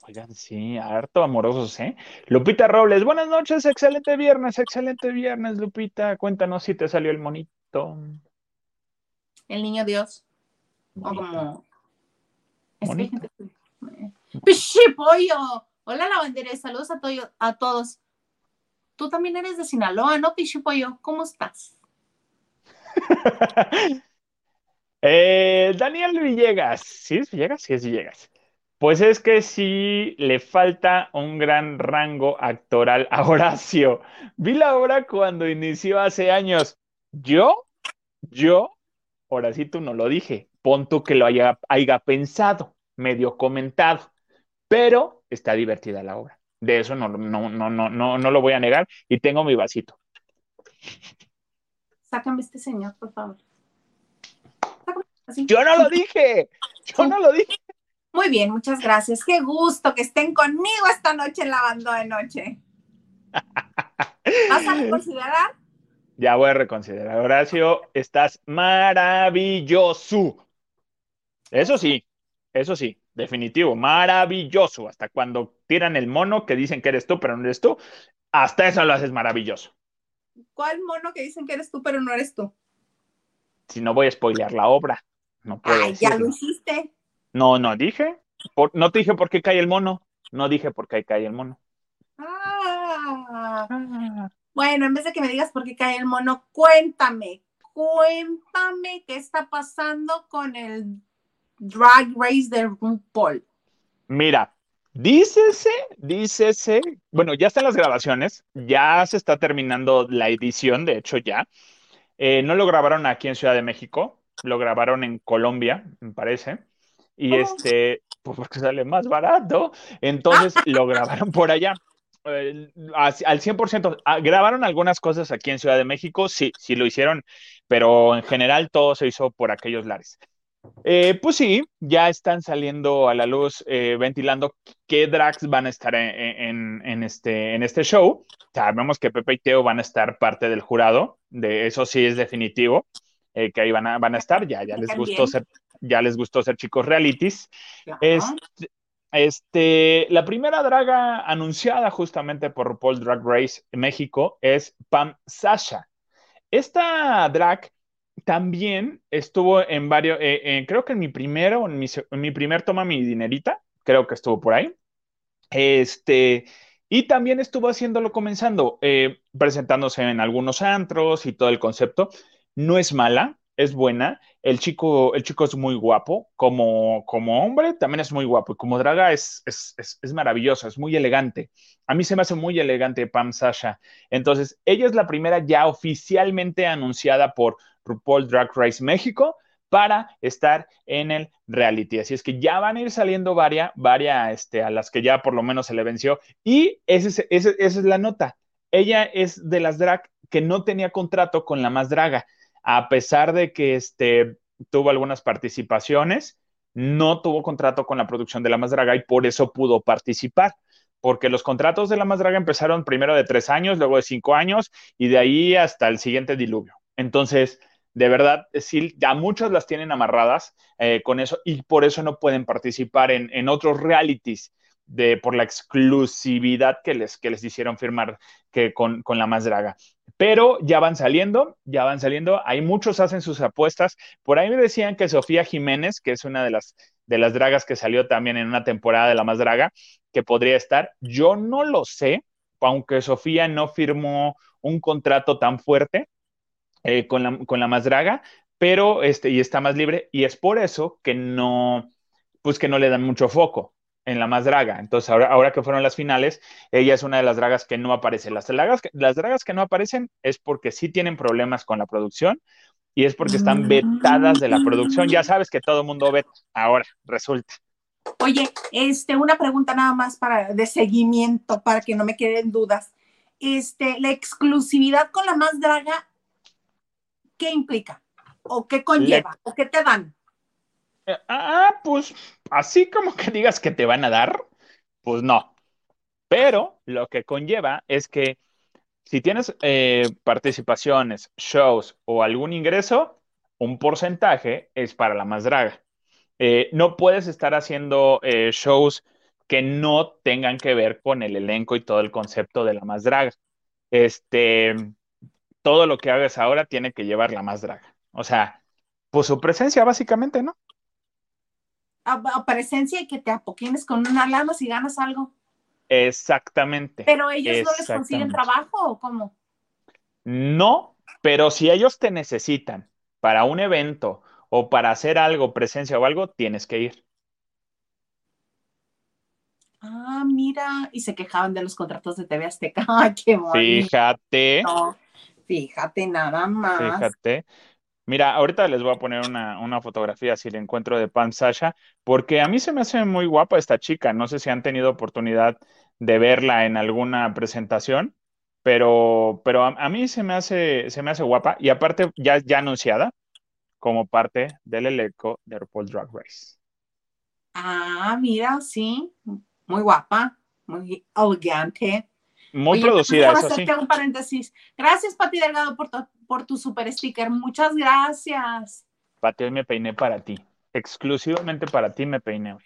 Oigan, 0.04 0.34
sí, 0.34 0.78
harto 0.78 1.22
amorosos, 1.22 1.78
¿eh? 1.78 1.96
Lupita 2.26 2.66
Robles, 2.66 3.04
buenas 3.04 3.28
noches, 3.28 3.64
excelente 3.64 4.16
viernes, 4.16 4.58
excelente 4.58 5.12
viernes, 5.12 5.58
Lupita. 5.58 6.16
Cuéntanos 6.16 6.64
si 6.64 6.74
te 6.74 6.88
salió 6.88 7.12
el 7.12 7.18
monito. 7.18 7.96
El 9.46 9.62
niño 9.62 9.84
Dios. 9.84 10.24
O 11.00 11.14
como. 11.14 11.64
Bonito. 12.80 13.28
Hola. 15.84 16.08
Saludos 16.60 16.90
a, 16.90 17.00
to- 17.00 17.32
a 17.38 17.56
todos. 17.56 18.00
Tú 18.96 19.08
también 19.08 19.36
eres 19.36 19.56
de 19.56 19.64
Sinaloa, 19.64 20.18
¿no, 20.18 20.34
Pichi 20.34 20.58
Pollo? 20.58 20.98
¿Cómo 21.00 21.22
estás? 21.22 21.78
Eh, 25.04 25.72
Daniel 25.76 26.20
Villegas, 26.20 26.80
¿sí 26.82 27.16
es 27.18 27.28
Villegas? 27.32 27.62
Sí 27.62 27.74
es 27.74 27.84
Villegas. 27.84 28.30
Pues 28.82 29.00
es 29.00 29.20
que 29.20 29.42
sí 29.42 30.16
le 30.18 30.40
falta 30.40 31.08
un 31.12 31.38
gran 31.38 31.78
rango 31.78 32.36
actoral 32.42 33.06
a 33.12 33.22
Horacio. 33.28 34.00
Vi 34.36 34.54
la 34.54 34.76
obra 34.76 35.06
cuando 35.06 35.48
inició 35.48 36.00
hace 36.00 36.32
años. 36.32 36.80
Yo, 37.12 37.68
yo, 38.22 38.70
Horacito 39.28 39.80
no 39.80 39.94
lo 39.94 40.08
dije. 40.08 40.48
Pon 40.62 40.88
tú 40.88 41.04
que 41.04 41.14
lo 41.14 41.26
haya, 41.26 41.60
haya 41.68 42.00
pensado, 42.00 42.74
medio 42.96 43.36
comentado, 43.36 44.10
pero 44.66 45.22
está 45.30 45.52
divertida 45.52 46.02
la 46.02 46.16
obra. 46.16 46.40
De 46.58 46.80
eso 46.80 46.96
no, 46.96 47.06
no, 47.06 47.50
no, 47.50 47.70
no, 47.70 47.88
no, 47.88 48.18
no 48.18 48.30
lo 48.32 48.40
voy 48.40 48.54
a 48.54 48.58
negar 48.58 48.88
y 49.08 49.20
tengo 49.20 49.44
mi 49.44 49.54
vasito. 49.54 49.96
Sácame 52.00 52.42
este 52.42 52.58
señor, 52.58 52.96
por 52.98 53.12
favor. 53.12 53.36
Sácame, 54.84 55.04
así. 55.28 55.46
Yo 55.46 55.62
no 55.62 55.84
lo 55.84 55.88
dije, 55.88 56.48
yo 56.84 57.06
no 57.06 57.20
lo 57.20 57.30
dije. 57.30 57.61
Muy 58.12 58.28
bien, 58.28 58.50
muchas 58.50 58.80
gracias. 58.80 59.24
Qué 59.24 59.40
gusto 59.40 59.94
que 59.94 60.02
estén 60.02 60.34
conmigo 60.34 60.86
esta 60.90 61.14
noche 61.14 61.42
en 61.42 61.50
la 61.50 61.62
banda 61.62 61.98
de 61.98 62.06
noche. 62.06 62.58
¿Vas 64.50 64.68
a 64.68 64.74
reconsiderar? 64.74 65.56
Ya 66.18 66.36
voy 66.36 66.50
a 66.50 66.54
reconsiderar. 66.54 67.18
Horacio, 67.18 67.80
estás 67.94 68.40
maravilloso. 68.46 70.46
Eso 71.50 71.78
sí, 71.78 72.04
eso 72.52 72.76
sí, 72.76 73.00
definitivo, 73.14 73.74
maravilloso. 73.74 74.88
Hasta 74.88 75.08
cuando 75.08 75.54
tiran 75.66 75.96
el 75.96 76.06
mono 76.06 76.44
que 76.44 76.54
dicen 76.54 76.82
que 76.82 76.90
eres 76.90 77.06
tú, 77.06 77.18
pero 77.18 77.36
no 77.36 77.44
eres 77.44 77.60
tú, 77.60 77.78
hasta 78.30 78.68
eso 78.68 78.84
lo 78.84 78.92
haces 78.92 79.10
maravilloso. 79.10 79.74
¿Cuál 80.54 80.80
mono 80.82 81.12
que 81.12 81.22
dicen 81.22 81.46
que 81.46 81.54
eres 81.54 81.70
tú, 81.70 81.82
pero 81.82 82.00
no 82.00 82.12
eres 82.12 82.34
tú? 82.34 82.54
Si 83.68 83.80
no 83.80 83.94
voy 83.94 84.06
a 84.06 84.10
spoilear 84.10 84.52
la 84.52 84.68
obra, 84.68 85.02
no 85.44 85.60
puedo 85.60 85.82
Ay, 85.82 85.94
ya 85.94 86.16
lo 86.16 86.28
hiciste. 86.28 86.92
No, 87.32 87.58
no 87.58 87.76
dije. 87.76 88.18
Por- 88.54 88.74
no 88.74 88.90
te 88.90 89.00
dije 89.00 89.14
por 89.14 89.28
qué 89.30 89.42
cae 89.42 89.58
el 89.58 89.66
mono. 89.68 90.02
No 90.32 90.48
dije 90.48 90.70
por 90.72 90.88
qué 90.88 91.04
cae 91.04 91.26
el 91.26 91.32
mono. 91.32 91.60
Ah. 92.18 93.66
Ah, 93.70 94.28
Bueno, 94.54 94.86
en 94.86 94.94
vez 94.94 95.04
de 95.04 95.12
que 95.12 95.20
me 95.20 95.28
digas 95.28 95.50
por 95.52 95.64
qué 95.64 95.76
cae 95.76 95.96
el 95.96 96.04
mono, 96.06 96.44
cuéntame, 96.52 97.42
cuéntame 97.72 99.04
qué 99.06 99.16
está 99.16 99.48
pasando 99.48 100.26
con 100.28 100.56
el 100.56 101.00
Drag 101.58 102.12
Race 102.16 102.48
de 102.50 102.64
RuPaul. 102.64 103.44
Mira, 104.08 104.54
dícese, 104.92 105.70
dícese, 105.98 106.80
bueno, 107.10 107.34
ya 107.34 107.46
están 107.46 107.64
las 107.64 107.76
grabaciones, 107.76 108.44
ya 108.54 109.06
se 109.06 109.16
está 109.16 109.38
terminando 109.38 110.06
la 110.10 110.28
edición, 110.28 110.84
de 110.84 110.98
hecho 110.98 111.16
ya. 111.18 111.48
Eh, 112.18 112.42
no 112.42 112.54
lo 112.54 112.66
grabaron 112.66 113.06
aquí 113.06 113.28
en 113.28 113.36
Ciudad 113.36 113.54
de 113.54 113.62
México, 113.62 114.22
lo 114.44 114.58
grabaron 114.58 115.04
en 115.04 115.18
Colombia, 115.20 115.84
me 116.00 116.12
parece. 116.12 116.58
Y 117.16 117.32
Oh. 117.34 117.40
este, 117.40 118.02
pues 118.22 118.36
porque 118.36 118.60
sale 118.60 118.84
más 118.84 119.06
barato, 119.06 119.72
entonces 120.00 120.54
lo 120.66 120.86
grabaron 120.86 121.30
por 121.32 121.50
allá. 121.50 121.74
Eh, 122.24 122.68
al 122.94 123.40
100%, 123.40 123.96
Ah, 124.04 124.20
grabaron 124.20 124.62
algunas 124.64 125.00
cosas 125.00 125.32
aquí 125.32 125.50
en 125.50 125.58
Ciudad 125.58 125.76
de 125.76 125.84
México, 125.84 126.28
sí, 126.28 126.52
sí 126.58 126.76
lo 126.76 126.86
hicieron, 126.86 127.22
pero 127.66 128.14
en 128.16 128.22
general 128.22 128.70
todo 128.70 128.94
se 128.94 129.08
hizo 129.08 129.30
por 129.32 129.50
aquellos 129.50 129.86
lares. 129.86 130.18
Eh, 130.84 131.18
pues 131.20 131.34
sí, 131.34 131.64
ya 131.80 132.08
están 132.08 132.40
saliendo 132.40 133.08
a 133.08 133.14
la 133.14 133.26
luz, 133.26 133.64
eh, 133.66 133.96
ventilando 133.98 134.54
qué 134.86 135.08
drags 135.08 135.48
van 135.48 135.66
a 135.66 135.70
estar 135.70 135.96
en, 135.96 136.10
en- 136.14 136.82
en 136.84 137.02
este, 137.02 137.56
en 137.56 137.64
este 137.64 137.82
show. 137.82 138.24
Sabemos 138.54 139.00
que 139.00 139.10
Pepe 139.10 139.32
y 139.34 139.38
Teo 139.38 139.64
van 139.64 139.78
a 139.78 139.82
estar 139.82 140.18
parte 140.18 140.48
del 140.48 140.60
jurado, 140.60 141.18
de 141.30 141.66
eso 141.66 141.84
sí 141.84 142.06
es 142.06 142.16
definitivo, 142.16 142.86
eh, 143.34 143.50
que 143.50 143.62
ahí 143.62 143.72
van 143.72 143.88
a, 143.88 143.98
van 143.98 144.14
a 144.14 144.18
estar, 144.18 144.46
ya, 144.46 144.62
ya 144.62 144.76
les 144.76 144.86
También. 144.86 144.98
gustó 144.98 145.26
ser, 145.26 145.44
ya 145.82 146.00
les 146.00 146.16
gustó 146.16 146.42
ser 146.42 146.56
chicos 146.56 146.86
realities. 146.86 147.50
Este, 148.00 148.70
este, 149.12 150.06
la 150.08 150.24
primera 150.24 150.62
draga 150.62 151.20
anunciada 151.20 151.90
justamente 151.90 152.48
por 152.48 152.66
RuPaul 152.66 153.00
Drag 153.00 153.20
Race 153.22 153.62
México 153.72 154.38
es 154.40 154.74
Pam 154.88 155.16
Sasha. 155.26 155.88
Esta 156.50 157.28
drag 157.28 157.70
también 158.24 159.02
estuvo 159.10 159.66
en 159.68 159.88
varios, 159.88 160.18
eh, 160.20 160.40
eh, 160.44 160.66
creo 160.66 160.84
que 160.84 160.92
en 160.94 160.98
mi 161.00 161.08
primero, 161.08 161.66
en 161.66 161.78
mi, 161.78 161.86
en 162.10 162.20
mi 162.20 162.30
primer 162.30 162.62
toma 162.62 162.84
mi 162.84 163.02
dinerita, 163.02 163.62
creo 163.84 164.06
que 164.06 164.14
estuvo 164.14 164.40
por 164.40 164.54
ahí. 164.54 164.74
Este, 165.50 166.46
y 166.88 167.04
también 167.04 167.40
estuvo 167.40 167.68
haciéndolo 167.68 168.12
comenzando, 168.12 168.78
eh, 168.82 169.20
presentándose 169.36 170.02
en 170.02 170.20
algunos 170.20 170.62
antros 170.62 171.26
y 171.26 171.32
todo 171.32 171.48
el 171.48 171.58
concepto. 171.58 172.10
No 172.54 172.78
es 172.78 172.92
mala, 172.92 173.38
es 173.62 173.74
buena. 173.74 174.20
El 174.42 174.58
chico, 174.58 175.14
el 175.14 175.22
chico 175.22 175.44
es 175.44 175.54
muy 175.54 175.74
guapo. 175.74 176.30
Como, 176.36 177.04
como 177.06 177.44
hombre, 177.44 177.74
también 177.74 178.00
es 178.00 178.12
muy 178.12 178.24
guapo. 178.24 178.52
Y 178.52 178.56
como 178.56 178.78
draga 178.78 179.12
es, 179.12 179.42
es, 179.46 179.74
es, 180.02 180.12
maravilloso, 180.12 180.68
es 180.68 180.78
muy 180.78 180.96
elegante. 180.96 181.50
A 181.86 181.94
mí 181.94 182.04
se 182.04 182.16
me 182.16 182.22
hace 182.22 182.34
muy 182.34 182.58
elegante 182.58 183.06
Pam 183.06 183.32
Sasha. 183.32 183.80
Entonces, 184.10 184.58
ella 184.64 184.86
es 184.86 184.94
la 184.94 185.06
primera 185.06 185.38
ya 185.44 185.66
oficialmente 185.66 186.66
anunciada 186.66 187.34
por 187.34 187.56
RuPaul 187.84 188.28
Drag 188.28 188.50
Race 188.54 188.82
México 188.82 189.36
para 189.68 190.16
estar 190.20 190.66
en 190.86 191.10
el 191.10 191.30
reality. 191.46 192.00
Así 192.00 192.14
es 192.14 192.22
que 192.22 192.40
ya 192.40 192.60
van 192.60 192.76
a 192.76 192.80
ir 192.82 192.90
saliendo 192.90 193.34
varias, 193.34 193.72
varias 193.74 194.32
este, 194.32 194.62
a 194.62 194.70
las 194.70 194.90
que 194.90 195.02
ya 195.02 195.22
por 195.22 195.34
lo 195.34 195.42
menos 195.42 195.66
se 195.66 195.74
le 195.74 195.82
venció. 195.82 196.20
Y 196.44 196.80
esa 196.86 197.08
es, 197.08 197.26
esa 197.30 197.50
es 197.58 197.84
la 197.84 197.98
nota. 197.98 198.36
Ella 198.70 199.04
es 199.04 199.48
de 199.48 199.60
las 199.60 199.78
drag 199.78 200.02
que 200.28 200.40
no 200.40 200.64
tenía 200.64 200.90
contrato 200.90 201.44
con 201.44 201.62
la 201.62 201.70
más 201.70 201.88
draga 201.88 202.26
a 202.62 202.88
pesar 202.88 203.32
de 203.32 203.52
que 203.52 203.74
este, 203.76 204.36
tuvo 204.70 204.90
algunas 204.90 205.22
participaciones, 205.22 206.38
no 206.74 207.20
tuvo 207.22 207.42
contrato 207.42 207.84
con 207.86 207.98
la 207.98 208.06
producción 208.06 208.42
de 208.42 208.50
La 208.50 208.58
Más 208.58 208.70
Draga 208.70 208.96
y 208.96 209.02
por 209.04 209.26
eso 209.26 209.52
pudo 209.52 209.80
participar, 209.82 210.54
porque 211.00 211.28
los 211.28 211.42
contratos 211.42 211.88
de 211.88 211.96
La 211.96 212.04
Más 212.04 212.18
Draga 212.18 212.36
empezaron 212.36 212.84
primero 212.84 213.14
de 213.14 213.24
tres 213.24 213.50
años, 213.50 213.78
luego 213.78 213.96
de 213.96 214.02
cinco 214.02 214.34
años 214.34 214.70
y 214.98 215.08
de 215.08 215.18
ahí 215.18 215.56
hasta 215.56 215.88
el 215.88 215.98
siguiente 215.98 216.36
diluvio. 216.36 216.74
Entonces, 216.96 217.58
de 217.94 218.08
verdad, 218.08 218.46
sí, 218.54 218.94
ya 218.98 219.14
muchas 219.14 219.50
las 219.50 219.66
tienen 219.66 219.92
amarradas 219.92 220.54
eh, 220.78 221.02
con 221.04 221.20
eso 221.20 221.38
y 221.44 221.62
por 221.62 221.84
eso 221.84 222.02
no 222.02 222.18
pueden 222.18 222.44
participar 222.44 223.10
en, 223.10 223.28
en 223.32 223.48
otros 223.48 223.80
realities. 223.80 224.52
De, 224.94 225.16
por 225.16 225.34
la 225.34 225.42
exclusividad 225.42 226.78
que 226.84 226.92
les, 226.94 227.16
que 227.16 227.30
les 227.30 227.42
hicieron 227.42 227.78
firmar 227.78 228.18
que 228.50 228.74
con, 228.74 229.02
con 229.02 229.18
la 229.18 229.26
más 229.26 229.44
draga 229.44 229.74
pero 230.16 230.58
ya 230.62 230.78
van 230.78 230.94
saliendo, 230.96 231.58
ya 231.64 231.84
van 231.84 231.98
saliendo. 232.00 232.40
Hay 232.46 232.60
muchos 232.60 233.00
hacen 233.00 233.22
sus 233.22 233.40
apuestas. 233.40 233.96
Por 234.22 234.38
ahí 234.38 234.50
me 234.50 234.56
decían 234.56 234.94
que 234.96 235.08
Sofía 235.08 235.44
Jiménez, 235.44 236.00
que 236.00 236.12
es 236.12 236.24
una 236.24 236.44
de 236.44 236.50
las 236.50 236.76
de 237.06 237.18
las 237.18 237.34
dragas 237.34 237.64
que 237.64 237.76
salió 237.76 238.06
también 238.06 238.36
en 238.36 238.46
una 238.46 238.62
temporada 238.64 239.08
de 239.08 239.14
La 239.16 239.24
Más 239.24 239.38
Draga, 239.38 239.72
que 240.12 240.22
podría 240.22 240.56
estar. 240.56 240.92
Yo 241.00 241.34
no 241.36 241.64
lo 241.64 241.84
sé, 241.84 242.24
aunque 242.60 243.02
Sofía 243.02 243.48
no 243.48 243.68
firmó 243.68 244.36
un 244.60 244.80
contrato 244.80 245.38
tan 245.38 245.58
fuerte 245.58 246.08
eh, 246.84 247.06
con, 247.08 247.22
la, 247.22 247.38
con 247.46 247.60
la 247.60 247.68
Más 247.68 247.84
Draga, 247.84 248.22
pero 248.58 249.02
este, 249.02 249.30
y 249.30 249.40
está 249.40 249.60
más 249.60 249.76
libre, 249.76 250.08
y 250.12 250.24
es 250.24 250.36
por 250.36 250.58
eso 250.58 251.00
que 251.02 251.14
no, 251.14 251.90
pues 252.42 252.58
que 252.58 252.68
no 252.68 252.78
le 252.78 252.88
dan 252.88 253.02
mucho 253.02 253.28
foco 253.28 253.74
en 254.04 254.18
la 254.18 254.26
más 254.26 254.44
draga. 254.44 254.78
Entonces, 254.80 255.10
ahora, 255.10 255.26
ahora 255.26 255.52
que 255.52 255.62
fueron 255.62 255.82
las 255.82 255.96
finales, 255.96 256.40
ella 256.70 256.94
es 256.94 257.02
una 257.02 257.18
de 257.18 257.22
las 257.22 257.36
dragas 257.36 257.64
que 257.64 257.78
no 257.78 257.92
aparece. 257.92 258.30
Las 258.30 258.46
dragas, 258.46 258.80
las 258.92 259.16
dragas 259.16 259.44
que 259.44 259.54
no 259.54 259.62
aparecen 259.62 260.10
es 260.22 260.38
porque 260.38 260.72
sí 260.72 260.88
tienen 260.88 261.16
problemas 261.16 261.64
con 261.64 261.78
la 261.78 261.86
producción 261.86 262.40
y 262.94 263.04
es 263.04 263.14
porque 263.14 263.36
están 263.36 263.68
vetadas 263.68 264.40
de 264.40 264.48
la 264.48 264.60
producción. 264.64 265.08
Ya 265.08 265.24
sabes 265.24 265.50
que 265.50 265.60
todo 265.60 265.80
el 265.80 265.86
mundo 265.86 266.12
ve 266.12 266.24
ahora, 266.52 266.84
resulta. 267.04 267.54
Oye, 268.18 268.52
este, 268.72 269.16
una 269.16 269.36
pregunta 269.36 269.74
nada 269.74 269.94
más 269.94 270.16
para 270.16 270.52
de 270.52 270.66
seguimiento, 270.66 271.62
para 271.62 271.80
que 271.80 271.94
no 271.94 272.04
me 272.04 272.16
queden 272.16 272.50
dudas. 272.50 272.92
Este, 273.38 273.98
la 274.00 274.10
exclusividad 274.10 275.10
con 275.10 275.26
la 275.26 275.36
más 275.36 275.58
draga, 275.58 276.08
¿qué 277.36 277.50
implica? 277.50 278.02
¿O 278.42 278.66
qué 278.68 278.84
conlleva? 278.84 279.38
¿O 279.42 279.54
qué 279.54 279.66
te 279.66 279.82
dan? 279.82 280.14
Eh, 281.06 281.16
ah, 281.28 281.80
pues 281.84 282.14
así 282.50 282.88
como 282.90 283.14
que 283.16 283.30
digas 283.30 283.60
que 283.60 283.70
te 283.70 283.86
van 283.86 284.04
a 284.04 284.10
dar, 284.10 284.44
pues 285.02 285.22
no. 285.22 285.54
Pero 286.28 286.80
lo 286.86 287.08
que 287.08 287.24
conlleva 287.24 287.84
es 287.88 288.08
que 288.08 288.38
si 289.04 289.20
tienes 289.22 289.56
eh, 289.62 290.08
participaciones, 290.24 291.32
shows 291.36 291.98
o 292.06 292.22
algún 292.22 292.52
ingreso, 292.52 293.22
un 293.58 293.78
porcentaje 293.78 294.70
es 294.74 294.94
para 294.94 295.14
la 295.14 295.24
más 295.24 295.44
draga. 295.44 295.82
Eh, 296.38 296.70
no 296.72 296.96
puedes 296.96 297.26
estar 297.28 297.54
haciendo 297.54 298.20
shows 298.52 299.04
que 299.48 299.62
no 299.62 300.12
tengan 300.24 300.58
que 300.58 300.74
ver 300.74 301.02
con 301.02 301.22
el 301.22 301.36
elenco 301.36 301.76
y 301.76 301.82
todo 301.84 302.00
el 302.00 302.10
concepto 302.12 302.64
de 302.64 302.74
la 302.74 302.82
más 302.82 303.04
draga. 303.04 303.32
Este, 303.90 304.74
todo 305.62 305.86
lo 305.86 305.98
que 305.98 306.10
hagas 306.10 306.38
ahora 306.38 306.66
tiene 306.66 306.92
que 306.92 307.04
llevar 307.04 307.32
la 307.32 307.42
más 307.42 307.62
draga. 307.62 307.96
O 308.12 308.24
sea, 308.24 308.62
pues 309.10 309.26
su 309.28 309.40
presencia 309.40 309.84
básicamente, 309.84 310.42
¿no? 310.42 310.56
A, 312.04 312.44
presencia 312.44 313.00
y 313.00 313.06
que 313.06 313.18
te 313.18 313.30
apoquines 313.30 313.84
con 313.84 314.06
una 314.06 314.26
lana 314.26 314.54
si 314.54 314.66
ganas 314.66 314.98
algo. 314.98 315.32
Exactamente. 315.88 317.04
Pero 317.04 317.30
ellos 317.30 317.58
no 317.64 317.70
les 317.78 317.86
consiguen 317.86 318.30
trabajo 318.30 318.90
o 318.90 318.98
cómo? 318.98 319.36
No, 320.24 320.96
pero 321.20 321.50
si 321.50 321.70
ellos 321.70 321.98
te 321.98 322.10
necesitan 322.10 322.90
para 323.20 323.44
un 323.44 323.60
evento 323.60 324.22
o 324.48 324.70
para 324.70 324.90
hacer 324.90 325.18
algo, 325.18 325.52
presencia 325.52 325.98
o 325.98 326.04
algo, 326.04 326.30
tienes 326.30 326.66
que 326.66 326.78
ir. 326.78 327.04
Ah, 329.80 330.24
mira, 330.24 330.88
y 330.92 331.00
se 331.00 331.14
quejaban 331.14 331.54
de 331.54 331.62
los 331.62 331.74
contratos 331.74 332.16
de 332.16 332.24
TV 332.24 332.44
Azteca. 332.44 332.84
Ay, 332.88 333.14
qué 333.14 333.36
bonito. 333.36 333.86
Fíjate. 333.88 334.62
fíjate 335.46 336.06
nada 336.06 336.46
más. 336.46 336.78
Fíjate. 336.78 337.44
Mira, 338.06 338.34
ahorita 338.34 338.66
les 338.68 338.82
voy 338.82 338.92
a 338.94 338.98
poner 338.98 339.22
una, 339.26 339.80
fotografía 339.80 340.36
si 340.36 340.50
le 340.50 340.58
encuentro 340.58 340.98
de 340.98 341.08
Pam 341.08 341.32
Sasha, 341.32 341.76
porque 342.04 342.40
a 342.40 342.48
mí 342.48 342.58
se 342.58 342.72
me 342.72 342.80
hace 342.80 343.04
muy 343.04 343.26
guapa 343.26 343.58
esta 343.58 343.78
chica. 343.78 344.12
No 344.12 344.26
sé 344.28 344.38
si 344.40 344.50
han 344.50 344.62
tenido 344.62 344.90
oportunidad 344.90 345.56
de 345.98 346.18
verla 346.18 346.66
en 346.66 346.76
alguna 346.76 347.32
presentación, 347.34 348.14
pero, 348.62 349.42
pero 349.44 349.64
a, 349.64 349.88
mí 349.88 350.08
se 350.08 350.22
me 350.24 350.34
hace, 350.34 350.90
se 350.90 351.02
me 351.02 351.12
hace 351.12 351.22
guapa 351.22 351.56
y 351.60 351.68
aparte 351.68 352.10
ya, 352.16 352.38
ya 352.38 352.58
anunciada 352.58 353.12
como 353.78 354.06
parte 354.06 354.48
del 354.64 354.86
elenco 354.86 355.40
de 355.44 355.58
RuPaul 355.60 355.86
Drag 355.86 356.08
Race. 356.12 356.56
Ah, 357.54 358.16
mira, 358.20 358.60
sí, 358.60 359.12
muy 359.66 359.82
guapa, 359.82 360.38
muy 360.66 361.04
elegante. 361.14 362.08
Muy 362.52 362.82
producida, 362.82 363.32
eso 363.32 363.48
sí. 363.50 363.64
un 363.78 363.86
paréntesis. 363.86 364.52
Gracias, 364.76 365.14
Pati 365.14 365.38
Delgado, 365.40 365.74
por 365.74 365.88
tu, 365.88 366.06
por 366.26 366.44
tu 366.44 366.58
super 366.58 366.92
sticker. 366.92 367.30
Muchas 367.30 367.74
gracias. 367.74 368.84
Pati, 369.20 369.44
hoy 369.44 369.50
me 369.50 369.64
peiné 369.64 369.94
para 369.94 370.20
ti. 370.20 370.38
Exclusivamente 370.72 371.66
para 371.66 371.92
ti 371.92 372.06
me 372.06 372.20
peiné 372.20 372.54
hoy. 372.54 372.64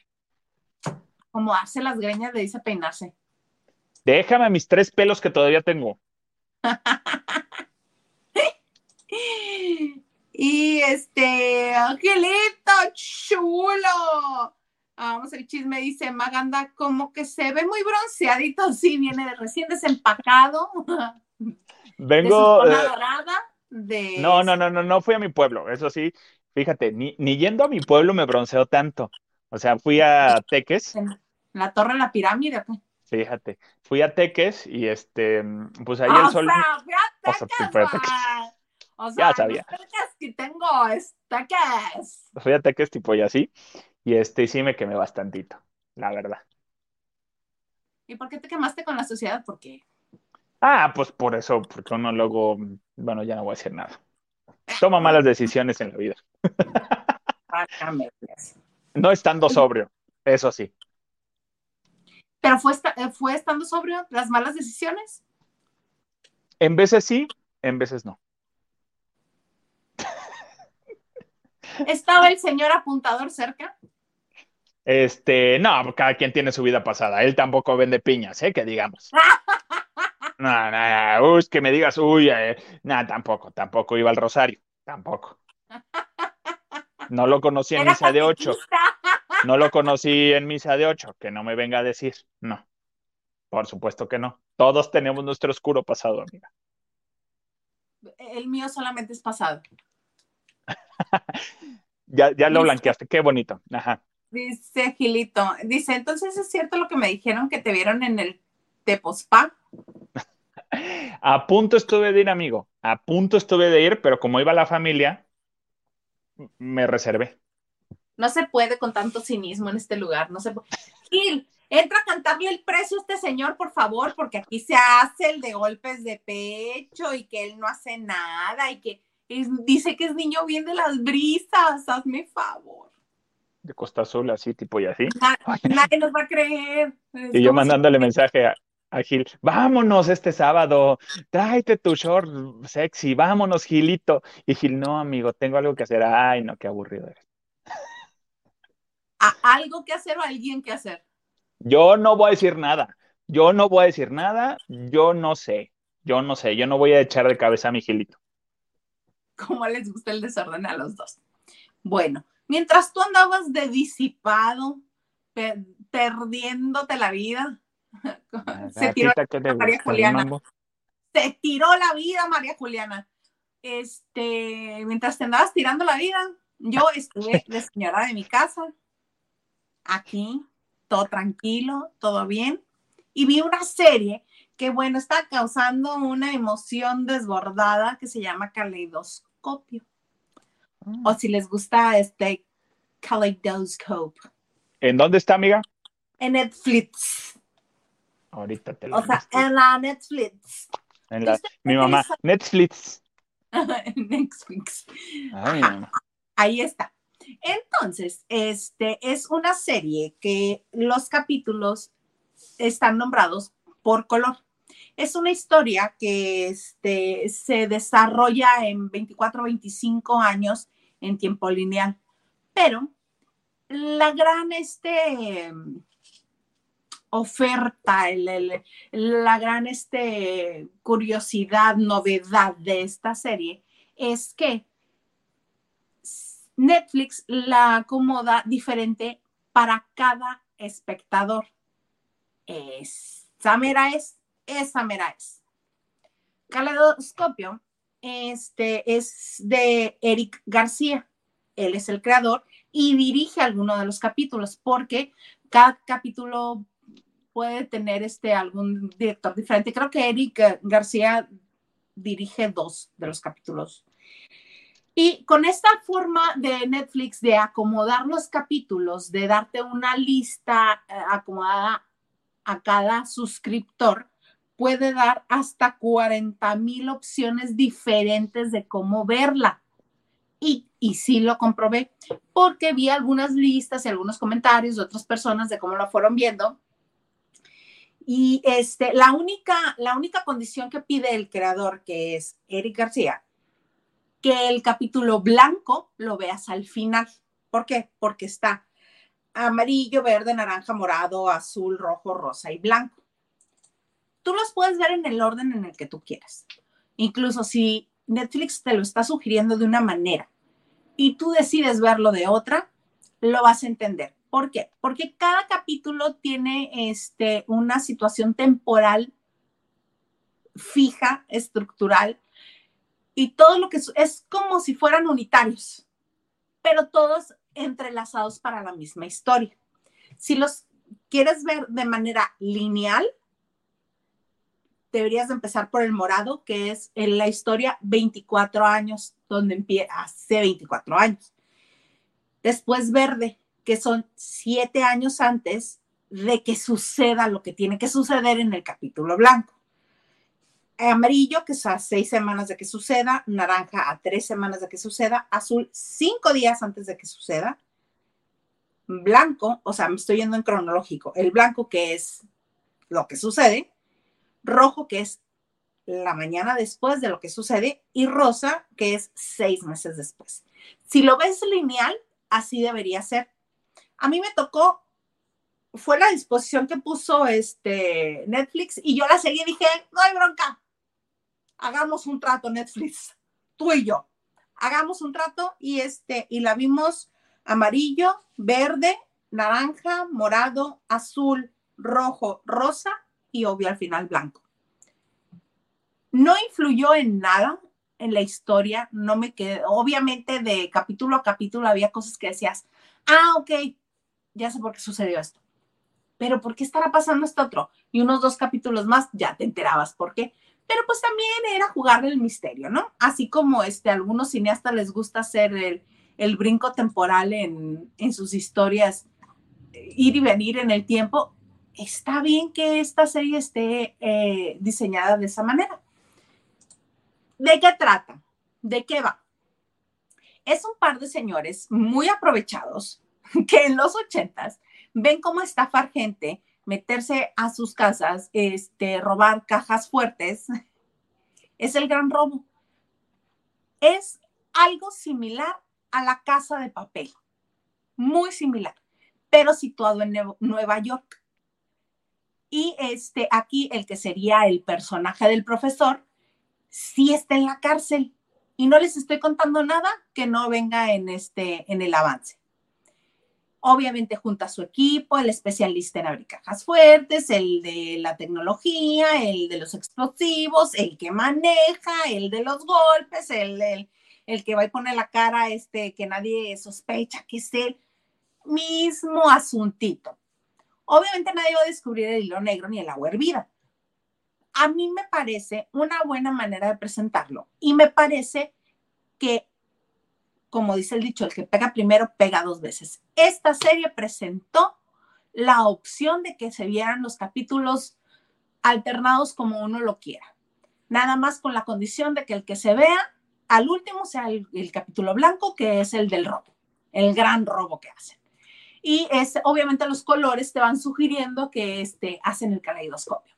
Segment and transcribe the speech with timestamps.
[1.30, 3.14] Como hace las greñas de dice peinarse.
[4.04, 5.98] Déjame mis tres pelos que todavía tengo.
[10.32, 14.56] y este, Angelito, chulo.
[14.96, 19.68] Vamos, el chisme dice Maganda, como que se ve muy bronceadito, sí, viene de recién
[19.68, 20.70] desempacado.
[21.98, 22.64] Vengo.
[22.64, 23.34] De, dorada,
[23.68, 24.16] de...
[24.18, 26.12] No, no, no, no, no fui a mi pueblo, eso sí,
[26.54, 29.10] fíjate, ni, ni yendo a mi pueblo me bronceó tanto.
[29.50, 30.96] O sea, fui a Teques.
[30.96, 31.20] En
[31.52, 32.64] la torre de la pirámide.
[33.04, 35.44] Fíjate, fui a Teques y este,
[35.84, 36.46] pues ahí el sol.
[36.46, 38.00] Sea, fui a Teques,
[38.96, 39.66] o sea, ya sabía.
[40.18, 42.30] que tengo es Teques.
[42.36, 43.52] Fui a Teques tipo y así.
[44.06, 45.60] Y este sí me quemé bastantito,
[45.96, 46.38] la verdad.
[48.06, 49.44] ¿Y por qué te quemaste con la sociedad?
[49.44, 49.82] ¿Por qué?
[50.60, 52.56] Ah, pues por eso, porque uno luego,
[52.94, 54.00] bueno, ya no voy a decir nada.
[54.78, 56.14] Toma malas decisiones en la vida.
[58.94, 59.90] no estando sobrio,
[60.24, 60.72] eso sí.
[62.40, 65.24] ¿Pero fue, eh, fue estando sobrio las malas decisiones?
[66.60, 67.26] En veces sí,
[67.60, 68.20] en veces no.
[71.88, 73.76] ¿Estaba el señor apuntador cerca?
[74.86, 77.24] Este, no, cada quien tiene su vida pasada.
[77.24, 78.52] Él tampoco vende piñas, ¿eh?
[78.52, 79.10] Que digamos.
[80.38, 85.40] No, no, uy, que me digas, uy, eh, nada, tampoco, tampoco iba al Rosario, tampoco.
[87.08, 88.52] No lo conocí en misa de ocho.
[89.44, 92.68] No lo conocí en misa de ocho, que no me venga a decir, no.
[93.48, 94.38] Por supuesto que no.
[94.56, 96.52] Todos tenemos nuestro oscuro pasado, amiga.
[98.18, 99.62] El mío solamente es pasado.
[102.06, 103.62] ya, ya lo blanqueaste, qué bonito.
[103.72, 104.02] Ajá.
[104.36, 108.38] Dice Gilito, dice, entonces es cierto lo que me dijeron que te vieron en el
[108.84, 109.56] Tepospa.
[111.22, 112.68] A punto estuve de ir, amigo.
[112.82, 115.24] A punto estuve de ir, pero como iba la familia,
[116.58, 117.38] me reservé.
[118.18, 120.68] No se puede con tanto cinismo en este lugar, no se puede.
[121.10, 125.30] Gil, entra a cantarle el precio a este señor, por favor, porque aquí se hace
[125.30, 129.00] el de golpes de pecho y que él no hace nada y que
[129.64, 132.92] dice que es niño bien de las brisas, hazme favor.
[133.66, 135.08] De Costa Azul, así, tipo y así.
[135.68, 136.94] nadie nos va a creer.
[137.12, 138.54] y yo mandándole mensaje a,
[138.90, 141.00] a, Gil, vámonos este sábado,
[141.30, 142.30] tráete tu short
[142.64, 144.22] sexy, vámonos, Gilito.
[144.46, 146.04] Y Gil, no, amigo, tengo algo que hacer.
[146.04, 147.26] Ay, no, qué aburrido eres.
[149.18, 151.04] ¿A algo que hacer o alguien que hacer?
[151.58, 152.96] Yo no voy a decir nada.
[153.26, 154.58] Yo no voy a decir nada.
[154.68, 155.72] Yo no sé.
[156.04, 156.54] Yo no sé.
[156.54, 158.18] Yo no voy a echar de cabeza a mi Gilito.
[159.34, 161.18] ¿Cómo les gusta el desorden a los dos?
[161.82, 164.80] Bueno, mientras tú andabas de disipado,
[165.90, 167.60] perdiéndote la vida,
[168.74, 170.26] se tiró la María Juliana.
[171.12, 173.08] Se tiró la vida, María Juliana.
[173.62, 176.18] Este, mientras te andabas tirando la vida,
[176.58, 178.62] yo estuve de señora de mi casa,
[179.84, 180.44] aquí,
[180.88, 182.64] todo tranquilo, todo bien,
[183.12, 184.24] y vi una serie
[184.56, 189.84] que, bueno, está causando una emoción desbordada que se llama Caleidoscopio.
[191.04, 192.44] O si les gusta este
[193.00, 194.20] Kaleidoscope.
[194.80, 195.60] ¿En dónde está, amiga?
[196.18, 197.38] En Netflix.
[198.30, 200.68] Ahorita te lo O sea, en la Netflix.
[201.10, 203.02] En la, mi mamá, Netflix.
[203.96, 204.86] Netflix.
[206.36, 206.92] Ahí está.
[207.40, 211.90] Entonces, este es una serie que los capítulos
[212.58, 214.36] están nombrados por color.
[214.96, 220.68] Es una historia que este, se desarrolla en 24 25 años
[221.06, 221.96] en tiempo lineal,
[222.52, 222.88] pero
[223.68, 225.52] la gran este,
[227.10, 228.04] oferta,
[228.92, 233.62] la gran este, curiosidad, novedad de esta serie
[233.96, 234.66] es que
[236.56, 239.20] Netflix la acomoda diferente
[239.52, 241.46] para cada espectador.
[242.46, 245.42] Esa mera es, esa mera es.
[246.48, 247.60] Caleidoscopio
[248.06, 251.08] este, es de Eric García.
[251.56, 255.12] Él es el creador y dirige alguno de los capítulos porque
[255.50, 256.64] cada capítulo
[257.32, 259.72] puede tener este, algún director diferente.
[259.72, 261.28] Creo que Eric García
[261.94, 263.84] dirige dos de los capítulos
[264.98, 270.94] y con esta forma de Netflix de acomodar los capítulos, de darte una lista eh,
[271.10, 271.86] acomodada
[272.44, 274.08] a cada suscriptor,
[274.56, 279.62] puede dar hasta 40 mil opciones diferentes de cómo verla.
[280.40, 281.92] Y, y sí lo comprobé,
[282.32, 286.58] porque vi algunas listas y algunos comentarios de otras personas de cómo lo fueron viendo.
[288.04, 293.24] Y este, la, única, la única condición que pide el creador, que es Eric García,
[294.20, 297.08] que el capítulo blanco lo veas al final.
[297.50, 297.90] ¿Por qué?
[297.98, 298.66] Porque está
[299.34, 303.05] amarillo, verde, naranja, morado, azul, rojo, rosa y blanco.
[304.26, 306.46] Tú los puedes ver en el orden en el que tú quieras.
[306.96, 310.28] Incluso si Netflix te lo está sugiriendo de una manera
[310.96, 312.68] y tú decides verlo de otra,
[313.20, 314.16] lo vas a entender.
[314.28, 314.72] ¿Por qué?
[314.80, 319.12] Porque cada capítulo tiene este, una situación temporal
[320.56, 322.20] fija, estructural,
[323.14, 325.86] y todo lo que es, como si fueran unitarios,
[326.62, 329.56] pero todos entrelazados para la misma historia.
[330.18, 330.66] Si los
[331.10, 333.06] quieres ver de manera lineal,
[334.96, 340.40] deberías empezar por el morado, que es en la historia 24 años, donde empieza hace
[340.40, 341.34] 24 años.
[342.42, 345.80] Después verde, que son siete años antes
[346.10, 349.56] de que suceda lo que tiene que suceder en el capítulo blanco
[350.78, 354.76] amarillo, que es a seis semanas de que suceda, naranja a tres semanas de que
[354.76, 357.58] suceda, azul cinco días antes de que suceda,
[358.86, 362.22] blanco, o sea, me estoy yendo en cronológico, el blanco que es
[362.88, 363.70] lo que sucede,
[364.46, 365.20] rojo que es
[365.86, 370.44] la mañana después de lo que sucede y rosa que es seis meses después.
[370.86, 371.96] Si lo ves lineal,
[372.28, 373.30] así debería ser.
[373.98, 374.84] A mí me tocó,
[375.74, 380.14] fue la disposición que puso este Netflix y yo la seguí y dije, no hay
[380.14, 380.60] bronca,
[381.58, 383.16] hagamos un trato Netflix,
[383.56, 384.08] tú y yo,
[384.56, 387.10] hagamos un trato y este, y la vimos
[387.44, 388.98] amarillo, verde,
[389.30, 393.05] naranja, morado, azul, rojo, rosa
[393.40, 394.42] y obvio al final blanco.
[396.12, 397.60] No influyó en nada
[397.98, 402.66] en la historia, no me quedé, obviamente de capítulo a capítulo había cosas que decías,
[403.06, 403.50] ah, ok,
[404.34, 405.40] ya sé por qué sucedió esto,
[406.18, 407.70] pero ¿por qué estará pasando esto otro?
[407.92, 410.32] Y unos dos capítulos más ya te enterabas por qué.
[410.66, 412.92] Pero pues también era jugar el misterio, ¿no?
[412.98, 415.84] Así como este, a algunos cineastas les gusta hacer el,
[416.16, 419.06] el brinco temporal en, en sus historias,
[419.72, 421.35] ir y venir en el tiempo,
[421.76, 425.80] está bien que esta serie esté eh, diseñada de esa manera.
[427.38, 428.22] ¿De qué trata?
[428.62, 429.22] ¿De qué va?
[430.44, 433.02] Es un par de señores muy aprovechados
[433.48, 434.60] que en los ochentas
[434.94, 440.46] ven cómo estafar gente, meterse a sus casas, este, robar cajas fuertes.
[441.58, 442.44] Es el gran robo.
[443.80, 444.20] Es
[444.52, 447.14] algo similar a la casa de papel,
[447.96, 448.74] muy similar,
[449.30, 451.22] pero situado en Nueva York.
[452.50, 456.04] Y este, aquí el que sería el personaje del profesor,
[456.68, 458.12] sí está en la cárcel.
[458.56, 462.38] Y no les estoy contando nada que no venga en, este, en el avance.
[463.60, 469.22] Obviamente junta a su equipo, el especialista en abrir cajas fuertes, el de la tecnología,
[469.22, 473.90] el de los explosivos, el que maneja, el de los golpes, el, el,
[474.26, 477.78] el que va y pone la cara, este, que nadie sospecha que es el
[478.44, 480.16] mismo asuntito.
[480.86, 483.48] Obviamente nadie va a descubrir el hilo negro ni el agua hervida.
[484.54, 488.54] A mí me parece una buena manera de presentarlo y me parece
[489.18, 489.48] que,
[490.48, 493.02] como dice el dicho, el que pega primero pega dos veces.
[493.16, 494.78] Esta serie presentó
[495.32, 497.98] la opción de que se vieran los capítulos
[498.62, 500.36] alternados como uno lo quiera.
[500.88, 503.12] Nada más con la condición de que el que se vea
[503.48, 506.54] al último sea el, capítulo blanco, que es el del robo,
[506.92, 508.18] el gran robo que hacen
[508.88, 513.34] y es, obviamente los colores te van sugiriendo que este, hacen el caleidoscopio.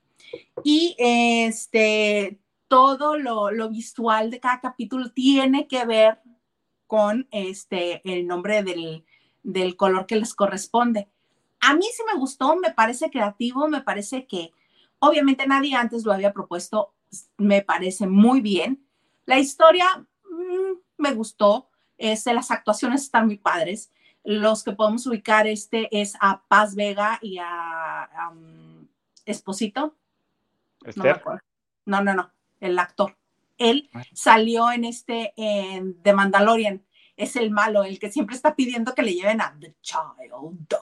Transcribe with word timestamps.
Y 0.62 0.94
este, 0.98 2.38
todo 2.68 3.16
lo, 3.16 3.50
lo, 3.50 3.70
visual 3.70 4.30
de 4.30 4.40
cada 4.40 4.60
capítulo 4.60 5.10
tiene 5.10 5.66
que 5.66 5.86
ver 5.86 6.20
con 6.86 7.28
este, 7.30 8.02
el 8.04 8.26
nombre 8.26 8.62
del, 8.62 9.06
del 9.42 9.74
color 9.74 10.04
que 10.04 10.16
les 10.16 10.34
corresponde. 10.34 11.08
A 11.60 11.72
mí 11.72 11.86
sí 11.96 12.02
me 12.12 12.20
gustó, 12.20 12.54
me 12.56 12.74
parece 12.74 13.08
creativo, 13.08 13.68
me 13.68 13.80
parece 13.80 14.26
que 14.26 14.52
obviamente 14.98 15.46
nadie 15.46 15.74
antes 15.74 16.04
lo 16.04 16.12
había 16.12 16.34
propuesto, 16.34 16.92
me 17.38 17.62
parece 17.62 18.06
muy 18.06 18.42
bien. 18.42 18.86
La 19.24 19.38
historia 19.38 19.86
mmm, 20.30 20.76
me 20.98 21.14
gustó, 21.14 21.70
este, 21.96 22.34
las 22.34 22.50
actuaciones 22.50 23.04
están 23.04 23.24
muy 23.24 23.38
padres 23.38 23.90
los 24.28 24.62
que 24.62 24.72
podemos 24.72 25.06
ubicar 25.06 25.46
este 25.46 25.88
es 25.90 26.14
a 26.20 26.42
Paz 26.48 26.74
Vega 26.74 27.18
y 27.22 27.38
a 27.38 28.30
um, 28.30 28.86
Esposito. 29.24 29.96
No, 31.86 32.02
no, 32.02 32.12
no, 32.12 32.30
el 32.60 32.78
actor. 32.78 33.16
Él 33.56 33.88
ah. 33.94 34.02
salió 34.12 34.70
en 34.70 34.84
este, 34.84 35.32
en 35.36 36.02
The 36.02 36.12
Mandalorian. 36.12 36.84
Es 37.16 37.36
el 37.36 37.50
malo, 37.50 37.84
el 37.84 37.98
que 37.98 38.12
siempre 38.12 38.36
está 38.36 38.54
pidiendo 38.54 38.94
que 38.94 39.00
le 39.00 39.14
lleven 39.14 39.40
a 39.40 39.56
The 39.58 39.74
Child, 39.80 40.76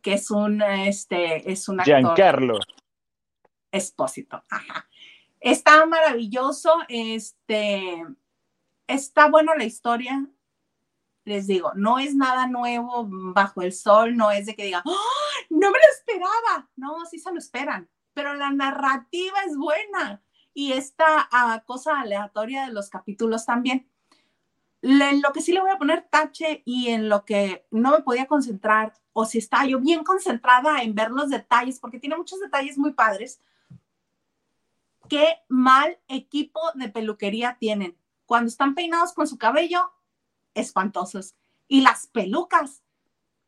que 0.00 0.14
es 0.14 0.30
un, 0.30 0.62
este, 0.62 1.50
es 1.50 1.68
un 1.68 1.80
actor. 1.80 2.00
Giancarlo. 2.00 2.60
Espósito, 3.72 4.44
ajá. 4.48 4.88
Está 5.40 5.84
maravilloso, 5.86 6.72
este, 6.88 8.04
está 8.86 9.28
bueno 9.28 9.52
la 9.56 9.64
historia, 9.64 10.24
les 11.24 11.46
digo, 11.46 11.72
no 11.74 11.98
es 11.98 12.14
nada 12.14 12.46
nuevo 12.46 13.06
bajo 13.08 13.62
el 13.62 13.72
sol, 13.72 14.16
no 14.16 14.30
es 14.30 14.46
de 14.46 14.56
que 14.56 14.64
digan, 14.64 14.82
¡Oh, 14.84 14.96
no 15.50 15.70
me 15.70 15.78
lo 15.78 15.84
esperaba. 15.96 16.68
No, 16.76 17.04
sí 17.06 17.18
se 17.18 17.32
lo 17.32 17.38
esperan, 17.38 17.88
pero 18.14 18.34
la 18.34 18.50
narrativa 18.50 19.38
es 19.46 19.56
buena 19.56 20.22
y 20.54 20.72
esta 20.72 21.28
uh, 21.32 21.64
cosa 21.64 22.00
aleatoria 22.00 22.66
de 22.66 22.72
los 22.72 22.90
capítulos 22.90 23.46
también. 23.46 23.88
En 24.82 25.22
lo 25.22 25.32
que 25.32 25.40
sí 25.40 25.52
le 25.52 25.60
voy 25.60 25.70
a 25.70 25.78
poner 25.78 26.08
tache 26.10 26.62
y 26.64 26.88
en 26.88 27.08
lo 27.08 27.24
que 27.24 27.66
no 27.70 27.92
me 27.92 28.02
podía 28.02 28.26
concentrar, 28.26 28.94
o 29.12 29.24
si 29.24 29.38
estaba 29.38 29.64
yo 29.64 29.78
bien 29.78 30.02
concentrada 30.02 30.82
en 30.82 30.94
ver 30.94 31.10
los 31.10 31.30
detalles, 31.30 31.78
porque 31.78 32.00
tiene 32.00 32.16
muchos 32.16 32.40
detalles 32.40 32.76
muy 32.76 32.92
padres, 32.92 33.40
qué 35.08 35.36
mal 35.48 35.98
equipo 36.08 36.60
de 36.74 36.88
peluquería 36.88 37.56
tienen. 37.60 37.96
Cuando 38.26 38.48
están 38.48 38.74
peinados 38.74 39.12
con 39.12 39.28
su 39.28 39.38
cabello, 39.38 39.92
espantosos. 40.54 41.34
Y 41.68 41.80
las 41.80 42.06
pelucas 42.06 42.82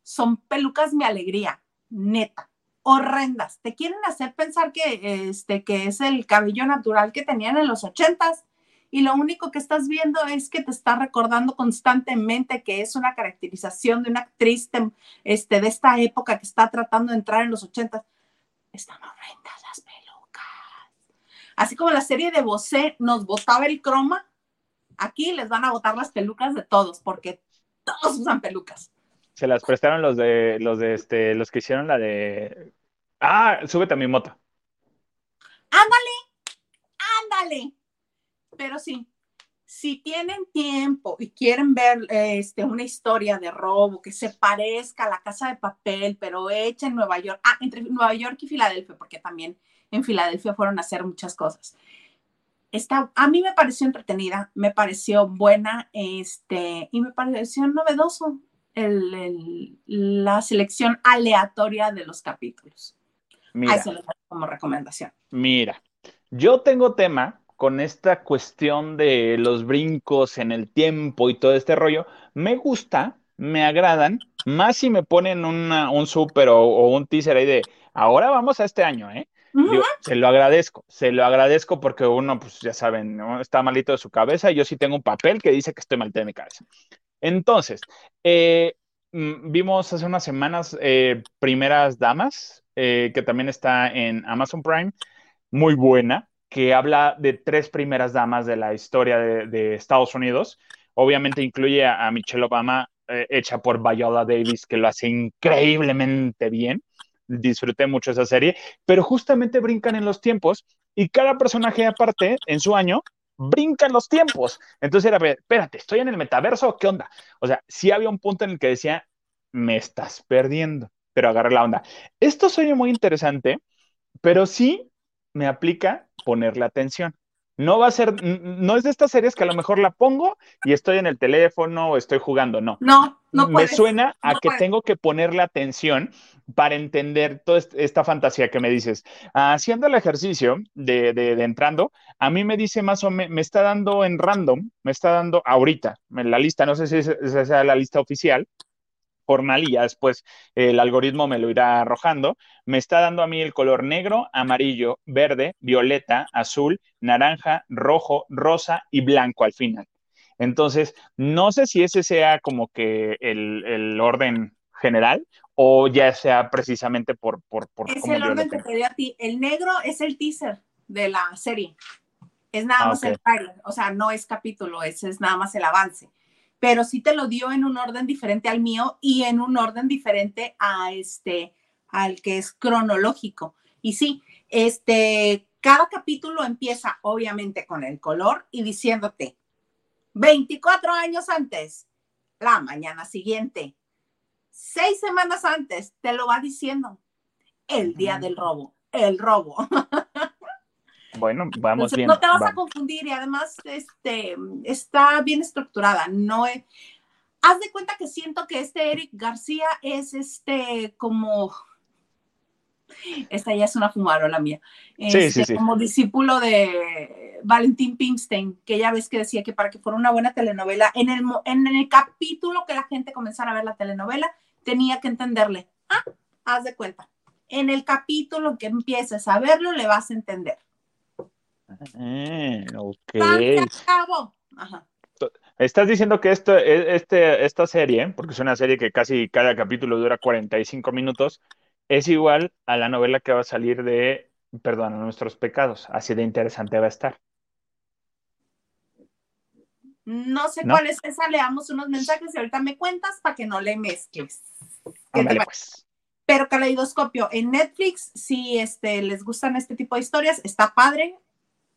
son 0.02 0.36
pelucas 0.36 0.94
mi 0.94 1.04
alegría, 1.04 1.62
neta, 1.90 2.50
horrendas. 2.82 3.58
Te 3.60 3.74
quieren 3.74 3.98
hacer 4.06 4.34
pensar 4.34 4.72
que, 4.72 5.28
este, 5.28 5.64
que 5.64 5.86
es 5.86 6.00
el 6.00 6.26
cabello 6.26 6.66
natural 6.66 7.12
que 7.12 7.22
tenían 7.22 7.56
en 7.56 7.66
los 7.66 7.84
ochentas 7.84 8.44
y 8.94 9.00
lo 9.00 9.12
único 9.14 9.50
que 9.50 9.58
estás 9.58 9.88
viendo 9.88 10.24
es 10.26 10.48
que 10.48 10.62
te 10.62 10.70
está 10.70 10.94
recordando 10.94 11.56
constantemente 11.56 12.62
que 12.62 12.80
es 12.80 12.94
una 12.94 13.16
caracterización 13.16 14.04
de 14.04 14.10
una 14.10 14.20
actriz 14.20 14.70
de, 14.70 14.92
este, 15.24 15.60
de 15.60 15.66
esta 15.66 15.98
época 15.98 16.38
que 16.38 16.46
está 16.46 16.70
tratando 16.70 17.10
de 17.10 17.18
entrar 17.18 17.42
en 17.42 17.50
los 17.50 17.64
ochentas. 17.64 18.04
Están 18.72 18.98
horrendas 18.98 19.62
las 19.64 19.80
pelucas. 19.80 20.44
Así 21.56 21.74
como 21.74 21.90
la 21.90 22.02
serie 22.02 22.30
de 22.30 22.42
Bosé 22.42 22.94
nos 23.00 23.26
botaba 23.26 23.66
el 23.66 23.82
croma, 23.82 24.28
Aquí 24.98 25.32
les 25.32 25.48
van 25.48 25.64
a 25.64 25.72
botar 25.72 25.96
las 25.96 26.12
pelucas 26.12 26.54
de 26.54 26.62
todos, 26.62 27.00
porque 27.00 27.42
todos 27.84 28.18
usan 28.18 28.40
pelucas. 28.40 28.90
Se 29.34 29.46
las 29.46 29.64
prestaron 29.64 30.00
los 30.00 30.16
de 30.16 30.58
los 30.60 30.78
de 30.78 30.94
este, 30.94 31.34
los 31.34 31.50
que 31.50 31.58
hicieron 31.58 31.88
la 31.88 31.98
de 31.98 32.72
Ah, 33.20 33.60
súbete 33.66 33.94
a 33.94 33.96
mi 33.96 34.06
moto. 34.06 34.36
Ándale, 35.70 36.10
ándale. 37.22 37.72
Pero 38.56 38.78
sí, 38.78 39.08
si 39.64 39.96
tienen 40.02 40.44
tiempo 40.52 41.16
y 41.18 41.30
quieren 41.30 41.74
ver 41.74 42.06
este, 42.10 42.64
una 42.64 42.82
historia 42.82 43.38
de 43.38 43.50
robo 43.50 44.02
que 44.02 44.12
se 44.12 44.30
parezca 44.30 45.04
a 45.04 45.10
la 45.10 45.22
casa 45.22 45.48
de 45.48 45.56
papel, 45.56 46.16
pero 46.20 46.50
hecha 46.50 46.86
en 46.86 46.96
Nueva 46.96 47.18
York, 47.18 47.40
ah, 47.44 47.56
entre 47.60 47.82
Nueva 47.82 48.14
York 48.14 48.38
y 48.42 48.48
Filadelfia, 48.48 48.96
porque 48.96 49.18
también 49.18 49.58
en 49.90 50.04
Filadelfia 50.04 50.54
fueron 50.54 50.78
a 50.78 50.82
hacer 50.82 51.04
muchas 51.04 51.34
cosas 51.34 51.76
a 53.14 53.28
mí 53.28 53.42
me 53.42 53.52
pareció 53.52 53.86
entretenida, 53.86 54.50
me 54.54 54.70
pareció 54.72 55.28
buena 55.28 55.88
este, 55.92 56.88
y 56.90 57.00
me 57.00 57.12
pareció 57.12 57.66
novedoso 57.66 58.40
la 58.74 60.42
selección 60.42 60.98
aleatoria 61.04 61.92
de 61.92 62.04
los 62.04 62.22
capítulos. 62.22 62.96
Mira, 63.52 63.76
Eso 63.76 63.92
lo 63.92 64.00
como 64.26 64.46
recomendación. 64.46 65.12
Mira, 65.30 65.80
yo 66.30 66.60
tengo 66.62 66.94
tema 66.94 67.40
con 67.56 67.78
esta 67.78 68.24
cuestión 68.24 68.96
de 68.96 69.36
los 69.38 69.64
brincos 69.64 70.38
en 70.38 70.50
el 70.50 70.68
tiempo 70.68 71.30
y 71.30 71.38
todo 71.38 71.54
este 71.54 71.76
rollo. 71.76 72.06
Me 72.34 72.56
gusta, 72.56 73.16
me 73.36 73.64
agradan, 73.64 74.18
más 74.44 74.76
si 74.76 74.90
me 74.90 75.04
ponen 75.04 75.44
un 75.44 76.06
súper 76.06 76.48
o, 76.48 76.60
o 76.60 76.88
un 76.96 77.06
teaser 77.06 77.36
ahí 77.36 77.46
de 77.46 77.62
ahora 77.92 78.30
vamos 78.30 78.58
a 78.58 78.64
este 78.64 78.82
año, 78.82 79.10
¿eh? 79.12 79.28
Se 80.00 80.16
lo 80.16 80.28
agradezco, 80.28 80.84
se 80.88 81.12
lo 81.12 81.24
agradezco 81.24 81.80
porque 81.80 82.06
uno, 82.06 82.38
pues 82.38 82.60
ya 82.60 82.72
saben, 82.72 83.20
está 83.40 83.62
malito 83.62 83.92
de 83.92 83.98
su 83.98 84.10
cabeza 84.10 84.50
y 84.50 84.56
yo 84.56 84.64
sí 84.64 84.76
tengo 84.76 84.96
un 84.96 85.02
papel 85.02 85.40
que 85.40 85.50
dice 85.50 85.72
que 85.72 85.80
estoy 85.80 85.98
malito 85.98 86.18
de 86.18 86.26
mi 86.26 86.32
cabeza. 86.32 86.64
Entonces, 87.20 87.80
eh, 88.24 88.74
mm, 89.12 89.50
vimos 89.52 89.92
hace 89.92 90.04
unas 90.06 90.24
semanas 90.24 90.76
eh, 90.80 91.22
Primeras 91.38 91.98
Damas, 91.98 92.64
eh, 92.76 93.12
que 93.14 93.22
también 93.22 93.48
está 93.48 93.92
en 93.92 94.24
Amazon 94.26 94.62
Prime, 94.62 94.92
muy 95.50 95.74
buena, 95.74 96.28
que 96.48 96.74
habla 96.74 97.16
de 97.18 97.32
tres 97.34 97.68
primeras 97.68 98.12
damas 98.12 98.46
de 98.46 98.56
la 98.56 98.74
historia 98.74 99.18
de, 99.18 99.74
Estados 99.74 100.14
Unidos. 100.14 100.58
Obviamente 100.94 101.42
incluye 101.42 101.86
a, 101.86 102.10
Michelle 102.10 102.44
Obama, 102.44 102.88
eh, 103.08 103.26
hecha 103.30 103.58
por 103.58 103.82
Viola 103.82 104.24
Davis, 104.24 104.66
que 104.66 104.76
lo 104.76 104.88
hace 104.88 105.08
increíblemente 105.08 106.50
bien. 106.50 106.82
Disfruté 107.26 107.86
mucho 107.86 108.10
esa 108.10 108.26
serie, 108.26 108.56
pero 108.84 109.02
justamente 109.02 109.60
brincan 109.60 109.96
en 109.96 110.04
los 110.04 110.20
tiempos 110.20 110.64
y 110.94 111.08
cada 111.08 111.38
personaje 111.38 111.86
aparte 111.86 112.36
en 112.46 112.60
su 112.60 112.76
año 112.76 113.02
brinca 113.38 113.86
en 113.86 113.92
los 113.92 114.08
tiempos. 114.08 114.60
Entonces 114.80 115.08
era, 115.12 115.26
espérate, 115.28 115.78
¿estoy 115.78 116.00
en 116.00 116.08
el 116.08 116.16
metaverso? 116.18 116.76
¿Qué 116.76 116.86
onda? 116.88 117.10
O 117.40 117.46
sea, 117.46 117.60
sí 117.68 117.90
había 117.90 118.08
un 118.10 118.18
punto 118.18 118.44
en 118.44 118.50
el 118.52 118.58
que 118.58 118.68
decía, 118.68 119.06
me 119.52 119.76
estás 119.76 120.22
perdiendo, 120.28 120.90
pero 121.14 121.28
agarré 121.30 121.50
la 121.52 121.64
onda. 121.64 121.82
Esto 122.20 122.48
suena 122.50 122.74
muy 122.74 122.90
interesante, 122.90 123.58
pero 124.20 124.46
sí 124.46 124.90
me 125.34 125.46
aplica 125.46 126.08
ponerle 126.24 126.64
atención. 126.64 127.14
No 127.56 127.78
va 127.78 127.86
a 127.86 127.90
ser, 127.92 128.22
no 128.22 128.76
es 128.76 128.82
de 128.82 128.90
estas 128.90 129.12
series 129.12 129.34
que 129.34 129.44
a 129.44 129.46
lo 129.46 129.54
mejor 129.54 129.78
la 129.78 129.92
pongo 129.92 130.36
y 130.64 130.72
estoy 130.72 130.98
en 130.98 131.06
el 131.06 131.18
teléfono 131.18 131.90
o 131.90 131.96
estoy 131.96 132.18
jugando, 132.18 132.60
no. 132.60 132.78
No, 132.80 133.20
no 133.32 133.48
Me 133.48 133.68
suena 133.68 134.16
a 134.20 134.34
que 134.40 134.50
tengo 134.58 134.82
que 134.82 134.96
ponerle 134.96 135.42
atención 135.42 136.10
para 136.54 136.74
entender 136.74 137.42
toda 137.44 137.60
esta 137.74 138.04
fantasía 138.04 138.50
que 138.50 138.60
me 138.60 138.70
dices. 138.70 139.04
Haciendo 139.32 139.86
el 139.86 139.94
ejercicio 139.94 140.56
de, 140.74 141.12
de, 141.12 141.42
entrando, 141.42 141.92
a 142.18 142.28
mí 142.30 142.44
me 142.44 142.56
dice 142.56 142.82
más 142.82 143.04
o 143.04 143.10
menos, 143.10 143.32
me 143.32 143.40
está 143.40 143.62
dando 143.62 144.04
en 144.04 144.18
random, 144.18 144.70
me 144.82 144.92
está 144.92 145.10
dando 145.10 145.42
ahorita, 145.44 145.96
en 146.16 146.30
la 146.30 146.38
lista, 146.38 146.66
no 146.66 146.74
sé 146.74 146.86
si 146.86 146.96
esa 146.96 147.44
sea 147.44 147.64
la 147.64 147.76
lista 147.76 148.00
oficial, 148.00 148.46
formal 149.24 149.64
y 149.64 149.72
ya 149.72 149.82
después 149.82 150.24
el 150.54 150.80
algoritmo 150.80 151.26
me 151.26 151.38
lo 151.38 151.50
irá 151.50 151.80
arrojando, 151.80 152.36
me 152.64 152.78
está 152.78 153.00
dando 153.00 153.22
a 153.22 153.26
mí 153.26 153.40
el 153.40 153.54
color 153.54 153.84
negro, 153.84 154.28
amarillo, 154.32 154.98
verde, 155.06 155.54
violeta, 155.60 156.26
azul, 156.32 156.80
naranja, 157.00 157.64
rojo, 157.68 158.26
rosa 158.28 158.84
y 158.90 159.00
blanco 159.00 159.44
al 159.44 159.52
final. 159.52 159.86
Entonces, 160.38 160.94
no 161.16 161.52
sé 161.52 161.66
si 161.66 161.82
ese 161.82 162.02
sea 162.02 162.40
como 162.40 162.68
que 162.68 163.16
el, 163.20 164.00
orden 164.00 164.56
general 164.72 165.26
o 165.54 165.86
ya 165.86 166.12
sea 166.12 166.50
precisamente 166.50 167.14
por... 167.14 167.40
por, 167.48 167.68
por 167.68 167.90
es 167.90 168.04
el 168.06 168.22
orden 168.22 168.50
que 168.50 168.58
te 168.58 168.74
dio 168.74 168.86
a 168.86 168.90
ti. 168.90 169.14
El 169.18 169.40
negro 169.40 169.70
es 169.84 170.00
el 170.00 170.18
teaser 170.18 170.60
de 170.88 171.08
la 171.08 171.36
serie. 171.36 171.76
Es 172.50 172.66
nada 172.66 172.84
ah, 172.84 172.88
más 172.88 173.02
el 173.02 173.18
trailer, 173.18 173.54
o 173.64 173.72
sea, 173.72 173.90
no 173.90 174.10
es 174.10 174.26
capítulo, 174.26 174.82
ese 174.82 175.08
es 175.08 175.20
nada 175.20 175.36
más 175.36 175.54
el 175.56 175.64
avance 175.64 176.08
pero 176.64 176.82
sí 176.82 177.02
te 177.02 177.14
lo 177.14 177.28
dio 177.28 177.52
en 177.52 177.62
un 177.62 177.76
orden 177.76 178.06
diferente 178.06 178.48
al 178.48 178.58
mío 178.58 178.96
y 179.02 179.24
en 179.24 179.38
un 179.38 179.58
orden 179.58 179.86
diferente 179.86 180.56
a 180.58 180.94
este, 180.94 181.54
al 181.88 182.22
que 182.22 182.38
es 182.38 182.54
cronológico. 182.54 183.54
Y 183.82 183.92
sí, 183.92 184.22
este, 184.48 185.46
cada 185.60 185.90
capítulo 185.90 186.42
empieza 186.42 187.00
obviamente 187.02 187.66
con 187.66 187.84
el 187.84 188.00
color 188.00 188.46
y 188.50 188.62
diciéndote 188.62 189.36
24 190.14 190.90
años 190.90 191.28
antes, 191.28 191.86
la 192.40 192.60
mañana 192.60 193.04
siguiente, 193.04 193.76
seis 194.48 195.00
semanas 195.00 195.44
antes, 195.44 195.92
te 196.00 196.14
lo 196.14 196.26
va 196.26 196.40
diciendo 196.40 196.98
el 197.68 197.94
día 197.94 198.18
del 198.18 198.36
robo, 198.36 198.74
el 198.90 199.18
robo. 199.18 199.68
Bueno, 201.18 201.50
vamos 201.58 201.92
bien. 201.92 202.08
No 202.08 202.18
te 202.18 202.26
vas 202.26 202.42
a 202.42 202.54
confundir 202.54 203.06
y 203.06 203.10
además 203.10 203.56
este, 203.64 204.36
está 204.64 205.20
bien 205.22 205.40
estructurada. 205.40 206.06
No 206.08 206.44
haz 206.44 207.60
de 207.60 207.70
cuenta 207.70 207.96
que 207.98 208.08
siento 208.08 208.46
que 208.46 208.60
este 208.60 208.92
Eric 208.92 209.10
García 209.12 209.66
es 209.82 210.14
este 210.14 210.94
como 210.96 211.52
esta 213.30 213.54
ya 213.54 213.64
es 213.64 213.76
una 213.76 213.90
fumarola 213.90 214.38
mía. 214.38 214.60
Este, 214.96 215.56
como 215.56 215.76
discípulo 215.76 216.40
de 216.40 217.40
Valentín 217.42 217.96
Pimstein, 217.96 218.58
que 218.64 218.78
ya 218.78 218.92
ves 218.92 219.08
que 219.08 219.18
decía 219.18 219.42
que 219.42 219.52
para 219.52 219.70
que 219.70 219.78
fuera 219.78 219.98
una 219.98 220.10
buena 220.10 220.32
telenovela, 220.32 220.90
en 220.94 221.08
el, 221.08 221.22
en 221.44 221.66
el 221.66 221.88
capítulo 221.88 222.64
que 222.66 222.74
la 222.74 222.84
gente 222.84 223.12
comenzara 223.12 223.50
a 223.50 223.54
ver 223.54 223.64
la 223.64 223.76
telenovela, 223.76 224.30
tenía 224.64 225.00
que 225.00 225.08
entenderle. 225.08 225.68
Ah, 225.88 226.04
haz 226.44 226.64
de 226.64 226.74
cuenta. 226.74 227.08
En 227.48 227.68
el 227.70 227.84
capítulo 227.84 228.56
que 228.58 228.66
empieces 228.66 229.28
a 229.28 229.38
verlo, 229.38 229.72
le 229.72 229.86
vas 229.86 230.10
a 230.10 230.14
entender. 230.14 230.58
Eh, 231.98 232.64
Estás 235.58 235.88
diciendo 235.88 236.20
que 236.20 236.30
esto, 236.30 236.56
e, 236.56 236.96
este, 236.96 237.44
esta 237.44 237.66
serie, 237.66 238.08
porque 238.08 238.32
es 238.32 238.40
una 238.40 238.56
serie 238.56 238.76
que 238.76 238.90
casi 238.90 239.28
cada 239.28 239.54
capítulo 239.54 239.98
dura 239.98 240.18
45 240.18 240.92
minutos, 240.92 241.40
es 241.88 242.08
igual 242.08 242.52
a 242.66 242.76
la 242.76 242.88
novela 242.88 243.20
que 243.20 243.32
va 243.32 243.40
a 243.40 243.44
salir 243.44 243.82
de 243.84 244.30
Perdona 244.62 244.96
nuestros 244.96 245.36
pecados. 245.36 245.88
Así 245.90 246.14
de 246.14 246.22
interesante 246.22 246.78
va 246.78 246.86
a 246.86 246.88
estar. 246.88 247.20
No 250.04 250.48
sé 250.48 250.62
cuál 250.62 250.86
es 250.86 250.98
esa, 251.02 251.28
leamos 251.28 251.70
unos 251.70 251.88
mensajes 251.88 252.34
y 252.34 252.38
ahorita 252.38 252.60
me 252.60 252.76
cuentas 252.76 253.20
para 253.22 253.34
que 253.34 253.46
no 253.46 253.60
le 253.60 253.76
mezcles. 253.76 254.42
Pues. 255.10 255.86
Pero 256.26 256.48
Caleidoscopio, 256.48 257.28
en 257.32 257.50
Netflix, 257.50 258.10
si 258.14 258.58
este, 258.58 259.00
les 259.02 259.24
gustan 259.24 259.56
este 259.56 259.76
tipo 259.76 259.94
de 259.94 260.02
historias, 260.02 260.40
está 260.44 260.74
padre 260.74 261.18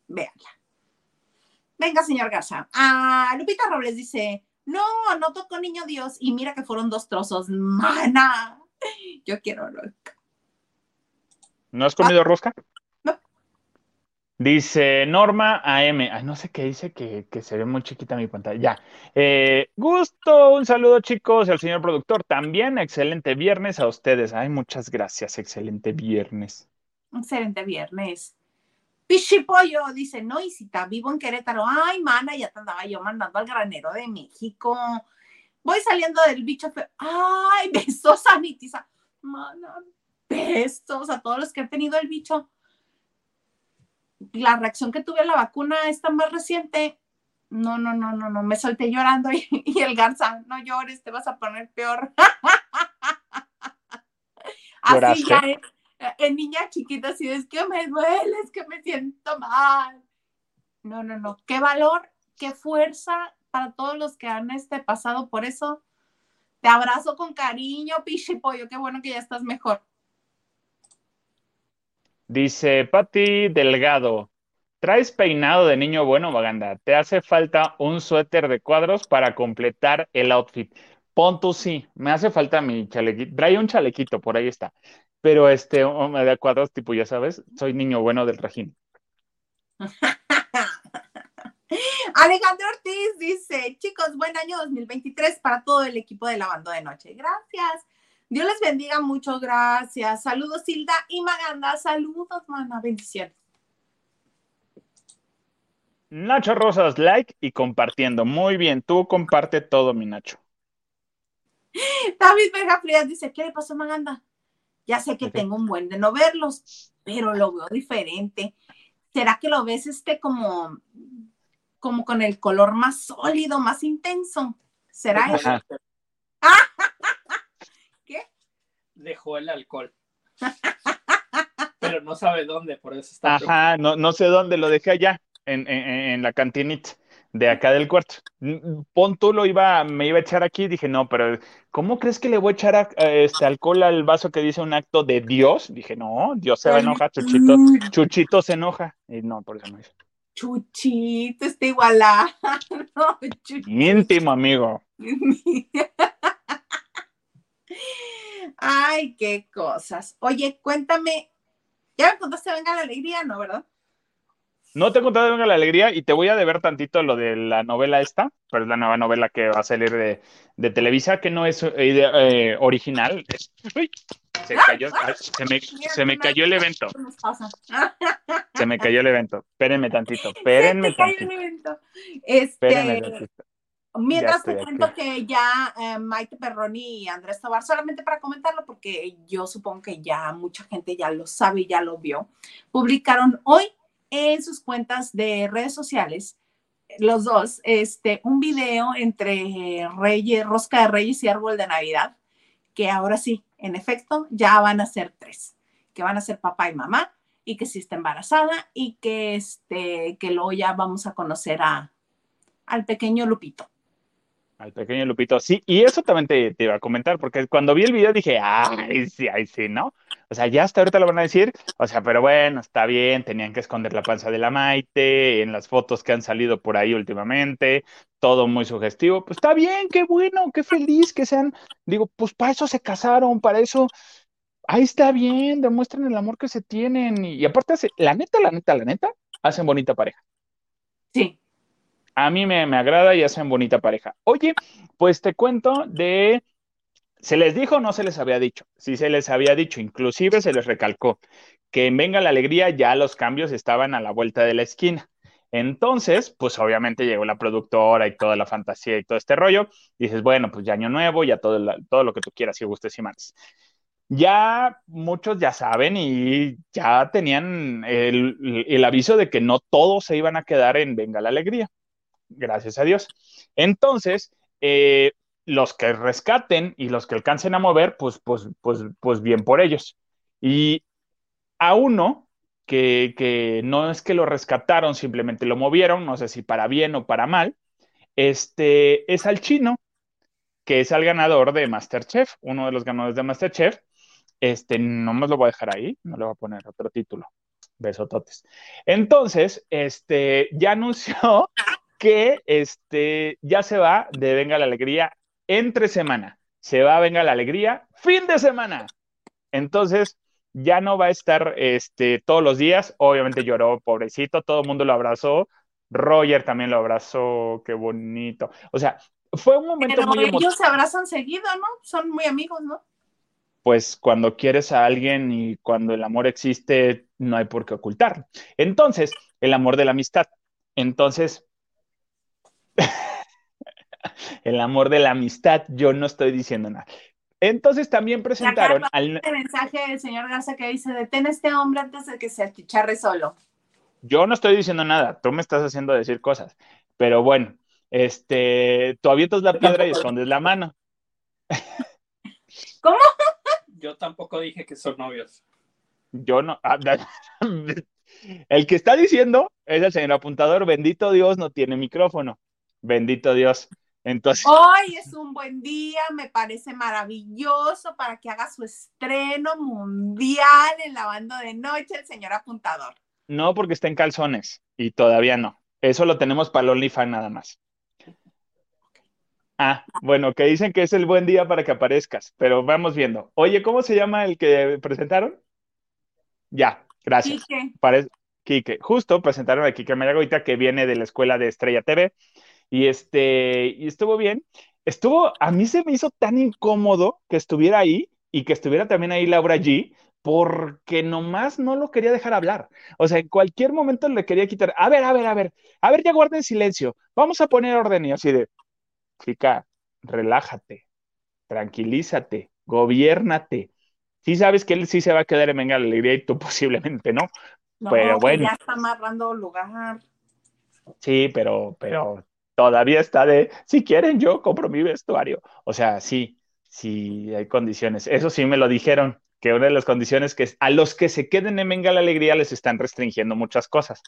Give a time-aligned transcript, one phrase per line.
[0.07, 0.49] véanla.
[1.77, 2.67] Venga, señor Garza.
[2.73, 4.81] Ah, Lupita Robles dice, no,
[5.19, 6.17] no tocó Niño Dios.
[6.19, 7.49] Y mira que fueron dos trozos.
[7.49, 8.59] Mana,
[9.25, 10.15] yo quiero rosca.
[11.71, 12.53] ¿No has comido ah, rosca?
[13.03, 13.19] No.
[14.37, 16.09] Dice Norma AM.
[16.11, 18.59] Ay, no sé qué dice que, se ve muy chiquita mi pantalla.
[18.59, 18.83] Ya.
[19.15, 21.49] Eh, gusto, un saludo, chicos.
[21.49, 22.77] Al señor productor también.
[22.77, 24.33] Excelente viernes a ustedes.
[24.33, 25.37] Ay, muchas gracias.
[25.37, 26.67] Excelente viernes.
[27.13, 28.35] Excelente viernes.
[29.07, 31.63] Pichipollo dice, no, Isita, vivo en Querétaro.
[31.65, 34.77] Ay, mana, ya te andaba yo mandando al granero de México.
[35.63, 38.85] Voy saliendo del bicho Ay, besos, Anitiza.
[39.21, 39.75] Mana,
[40.27, 42.49] besos a todos los que han tenido el bicho.
[44.33, 46.99] La reacción que tuve a la vacuna esta más reciente.
[47.49, 48.43] No, no, no, no, no.
[48.43, 52.13] Me solté llorando y, el garza, no llores, te vas a poner peor.
[54.81, 55.57] Así ya es
[55.99, 60.01] en niña chiquita, si es que me duele, es que me siento mal.
[60.83, 61.37] No, no, no.
[61.45, 65.83] Qué valor, qué fuerza para todos los que han este, pasado por eso.
[66.61, 68.67] Te abrazo con cariño, pichi pollo.
[68.69, 69.81] Qué bueno que ya estás mejor.
[72.27, 74.29] Dice Patti Delgado.
[74.79, 76.75] ¿Traes peinado de niño bueno, Maganda?
[76.77, 80.71] Te hace falta un suéter de cuadros para completar el outfit.
[81.15, 83.35] Pon tú sí, me hace falta mi chalequito.
[83.35, 84.71] Trae un chalequito, por ahí está
[85.21, 88.75] pero este, me da cuadros, tipo, ya sabes, soy niño bueno del régimen.
[92.15, 97.13] Alejandro Ortiz dice, chicos, buen año 2023 para todo el equipo de Lavando de Noche.
[97.13, 97.85] Gracias.
[98.29, 100.23] Dios les bendiga mucho, gracias.
[100.23, 101.77] Saludos, Hilda y Maganda.
[101.77, 102.81] Saludos, mana.
[102.81, 103.33] Bendiciones.
[106.09, 108.25] Nacho Rosas, like y compartiendo.
[108.25, 110.39] Muy bien, tú comparte todo, mi Nacho.
[112.19, 114.23] David Vega Frías dice, ¿qué le pasó a Maganda?
[114.87, 118.55] Ya sé que tengo un buen de no verlos, pero lo veo diferente.
[119.13, 120.79] ¿Será que lo ves este como,
[121.79, 124.57] como con el color más sólido, más intenso?
[124.89, 125.59] ¿Será eso?
[128.05, 128.23] ¿Qué?
[128.95, 129.93] Dejó el alcohol.
[131.79, 133.35] pero no sabe dónde, por eso está.
[133.35, 136.91] Ajá, no, no sé dónde, lo dejé allá, en, en, en la cantinita
[137.37, 138.15] de acá del cuarto.
[138.93, 141.39] Pon tú lo iba, me iba a echar aquí, dije, no, pero
[141.71, 144.73] ¿cómo crees que le voy a echar a, este alcohol al vaso que dice un
[144.73, 145.73] acto de Dios?
[145.73, 147.55] Dije, no, Dios se va a enojar, Chuchito,
[147.91, 148.95] Chuchito se enoja.
[149.07, 149.91] Y no, por eso no hizo.
[150.33, 152.29] Chuchito está igualado.
[152.95, 153.69] No, Chuchito.
[153.69, 154.81] Íntimo, amigo.
[158.57, 160.15] Ay, qué cosas.
[160.19, 161.31] Oye, cuéntame,
[161.97, 163.65] ya me contaste Venga la Alegría, ¿no, verdad?
[164.77, 167.35] No te he contado Venga la Alegría y te voy a deber tantito lo de
[167.35, 170.21] la novela esta, pero es la nueva novela que va a salir de,
[170.55, 173.25] de Televisa, que no es eh, idea, eh, original.
[173.75, 173.89] Uy,
[174.45, 176.89] se cayó, ay, se me, se me cayó el evento,
[178.53, 179.43] se me cayó el evento.
[179.53, 181.79] Espérenme tantito, espérenme Se te cayó un tantito,
[182.23, 183.43] espérenme Este, tantito.
[183.95, 189.17] mientras te cuento que ya eh, Maite Perroni y Andrés Tobar, solamente para comentarlo, porque
[189.25, 192.29] yo supongo que ya mucha gente ya lo sabe y ya lo vio,
[192.69, 193.71] publicaron hoy
[194.09, 196.37] en sus cuentas de redes sociales,
[196.99, 202.17] los dos, este, un video entre Reyes, Rosca de Reyes y Árbol de Navidad,
[202.73, 205.55] que ahora sí, en efecto, ya van a ser tres,
[205.93, 210.17] que van a ser papá y mamá, y que sí está embarazada, y que, este,
[210.19, 211.91] que luego ya vamos a conocer a,
[212.65, 213.69] al pequeño Lupito.
[214.59, 217.91] Al pequeño Lupito, sí, y eso también te, iba a comentar, porque cuando vi el
[217.93, 219.93] video dije, ay, sí, ay, sí, ¿no?
[220.31, 223.23] O sea, ya hasta ahorita lo van a decir, o sea, pero bueno, está bien,
[223.23, 226.75] tenían que esconder la panza de la Maite, en las fotos que han salido por
[226.75, 227.83] ahí últimamente,
[228.19, 231.53] todo muy sugestivo, pues está bien, qué bueno, qué feliz que sean,
[231.85, 233.87] digo, pues para eso se casaron, para eso,
[234.67, 238.39] ahí está bien, demuestren el amor que se tienen, y, y aparte, hace- la neta,
[238.41, 239.09] la neta, la neta,
[239.43, 240.19] hacen bonita pareja.
[241.13, 241.39] Sí.
[242.19, 244.15] A mí me, me agrada y hacen bonita pareja.
[244.23, 244.55] Oye,
[244.97, 246.41] pues te cuento de,
[247.21, 248.65] ¿se les dijo no se les había dicho?
[248.77, 251.19] Sí se les había dicho, inclusive se les recalcó
[251.71, 255.09] que en Venga la Alegría ya los cambios estaban a la vuelta de la esquina.
[255.51, 259.69] Entonces, pues obviamente llegó la productora y toda la fantasía y todo este rollo.
[259.99, 261.59] Dices, bueno, pues ya año nuevo, ya todo,
[261.89, 263.33] todo lo que tú quieras y gustes y mandes.
[264.09, 270.17] Ya muchos ya saben y ya tenían el, el aviso de que no todos se
[270.17, 271.67] iban a quedar en Venga la Alegría
[272.29, 273.07] gracias a Dios.
[273.55, 275.13] Entonces, eh,
[275.45, 279.61] los que rescaten y los que alcancen a mover, pues, pues, pues, pues bien por
[279.61, 279.97] ellos.
[280.41, 280.83] Y
[281.59, 282.27] a uno
[282.65, 287.05] que, no es que lo rescataron, simplemente lo movieron, no sé si para bien o
[287.07, 287.55] para mal,
[288.15, 289.77] este es al chino,
[290.65, 293.79] que es el ganador de Masterchef, uno de los ganadores de Masterchef.
[294.39, 297.25] Este, no me lo voy a dejar ahí, no le voy a poner otro título.
[297.79, 298.43] Besototes.
[298.85, 301.15] Entonces, este, ya anunció
[301.97, 305.13] que este, ya se va de Venga la Alegría
[305.47, 306.39] entre semana.
[306.59, 308.85] Se va a Venga la Alegría fin de semana.
[309.51, 310.17] Entonces,
[310.53, 312.95] ya no va a estar este, todos los días.
[312.97, 315.47] Obviamente lloró, pobrecito, todo el mundo lo abrazó.
[315.89, 318.51] Roger también lo abrazó, qué bonito.
[318.71, 318.97] O sea,
[319.33, 321.67] fue un momento Pero muy ellos se abrazan seguido, ¿no?
[321.83, 322.83] Son muy amigos, ¿no?
[323.63, 328.25] Pues cuando quieres a alguien y cuando el amor existe, no hay por qué ocultarlo.
[328.55, 330.25] Entonces, el amor de la amistad.
[330.75, 331.46] Entonces,
[334.43, 336.85] el amor de la amistad, yo no estoy diciendo nada.
[337.39, 339.21] Entonces también presentaron al...
[339.23, 342.43] El mensaje del señor Garza que dice, detén a este hombre antes de que se
[342.43, 343.35] achicharre solo.
[344.01, 346.55] Yo no estoy diciendo nada, tú me estás haciendo decir cosas,
[346.97, 347.55] pero bueno,
[347.91, 350.75] este, tú avientas la piedra y escondes la mano.
[352.81, 352.97] ¿Cómo?
[353.67, 355.43] Yo tampoco dije que son novios.
[356.11, 356.59] Yo no...
[356.63, 356.77] ah,
[358.49, 362.39] El que está diciendo es el señor apuntador, bendito Dios, no tiene micrófono.
[362.81, 363.69] Bendito Dios.
[364.03, 370.75] Entonces, Hoy es un buen día, me parece maravilloso para que haga su estreno mundial
[370.85, 372.95] en la banda de noche el señor apuntador.
[373.27, 375.61] no porque está en calzones y todavía no.
[375.81, 377.59] Eso lo tenemos para el OnlyFans nada más.
[379.59, 383.31] Ah, bueno, que dicen que es el buen día para que aparezcas, pero vamos viendo.
[383.33, 385.39] Oye, ¿cómo se llama el que presentaron?
[386.49, 387.43] Ya, gracias.
[387.45, 388.07] Quique, Pare-
[388.43, 388.77] Quique.
[388.81, 392.13] Justo presentaron a Quique Mayagoita, que viene de la escuela de Estrella TV.
[392.69, 394.43] Y este, y estuvo bien.
[394.85, 399.11] Estuvo, a mí se me hizo tan incómodo que estuviera ahí y que estuviera también
[399.11, 402.69] ahí Laura G, porque nomás no lo quería dejar hablar.
[402.97, 404.73] O sea, en cualquier momento le quería quitar.
[404.77, 406.95] A ver, a ver, a ver, a ver, ya guarden silencio.
[407.15, 408.47] Vamos a poner orden y así de,
[409.23, 409.67] chica,
[410.03, 410.87] relájate,
[411.47, 413.71] tranquilízate, gobiérnate.
[414.21, 416.39] Sí sabes que él sí se va a quedar en Venga la Alegría y tú
[416.39, 417.29] posiblemente no.
[417.79, 418.43] no, Pero bueno.
[418.43, 419.99] ya está amarrando lugar.
[421.01, 422.25] Sí, pero, pero
[422.57, 425.41] todavía está de, si quieren, yo compro mi vestuario.
[425.65, 426.39] O sea, sí,
[426.69, 428.07] sí hay condiciones.
[428.07, 429.21] Eso sí me lo dijeron.
[429.39, 432.35] que una de las condiciones que a los que se queden en Venga la Alegría
[432.35, 434.01] les están restringiendo muchas cosas.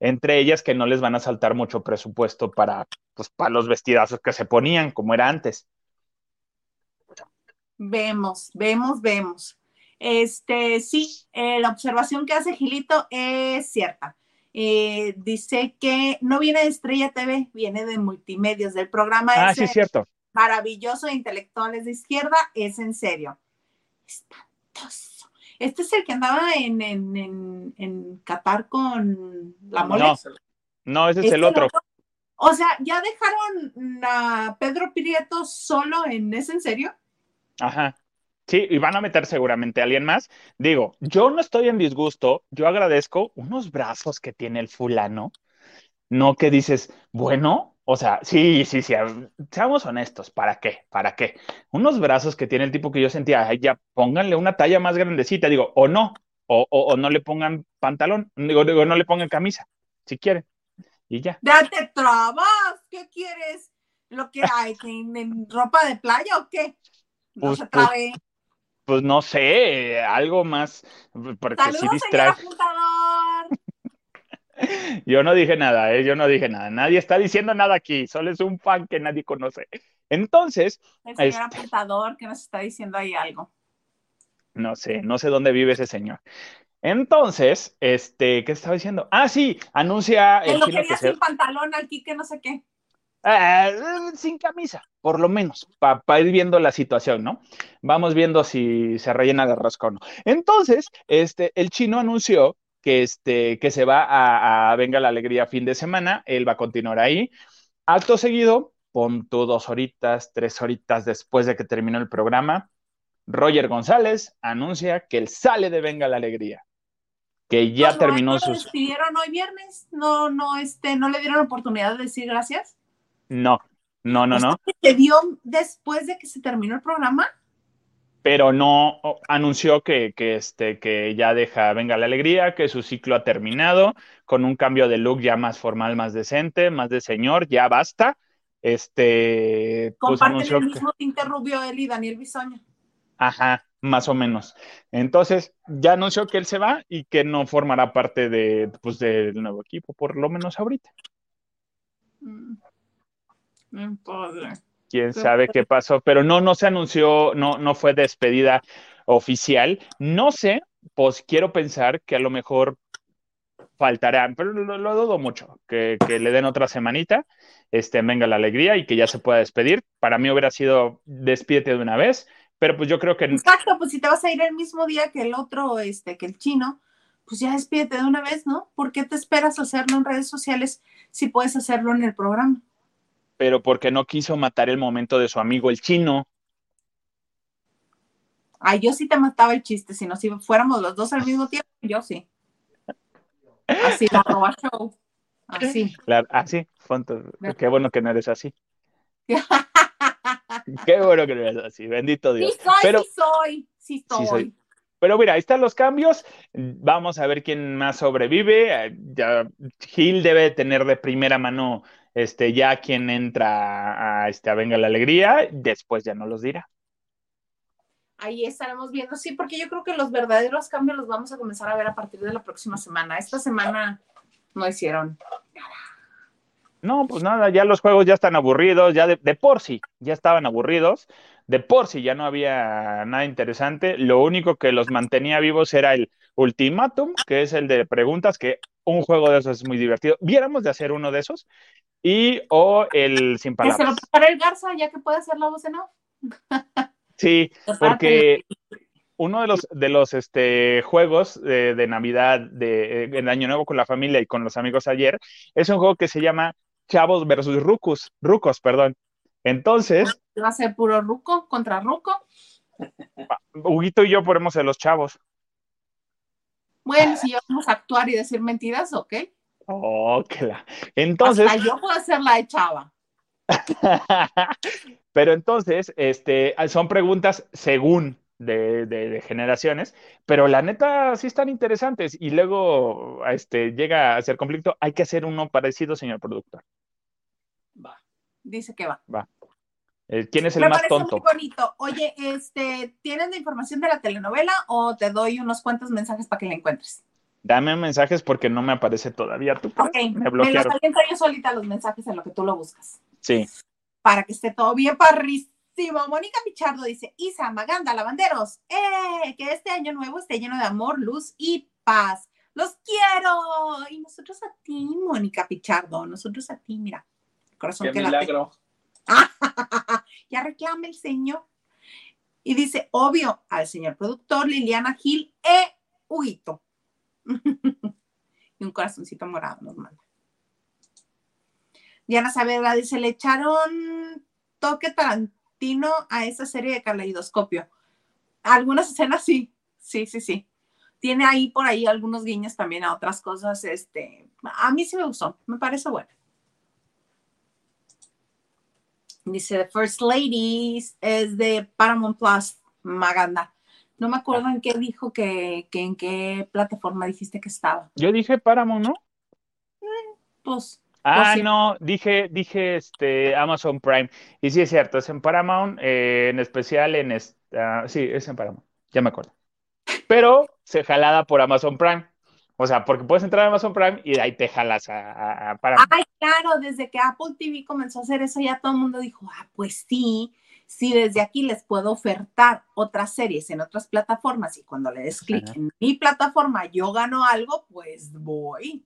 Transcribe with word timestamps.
Entre 0.00 0.38
ellas 0.38 0.62
que 0.62 0.74
no 0.74 0.86
les 0.86 1.00
van 1.00 1.14
a 1.16 1.20
saltar 1.20 1.54
mucho 1.54 1.82
presupuesto 1.82 2.50
para, 2.52 2.86
pues, 3.14 3.30
para 3.30 3.50
los 3.50 3.68
vestidazos 3.68 4.20
que 4.20 4.32
se 4.32 4.46
ponían, 4.46 4.92
como 4.92 5.14
era 5.14 5.28
antes. 5.28 5.68
Vemos, 7.78 8.50
vemos, 8.54 9.00
vemos. 9.00 9.58
Este, 9.98 10.80
sí, 10.80 11.26
eh, 11.32 11.60
la 11.60 11.70
observación 11.70 12.26
que 12.26 12.34
hace 12.34 12.54
Gilito 12.54 13.06
es 13.10 13.70
cierta. 13.72 14.16
Eh, 14.52 15.14
dice 15.16 15.76
que 15.80 16.18
no 16.20 16.38
viene 16.38 16.60
de 16.60 16.68
Estrella 16.68 17.12
TV, 17.12 17.50
viene 17.52 17.84
de 17.84 17.98
multimedios, 17.98 18.74
del 18.74 18.88
programa. 18.88 19.32
Ah, 19.36 19.54
sí, 19.54 19.66
cierto. 19.66 20.08
Maravilloso 20.32 21.06
de 21.06 21.12
intelectuales 21.14 21.84
de 21.84 21.92
izquierda, 21.92 22.36
es 22.54 22.78
en 22.78 22.94
serio. 22.94 23.38
Espantoso. 24.06 25.30
Este 25.58 25.82
es 25.82 25.92
el 25.92 26.04
que 26.04 26.12
andaba 26.12 26.52
en, 26.54 26.80
en, 26.80 27.74
en, 27.76 28.18
Qatar 28.24 28.68
con 28.68 29.54
la 29.68 29.84
mole. 29.84 30.04
No, 30.04 30.16
no 30.84 31.08
ese 31.10 31.26
es 31.26 31.32
el 31.32 31.44
otro. 31.44 31.68
O 32.36 32.54
sea, 32.54 32.68
¿ya 32.80 33.02
dejaron 33.02 34.00
a 34.02 34.56
Pedro 34.58 34.92
Prieto 34.94 35.44
solo 35.44 36.06
en 36.06 36.32
¿Es 36.32 36.48
en 36.48 36.62
serio? 36.62 36.94
Ajá. 37.60 37.94
Sí, 38.50 38.66
y 38.68 38.78
van 38.78 38.96
a 38.96 39.00
meter 39.00 39.26
seguramente 39.26 39.80
a 39.80 39.84
alguien 39.84 40.04
más. 40.04 40.28
Digo, 40.58 40.96
yo 40.98 41.30
no 41.30 41.40
estoy 41.40 41.68
en 41.68 41.78
disgusto, 41.78 42.42
yo 42.50 42.66
agradezco 42.66 43.30
unos 43.36 43.70
brazos 43.70 44.18
que 44.18 44.32
tiene 44.32 44.58
el 44.58 44.66
fulano, 44.66 45.30
no 46.08 46.34
que 46.34 46.50
dices, 46.50 46.92
bueno, 47.12 47.76
o 47.84 47.96
sea, 47.96 48.18
sí, 48.24 48.64
sí, 48.64 48.82
sí, 48.82 48.94
seamos 49.52 49.86
honestos, 49.86 50.32
¿para 50.32 50.58
qué? 50.58 50.80
¿Para 50.88 51.14
qué? 51.14 51.38
Unos 51.70 52.00
brazos 52.00 52.34
que 52.34 52.48
tiene 52.48 52.64
el 52.64 52.72
tipo 52.72 52.90
que 52.90 53.00
yo 53.00 53.08
sentía, 53.08 53.46
ay, 53.46 53.60
ya 53.60 53.78
pónganle 53.94 54.34
una 54.34 54.56
talla 54.56 54.80
más 54.80 54.96
grandecita, 54.96 55.48
digo, 55.48 55.72
o 55.76 55.86
no, 55.86 56.12
o, 56.46 56.66
o, 56.70 56.96
no 56.96 57.08
le 57.08 57.20
pongan 57.20 57.64
pantalón, 57.78 58.32
digo, 58.34 58.64
digo, 58.64 58.84
no 58.84 58.96
le 58.96 59.04
pongan 59.04 59.28
camisa, 59.28 59.68
si 60.06 60.18
quieren, 60.18 60.44
y 61.08 61.20
ya. 61.20 61.38
Date 61.40 61.92
trabas, 61.94 62.84
¿qué 62.90 63.08
quieres? 63.10 63.70
¿Lo 64.08 64.32
que 64.32 64.42
hay? 64.42 64.74
¿En, 64.82 65.48
ropa 65.48 65.86
de 65.86 65.94
playa 65.94 66.36
o 66.38 66.48
qué? 66.50 66.76
No 67.34 67.50
pues, 67.50 67.58
se 67.60 67.66
pues, 67.66 67.70
trabe 67.70 68.10
pues 68.10 68.29
no 69.02 69.22
sé, 69.22 70.00
algo 70.00 70.44
más, 70.44 70.84
porque 71.38 71.62
si 71.78 71.88
distrae. 71.88 72.32
Yo 75.06 75.22
no 75.22 75.32
dije 75.34 75.56
nada, 75.56 75.94
¿eh? 75.94 76.04
yo 76.04 76.16
no 76.16 76.26
dije 76.26 76.50
nada. 76.50 76.68
Nadie 76.68 76.98
está 76.98 77.16
diciendo 77.16 77.54
nada 77.54 77.74
aquí, 77.74 78.06
solo 78.06 78.30
es 78.30 78.40
un 78.40 78.58
fan 78.58 78.86
que 78.86 79.00
nadie 79.00 79.24
conoce. 79.24 79.68
Entonces. 80.10 80.80
El 81.04 81.16
señor 81.16 81.28
este 81.28 81.58
apuntador 81.58 82.16
que 82.18 82.26
nos 82.26 82.40
está 82.40 82.58
diciendo 82.58 82.98
ahí 82.98 83.14
algo. 83.14 83.50
No 84.52 84.76
sé, 84.76 85.00
no 85.02 85.16
sé 85.16 85.28
dónde 85.28 85.52
vive 85.52 85.72
ese 85.72 85.86
señor. 85.86 86.20
Entonces, 86.82 87.76
este, 87.80 88.44
¿qué 88.44 88.52
estaba 88.52 88.74
diciendo? 88.74 89.08
Ah, 89.10 89.28
sí, 89.28 89.58
anuncia. 89.72 90.42
Que 90.44 90.58
lo 90.58 90.66
quería 90.66 90.96
sin 90.96 91.18
pantalón 91.18 91.70
aquí, 91.74 92.02
que 92.02 92.14
no 92.14 92.24
sé 92.24 92.40
qué. 92.40 92.62
Eh, 93.22 93.76
sin 94.14 94.38
camisa, 94.38 94.82
por 95.00 95.20
lo 95.20 95.28
menos, 95.28 95.66
para 95.78 96.20
ir 96.20 96.32
viendo 96.32 96.58
la 96.58 96.72
situación, 96.72 97.22
¿no? 97.22 97.40
Vamos 97.82 98.14
viendo 98.14 98.44
si 98.44 98.98
se 98.98 99.12
rellena 99.12 99.46
de 99.46 99.56
rosca 99.56 99.88
o 99.88 99.90
no. 99.90 100.00
Entonces, 100.24 100.86
este, 101.06 101.52
el 101.54 101.68
chino 101.68 101.98
anunció 101.98 102.56
que, 102.80 103.02
este, 103.02 103.58
que 103.58 103.70
se 103.70 103.84
va 103.84 104.70
a, 104.70 104.74
Venga 104.76 105.00
la 105.00 105.08
Alegría 105.08 105.46
fin 105.46 105.66
de 105.66 105.74
semana, 105.74 106.22
él 106.24 106.48
va 106.48 106.52
a 106.52 106.56
continuar 106.56 106.98
ahí. 106.98 107.30
Acto 107.84 108.16
seguido, 108.16 108.72
pon 108.90 109.28
tú 109.28 109.44
dos 109.44 109.68
horitas, 109.68 110.32
tres 110.32 110.60
horitas 110.62 111.04
después 111.04 111.44
de 111.44 111.56
que 111.56 111.64
terminó 111.64 111.98
el 111.98 112.08
programa, 112.08 112.70
Roger 113.26 113.68
González 113.68 114.34
anuncia 114.40 115.06
que 115.08 115.18
él 115.18 115.28
sale 115.28 115.68
de 115.68 115.80
Venga 115.82 116.08
la 116.08 116.16
Alegría 116.16 116.64
que 117.50 117.72
ya 117.72 117.98
terminó 117.98 118.38
sus. 118.38 118.48
¿Lo 118.48 118.54
despidieron 118.54 119.16
hoy 119.16 119.30
viernes? 119.32 119.88
¿No, 119.90 120.30
no, 120.30 120.56
este, 120.56 120.94
no 120.94 121.08
le 121.08 121.18
dieron 121.18 121.40
oportunidad 121.40 121.96
de 121.98 122.04
decir 122.04 122.26
gracias? 122.26 122.76
No, 123.30 123.60
no, 124.02 124.26
no, 124.26 124.38
no. 124.38 124.56
¿Se 124.82 124.94
dio 124.94 125.14
después 125.44 126.06
de 126.06 126.18
que 126.18 126.26
se 126.26 126.40
terminó 126.40 126.74
el 126.74 126.82
programa? 126.82 127.28
Pero 128.22 128.52
no 128.52 129.00
anunció 129.28 129.82
que, 129.82 130.12
que, 130.14 130.34
este, 130.34 130.78
que 130.78 131.14
ya 131.14 131.32
deja 131.32 131.72
Venga 131.72 131.96
la 131.96 132.06
Alegría, 132.06 132.54
que 132.54 132.68
su 132.68 132.82
ciclo 132.82 133.14
ha 133.14 133.24
terminado, 133.24 133.94
con 134.26 134.44
un 134.44 134.56
cambio 134.56 134.88
de 134.88 134.98
look 134.98 135.20
ya 135.20 135.36
más 135.36 135.58
formal, 135.58 135.96
más 135.96 136.12
decente, 136.12 136.70
más 136.70 136.90
de 136.90 137.00
señor, 137.00 137.46
ya 137.46 137.68
basta. 137.68 138.18
Este, 138.62 139.94
pues 139.98 140.20
anunció 140.20 140.58
el 140.58 140.66
mismo 140.66 140.92
tinte 140.92 141.24
rubio 141.24 141.62
él 141.62 141.78
y 141.78 141.86
Daniel 141.86 142.18
Bisoño. 142.18 142.60
Ajá, 143.16 143.64
más 143.80 144.08
o 144.08 144.14
menos. 144.14 144.56
Entonces, 144.90 145.54
ya 145.68 145.92
anunció 145.92 146.26
que 146.26 146.36
él 146.36 146.46
se 146.46 146.58
va 146.58 146.84
y 146.88 147.04
que 147.04 147.22
no 147.22 147.46
formará 147.46 147.92
parte 147.92 148.28
de, 148.28 148.72
pues, 148.82 148.98
del 148.98 149.40
nuevo 149.40 149.62
equipo, 149.62 149.94
por 149.94 150.16
lo 150.16 150.28
menos 150.28 150.58
ahorita. 150.58 150.90
Mm. 152.20 152.54
Quién 154.90 155.12
sabe 155.12 155.48
qué 155.48 155.64
pasó, 155.64 156.00
pero 156.00 156.24
no, 156.24 156.40
no 156.40 156.54
se 156.54 156.66
anunció, 156.66 157.32
no, 157.34 157.58
no 157.58 157.74
fue 157.74 157.94
despedida 157.94 158.62
oficial. 159.06 159.78
No 159.98 160.32
sé, 160.32 160.62
pues 160.94 161.24
quiero 161.26 161.52
pensar 161.52 162.00
que 162.02 162.16
a 162.16 162.20
lo 162.20 162.30
mejor 162.30 162.76
faltará, 163.80 164.30
pero 164.36 164.52
lo, 164.52 164.94
dudo 164.94 165.18
mucho, 165.18 165.58
que, 165.66 165.96
le 166.06 166.30
den 166.30 166.44
otra 166.44 166.68
semanita, 166.68 167.24
este, 167.70 168.02
venga 168.02 168.26
la 168.26 168.36
alegría 168.36 168.76
y 168.76 168.84
que 168.84 168.96
ya 168.96 169.06
se 169.06 169.18
pueda 169.18 169.38
despedir. 169.38 169.82
Para 170.00 170.18
mí 170.18 170.30
hubiera 170.30 170.50
sido 170.50 171.00
despídete 171.06 171.70
de 171.70 171.78
una 171.80 171.96
vez, 171.96 172.28
pero 172.58 172.76
pues 172.76 172.88
yo 172.88 172.98
creo 172.98 173.16
que... 173.16 173.24
Exacto, 173.24 173.78
pues 173.78 173.90
si 173.90 174.00
te 174.00 174.08
vas 174.08 174.22
a 174.22 174.30
ir 174.30 174.42
el 174.42 174.54
mismo 174.54 174.84
día 174.86 175.10
que 175.10 175.22
el 175.22 175.34
otro, 175.34 175.78
este, 175.78 176.18
que 176.18 176.26
el 176.26 176.36
chino, 176.36 176.80
pues 177.24 177.40
ya 177.40 177.52
despídete 177.52 177.96
de 177.96 178.04
una 178.04 178.20
vez, 178.20 178.46
¿no? 178.46 178.70
¿Por 178.74 178.92
qué 178.92 179.04
te 179.04 179.14
esperas 179.14 179.58
hacerlo 179.58 179.96
en 179.96 180.04
redes 180.04 180.28
sociales 180.28 180.82
si 181.10 181.28
puedes 181.28 181.56
hacerlo 181.56 181.94
en 181.94 182.04
el 182.04 182.14
programa? 182.14 182.60
Pero 183.40 183.62
porque 183.62 183.90
no 183.90 184.04
quiso 184.04 184.36
matar 184.36 184.68
el 184.68 184.76
momento 184.76 185.18
de 185.18 185.26
su 185.26 185.40
amigo 185.40 185.70
el 185.70 185.80
chino. 185.80 186.28
Ay, 188.58 188.80
yo 188.80 188.92
sí 188.92 189.08
te 189.08 189.16
mataba 189.16 189.54
el 189.54 189.62
chiste, 189.62 189.94
si 189.94 190.04
no, 190.04 190.14
si 190.14 190.28
fuéramos 190.28 190.82
los 190.82 190.94
dos 190.94 191.10
al 191.14 191.24
mismo 191.24 191.48
tiempo, 191.48 191.66
yo 191.80 192.02
sí. 192.02 192.28
Así, 193.66 194.08
la 194.12 194.22
show. 194.60 194.94
Así. 195.46 195.90
Claro, 196.04 196.28
así, 196.28 196.68
Qué 197.56 197.68
bueno 197.68 197.88
que 197.88 198.02
no 198.02 198.10
eres 198.10 198.28
así. 198.28 198.52
Qué 200.84 201.00
bueno 201.00 201.26
que 201.26 201.34
no 201.34 201.40
eres 201.40 201.64
así, 201.64 201.86
bendito 201.86 202.34
Dios. 202.34 202.52
Sí 202.52 202.58
soy, 202.62 202.74
Pero, 202.82 203.02
sí 203.02 203.08
soy, 203.14 203.68
sí 203.78 204.04
soy. 204.06 204.54
Pero 204.98 205.16
mira, 205.16 205.32
ahí 205.32 205.38
están 205.38 205.62
los 205.62 205.74
cambios. 205.74 206.26
Vamos 206.52 207.18
a 207.18 207.26
ver 207.26 207.42
quién 207.42 207.74
más 207.74 207.96
sobrevive. 207.96 208.98
Ya 209.14 209.48
Gil 209.78 210.22
debe 210.22 210.50
tener 210.50 210.84
de 210.84 210.96
primera 210.96 211.38
mano 211.38 211.84
este, 212.14 212.52
ya 212.52 212.80
quien 212.80 213.10
entra 213.10 214.22
a, 214.22 214.28
este, 214.28 214.50
a 214.50 214.54
Venga 214.54 214.78
la 214.78 214.88
Alegría, 214.88 215.48
después 215.50 216.04
ya 216.04 216.14
no 216.14 216.26
los 216.26 216.42
dirá. 216.42 216.68
Ahí 218.18 218.44
estaremos 218.44 218.90
viendo, 218.90 219.16
sí, 219.16 219.32
porque 219.32 219.58
yo 219.58 219.68
creo 219.68 219.82
que 219.82 219.96
los 219.96 220.10
verdaderos 220.10 220.68
cambios 220.68 220.98
los 220.98 221.08
vamos 221.08 221.32
a 221.32 221.38
comenzar 221.38 221.70
a 221.70 221.76
ver 221.76 221.86
a 221.86 221.94
partir 221.94 222.20
de 222.20 222.32
la 222.32 222.42
próxima 222.42 222.76
semana. 222.76 223.16
Esta 223.16 223.38
semana 223.38 224.02
no 224.54 224.68
hicieron 224.68 225.18
nada. 225.54 225.74
No, 226.82 227.06
pues 227.06 227.22
nada, 227.22 227.50
ya 227.50 227.64
los 227.64 227.80
juegos 227.80 228.06
ya 228.06 228.14
están 228.14 228.36
aburridos, 228.36 228.94
ya 228.94 229.06
de, 229.06 229.16
por 229.34 229.60
sí, 229.60 229.82
ya 229.98 230.14
estaban 230.14 230.46
aburridos, 230.46 231.08
de 231.46 231.60
por 231.60 231.86
sí 231.86 232.02
ya 232.02 232.14
no 232.14 232.24
había 232.24 233.04
nada 233.04 233.26
interesante, 233.26 233.98
lo 233.98 234.22
único 234.22 234.56
que 234.56 234.72
los 234.72 234.90
mantenía 234.90 235.40
vivos 235.40 235.74
era 235.74 235.92
el 235.92 236.10
ultimátum, 236.36 237.12
que 237.26 237.42
es 237.42 237.52
el 237.52 237.68
de 237.68 237.84
preguntas, 237.84 238.38
que 238.38 238.60
un 238.90 239.02
juego 239.02 239.30
de 239.30 239.38
esos 239.38 239.58
es 239.58 239.68
muy 239.68 239.78
divertido. 239.78 240.16
Viéramos 240.20 240.62
de 240.62 240.70
hacer 240.70 240.92
uno 240.92 241.10
de 241.10 241.20
esos 241.20 241.46
y 242.02 242.40
o 242.50 242.86
el 242.92 243.38
sin 243.38 243.56
palabras. 243.56 243.76
se 243.76 243.84
lo 243.84 243.96
prepara 243.96 244.32
el 244.32 244.38
Garza 244.38 244.68
ya 244.76 244.90
que 244.90 244.98
puede 244.98 245.18
hacer 245.18 245.38
la 245.38 245.48
voz 245.48 245.64
en 245.64 245.74
off. 245.76 245.90
Sí, 247.16 247.50
porque 247.78 248.44
uno 249.16 249.42
de 249.42 249.46
los, 249.46 249.68
de 249.70 249.88
los 249.90 250.14
este, 250.14 250.82
juegos 250.82 251.40
de, 251.42 251.86
Navidad, 251.86 252.40
de, 252.40 253.04
en 253.04 253.28
Año 253.28 253.48
Nuevo 253.48 253.66
con 253.66 253.76
la 253.76 253.84
familia 253.84 254.18
y 254.20 254.26
con 254.26 254.44
los 254.44 254.56
amigos 254.56 254.88
ayer, 254.88 255.18
es 255.54 255.68
un 255.68 255.76
juego 255.76 255.96
que 255.96 256.08
se 256.08 256.22
llama 256.22 256.54
Chavos 256.88 257.26
versus 257.26 257.62
Rucos, 257.62 258.12
Rucos, 258.22 258.60
perdón. 258.60 258.94
Entonces. 259.44 260.20
¿Va 260.42 260.48
a 260.48 260.52
ser 260.52 260.74
puro 260.74 261.02
Ruco 261.02 261.48
contra 261.48 261.80
Ruco? 261.80 262.12
Huguito 263.52 264.04
y 264.04 264.08
yo 264.08 264.24
ponemos 264.24 264.54
de 264.54 264.64
los 264.64 264.78
chavos. 264.78 265.18
Bueno, 266.90 267.16
si 267.16 267.32
vamos 267.48 267.68
a 267.68 267.72
actuar 267.72 268.08
y 268.08 268.16
decir 268.16 268.40
mentiras, 268.40 268.92
ok. 268.92 269.14
Oh, 269.66 270.24
claro. 270.28 270.64
Entonces. 270.96 271.46
Hasta 271.48 271.64
yo 271.64 271.78
puedo 271.78 271.96
hacer 271.96 272.20
la 272.20 272.34
de 272.34 272.48
chava. 272.48 272.92
pero 275.12 275.32
entonces, 275.32 275.92
este, 275.96 276.56
son 276.66 276.88
preguntas 276.88 277.46
según 277.52 278.18
de, 278.38 279.22
generaciones, 279.24 279.94
pero 280.26 280.48
la 280.48 280.62
neta 280.62 281.14
sí 281.14 281.28
están 281.28 281.48
interesantes 281.48 282.16
y 282.20 282.30
luego 282.30 283.24
este, 283.26 283.70
llega 283.70 284.16
a 284.16 284.22
ser 284.22 284.36
conflicto. 284.36 284.76
Hay 284.80 284.92
que 284.92 285.04
hacer 285.04 285.24
uno 285.24 285.48
parecido, 285.48 285.94
señor 285.94 286.18
productor. 286.18 286.64
Va. 287.86 288.02
Dice 288.42 288.74
que 288.74 288.88
va. 288.88 289.00
Va. 289.14 289.28
Eh, 290.12 290.28
¿Quién 290.28 290.44
es 290.46 290.56
el 290.56 290.62
Me 290.62 290.68
más 290.68 290.78
parece 290.78 290.88
tonto? 290.88 291.18
muy 291.18 291.24
bonito. 291.32 291.74
Oye, 291.78 292.14
este, 292.16 292.96
¿tienes 293.00 293.30
la 293.30 293.36
información 293.36 293.80
de 293.80 293.86
la 293.86 294.00
telenovela 294.00 294.52
o 294.66 294.96
te 294.96 295.10
doy 295.10 295.38
unos 295.38 295.62
cuantos 295.62 295.90
mensajes 295.90 296.26
para 296.26 296.40
que 296.40 296.46
la 296.46 296.54
encuentres? 296.54 297.04
Dame 297.44 297.76
mensajes 297.76 298.20
porque 298.20 298.50
no 298.50 298.60
me 298.60 298.72
aparece 298.72 299.12
todavía. 299.12 299.54
¿Tú 299.54 299.70
crees? 299.70 299.88
Ok, 299.88 299.94
Me 299.94 300.18
me 300.18 300.24
los 300.24 300.32
bloquearon. 300.32 300.72
yo 301.10 301.16
solita 301.16 301.52
los 301.52 301.64
mensajes 301.64 302.04
en 302.08 302.16
lo 302.16 302.24
que 302.24 302.30
tú 302.30 302.44
lo 302.44 302.56
buscas. 302.56 303.00
Sí. 303.20 303.46
Para 304.02 304.24
que 304.24 304.32
esté 304.32 304.50
todo 304.50 304.74
bien 304.74 304.96
parrísimo. 304.96 305.50
Mónica 306.08 306.38
Pichardo 306.44 306.82
dice, 306.82 307.14
Isa, 307.16 307.50
Maganda, 307.52 307.94
lavanderos, 307.94 308.58
¡eh! 308.68 309.34
que 309.38 309.52
este 309.52 309.70
año 309.70 309.92
nuevo 309.92 310.18
esté 310.18 310.40
lleno 310.40 310.58
de 310.58 310.64
amor, 310.64 310.98
luz 310.98 311.34
y 311.38 311.70
paz. 311.84 312.28
¡Los 312.52 312.76
quiero! 312.84 313.88
Y 313.88 314.00
nosotros 314.00 314.42
a 314.42 314.52
ti, 314.62 314.88
Mónica 315.06 315.46
Pichardo, 315.46 316.04
nosotros 316.04 316.50
a 316.50 316.56
ti, 316.56 316.76
mira. 316.78 317.06
Corazón 317.56 317.86
Qué 317.86 317.92
que 317.92 318.02
late. 318.02 318.26
ya 320.30 320.42
reclama 320.42 320.86
el 320.86 320.94
señor. 320.94 321.46
Y 322.42 322.54
dice, 322.54 322.88
obvio, 322.92 323.42
al 323.48 323.66
señor 323.66 323.96
productor 323.96 324.48
Liliana 324.48 324.94
Gil 324.94 325.34
e 325.42 325.76
Huguito. 326.08 326.62
y 327.24 328.64
un 328.64 328.72
corazoncito 328.72 329.26
morado 329.26 329.58
nos 329.62 329.76
manda. 329.76 330.02
Diana 332.06 332.30
Saavedra 332.30 332.74
dice, 332.74 332.98
le 332.98 333.08
echaron 333.08 334.24
toque 334.58 334.90
Tarantino 334.90 335.90
a 336.08 336.26
esa 336.26 336.46
serie 336.46 336.74
de 336.74 336.82
caleidoscopio. 336.82 337.68
Algunas 338.42 338.90
escenas 338.90 339.24
sí, 339.24 339.52
sí, 339.78 340.06
sí, 340.06 340.20
sí. 340.20 340.48
Tiene 340.98 341.24
ahí 341.24 341.50
por 341.50 341.66
ahí 341.66 341.86
algunos 341.86 342.24
guiños 342.24 342.56
también 342.56 342.84
a 342.84 342.94
otras 342.94 343.22
cosas. 343.22 343.62
Este, 343.64 344.30
a 344.42 344.72
mí 344.72 344.84
sí 344.84 344.96
me 344.96 345.04
gustó, 345.04 345.38
me 345.46 345.58
parece 345.58 345.88
bueno. 345.88 346.08
Dice 349.32 349.58
The 349.58 349.70
First 349.70 350.00
Ladies 350.02 350.96
es 351.00 351.36
de 351.36 351.68
Paramount 351.76 352.18
Plus, 352.18 352.58
Maganda. 352.82 353.54
No 353.98 354.08
me 354.08 354.16
acuerdo 354.16 354.48
en 354.48 354.60
qué 354.60 354.74
dijo 354.74 355.12
que, 355.12 355.68
que 355.70 355.80
en 355.80 355.96
qué 355.96 356.48
plataforma 356.52 357.06
dijiste 357.06 357.40
que 357.40 357.48
estaba. 357.50 357.90
Yo 357.94 358.10
dije 358.12 358.38
Paramount, 358.38 358.84
¿no? 358.86 358.94
Pues, 360.42 360.80
Ah, 361.02 361.32
sí. 361.32 361.42
no, 361.42 361.76
dije, 361.80 362.28
dije 362.30 362.76
este 362.76 363.34
Amazon 363.34 363.80
Prime. 363.80 364.10
Y 364.40 364.50
sí 364.50 364.60
es 364.60 364.68
cierto, 364.70 364.98
es 364.98 365.08
en 365.08 365.20
Paramount, 365.22 365.78
eh, 365.80 366.28
en 366.30 366.38
especial 366.40 366.94
en 366.94 367.10
esta, 367.12 367.88
sí, 367.88 368.00
es 368.10 368.28
en 368.28 368.36
Paramount, 368.36 368.64
ya 368.92 369.00
me 369.00 369.08
acuerdo. 369.08 369.34
Pero 370.08 370.46
se 370.64 370.84
jalada 370.84 371.24
por 371.26 371.42
Amazon 371.42 371.78
Prime. 371.78 372.09
O 372.62 372.66
sea, 372.66 372.84
porque 372.84 373.04
puedes 373.04 373.24
entrar 373.24 373.44
a 373.46 373.48
Amazon 373.48 373.72
Prime 373.72 374.02
y 374.04 374.12
de 374.16 374.20
ahí 374.20 374.32
te 374.36 374.46
jalas 374.48 374.86
a, 374.90 375.12
a- 375.12 375.50
a 375.52 375.56
Paramount. 375.56 375.90
ay, 375.92 376.02
claro, 376.18 376.60
desde 376.60 376.90
que 376.90 376.98
Apple 376.98 377.34
TV 377.38 377.64
comenzó 377.64 378.00
a 378.00 378.02
hacer 378.02 378.20
eso, 378.20 378.38
ya 378.40 378.60
todo 378.60 378.72
el 378.72 378.78
mundo 378.78 378.98
dijo, 378.98 379.26
ah, 379.32 379.48
pues 379.54 379.86
sí, 379.88 380.34
sí, 380.66 380.92
desde 380.92 381.22
aquí 381.22 381.42
les 381.42 381.64
puedo 381.64 381.90
ofertar 381.90 382.64
otras 382.74 383.14
series 383.14 383.48
en 383.48 383.62
otras 383.62 383.88
plataformas 383.88 384.58
y 384.58 384.62
cuando 384.64 384.90
le 384.90 385.02
des 385.04 385.22
clic 385.22 385.56
en 385.56 385.70
mi 385.80 385.94
plataforma 385.94 386.66
yo 386.66 386.92
gano 386.92 387.24
algo, 387.24 387.64
pues 387.70 388.12
voy. 388.12 388.84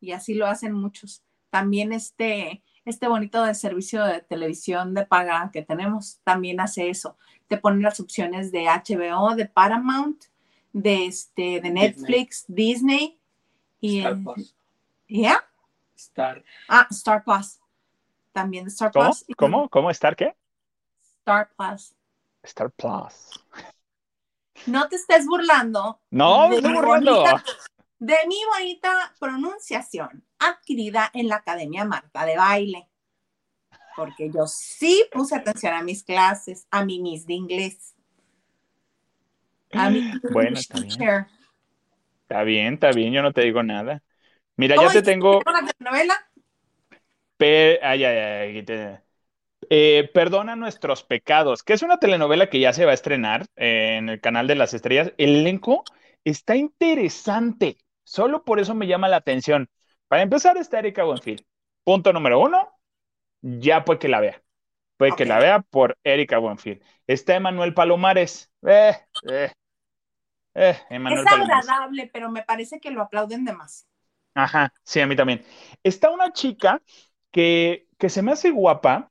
Y 0.00 0.10
así 0.10 0.34
lo 0.34 0.48
hacen 0.48 0.72
muchos. 0.72 1.22
También 1.50 1.92
este, 1.92 2.64
este 2.84 3.06
bonito 3.06 3.44
de 3.44 3.54
servicio 3.54 4.04
de 4.04 4.20
televisión 4.22 4.94
de 4.94 5.06
paga 5.06 5.48
que 5.52 5.62
tenemos 5.62 6.18
también 6.24 6.58
hace 6.58 6.88
eso. 6.90 7.16
Te 7.46 7.56
ponen 7.56 7.82
las 7.82 8.00
opciones 8.00 8.50
de 8.50 8.64
HBO, 8.66 9.36
de 9.36 9.46
Paramount, 9.46 10.24
de, 10.72 11.06
este, 11.06 11.60
de 11.60 11.70
Netflix, 11.70 12.44
Disney, 12.48 13.18
y 13.80 13.98
Star 13.98 14.12
en- 14.12 14.24
Plus. 14.24 14.54
¿Ya? 15.08 15.44
Star. 15.96 16.44
Ah, 16.68 16.86
Star 16.90 17.22
Plus. 17.24 17.58
También 18.32 18.64
de 18.64 18.70
Star 18.70 18.90
¿Cómo? 18.92 19.04
Plus. 19.10 19.24
¿Cómo? 19.36 19.68
¿Cómo? 19.68 19.90
¿Star 19.90 20.16
qué? 20.16 20.34
Star 21.18 21.50
Plus. 21.56 21.94
Star 22.42 22.70
Plus. 22.70 23.40
No 24.66 24.88
te 24.88 24.96
estés 24.96 25.26
burlando. 25.26 26.00
No, 26.10 26.44
me 26.48 26.50
de 26.50 26.56
estoy 26.56 26.72
mi 26.72 26.78
burlando. 26.78 27.12
bonita- 27.16 27.44
de 27.98 28.16
mi 28.26 28.36
bonita 28.56 29.14
pronunciación 29.20 30.24
adquirida 30.38 31.10
en 31.14 31.28
la 31.28 31.36
Academia 31.36 31.84
Marta 31.84 32.24
de 32.24 32.36
Baile. 32.36 32.88
Porque 33.94 34.30
yo 34.30 34.46
sí 34.46 35.04
puse 35.12 35.36
atención 35.36 35.74
a 35.74 35.82
mis 35.82 36.02
clases, 36.02 36.66
a 36.70 36.84
mi 36.84 37.00
Miss 37.00 37.26
de 37.26 37.34
inglés. 37.34 37.94
A 39.72 39.90
Bueno, 40.32 40.58
está 40.58 40.80
bien. 40.80 40.98
Está 42.22 42.44
bien, 42.44 42.74
está 42.74 42.92
bien, 42.92 43.12
yo 43.12 43.22
no 43.22 43.32
te 43.32 43.42
digo 43.42 43.62
nada. 43.62 44.02
Mira, 44.56 44.76
¿Cómo 44.76 44.88
ya 44.88 44.94
te 44.94 45.02
tengo. 45.02 45.40
que 45.40 45.50
una 45.50 45.66
telenovela? 45.66 46.14
Ay, 47.82 48.04
ay, 48.04 48.04
ay, 48.56 48.62
te- 48.62 49.00
Eh, 49.70 50.10
Perdona 50.14 50.56
nuestros 50.56 51.04
pecados, 51.04 51.62
que 51.62 51.74
es 51.74 51.82
una 51.82 51.98
telenovela 51.98 52.50
que 52.50 52.60
ya 52.60 52.72
se 52.72 52.84
va 52.86 52.92
a 52.92 52.94
estrenar 52.94 53.46
eh, 53.56 53.96
en 53.98 54.08
el 54.10 54.20
canal 54.20 54.46
de 54.48 54.56
las 54.56 54.74
estrellas. 54.74 55.12
El 55.18 55.36
elenco 55.36 55.84
está 56.24 56.56
interesante, 56.56 57.78
solo 58.04 58.44
por 58.44 58.60
eso 58.60 58.74
me 58.74 58.86
llama 58.88 59.08
la 59.08 59.16
atención. 59.18 59.70
Para 60.08 60.22
empezar 60.22 60.56
está 60.58 60.80
Erika 60.80 61.04
Buenfil. 61.04 61.46
Punto 61.84 62.12
número 62.12 62.40
uno, 62.40 62.70
ya 63.42 63.84
puede 63.84 63.98
que 64.00 64.08
la 64.08 64.20
vea. 64.20 64.42
Puede 64.98 65.16
que 65.16 65.24
Ok. 65.24 65.30
la 65.30 65.38
vea 65.40 65.60
por 65.62 65.98
Erika 66.04 66.38
Buenfil. 66.38 66.82
Está 67.06 67.36
Emanuel 67.36 67.74
Palomares. 67.74 68.50
Eh, 68.66 68.96
eh, 69.30 69.52
eh, 70.54 70.76
Emanuel 70.90 71.26
Es 71.26 71.32
agradable, 71.32 72.10
pero 72.12 72.30
me 72.30 72.42
parece 72.42 72.80
que 72.80 72.90
lo 72.90 73.02
aplauden 73.02 73.44
de 73.44 73.52
más. 73.52 73.86
Ajá, 74.34 74.72
sí, 74.84 75.00
a 75.00 75.06
mí 75.06 75.16
también. 75.16 75.44
Está 75.82 76.10
una 76.10 76.32
chica 76.32 76.82
que, 77.30 77.88
que 77.98 78.08
se 78.08 78.22
me 78.22 78.32
hace 78.32 78.50
guapa 78.50 79.10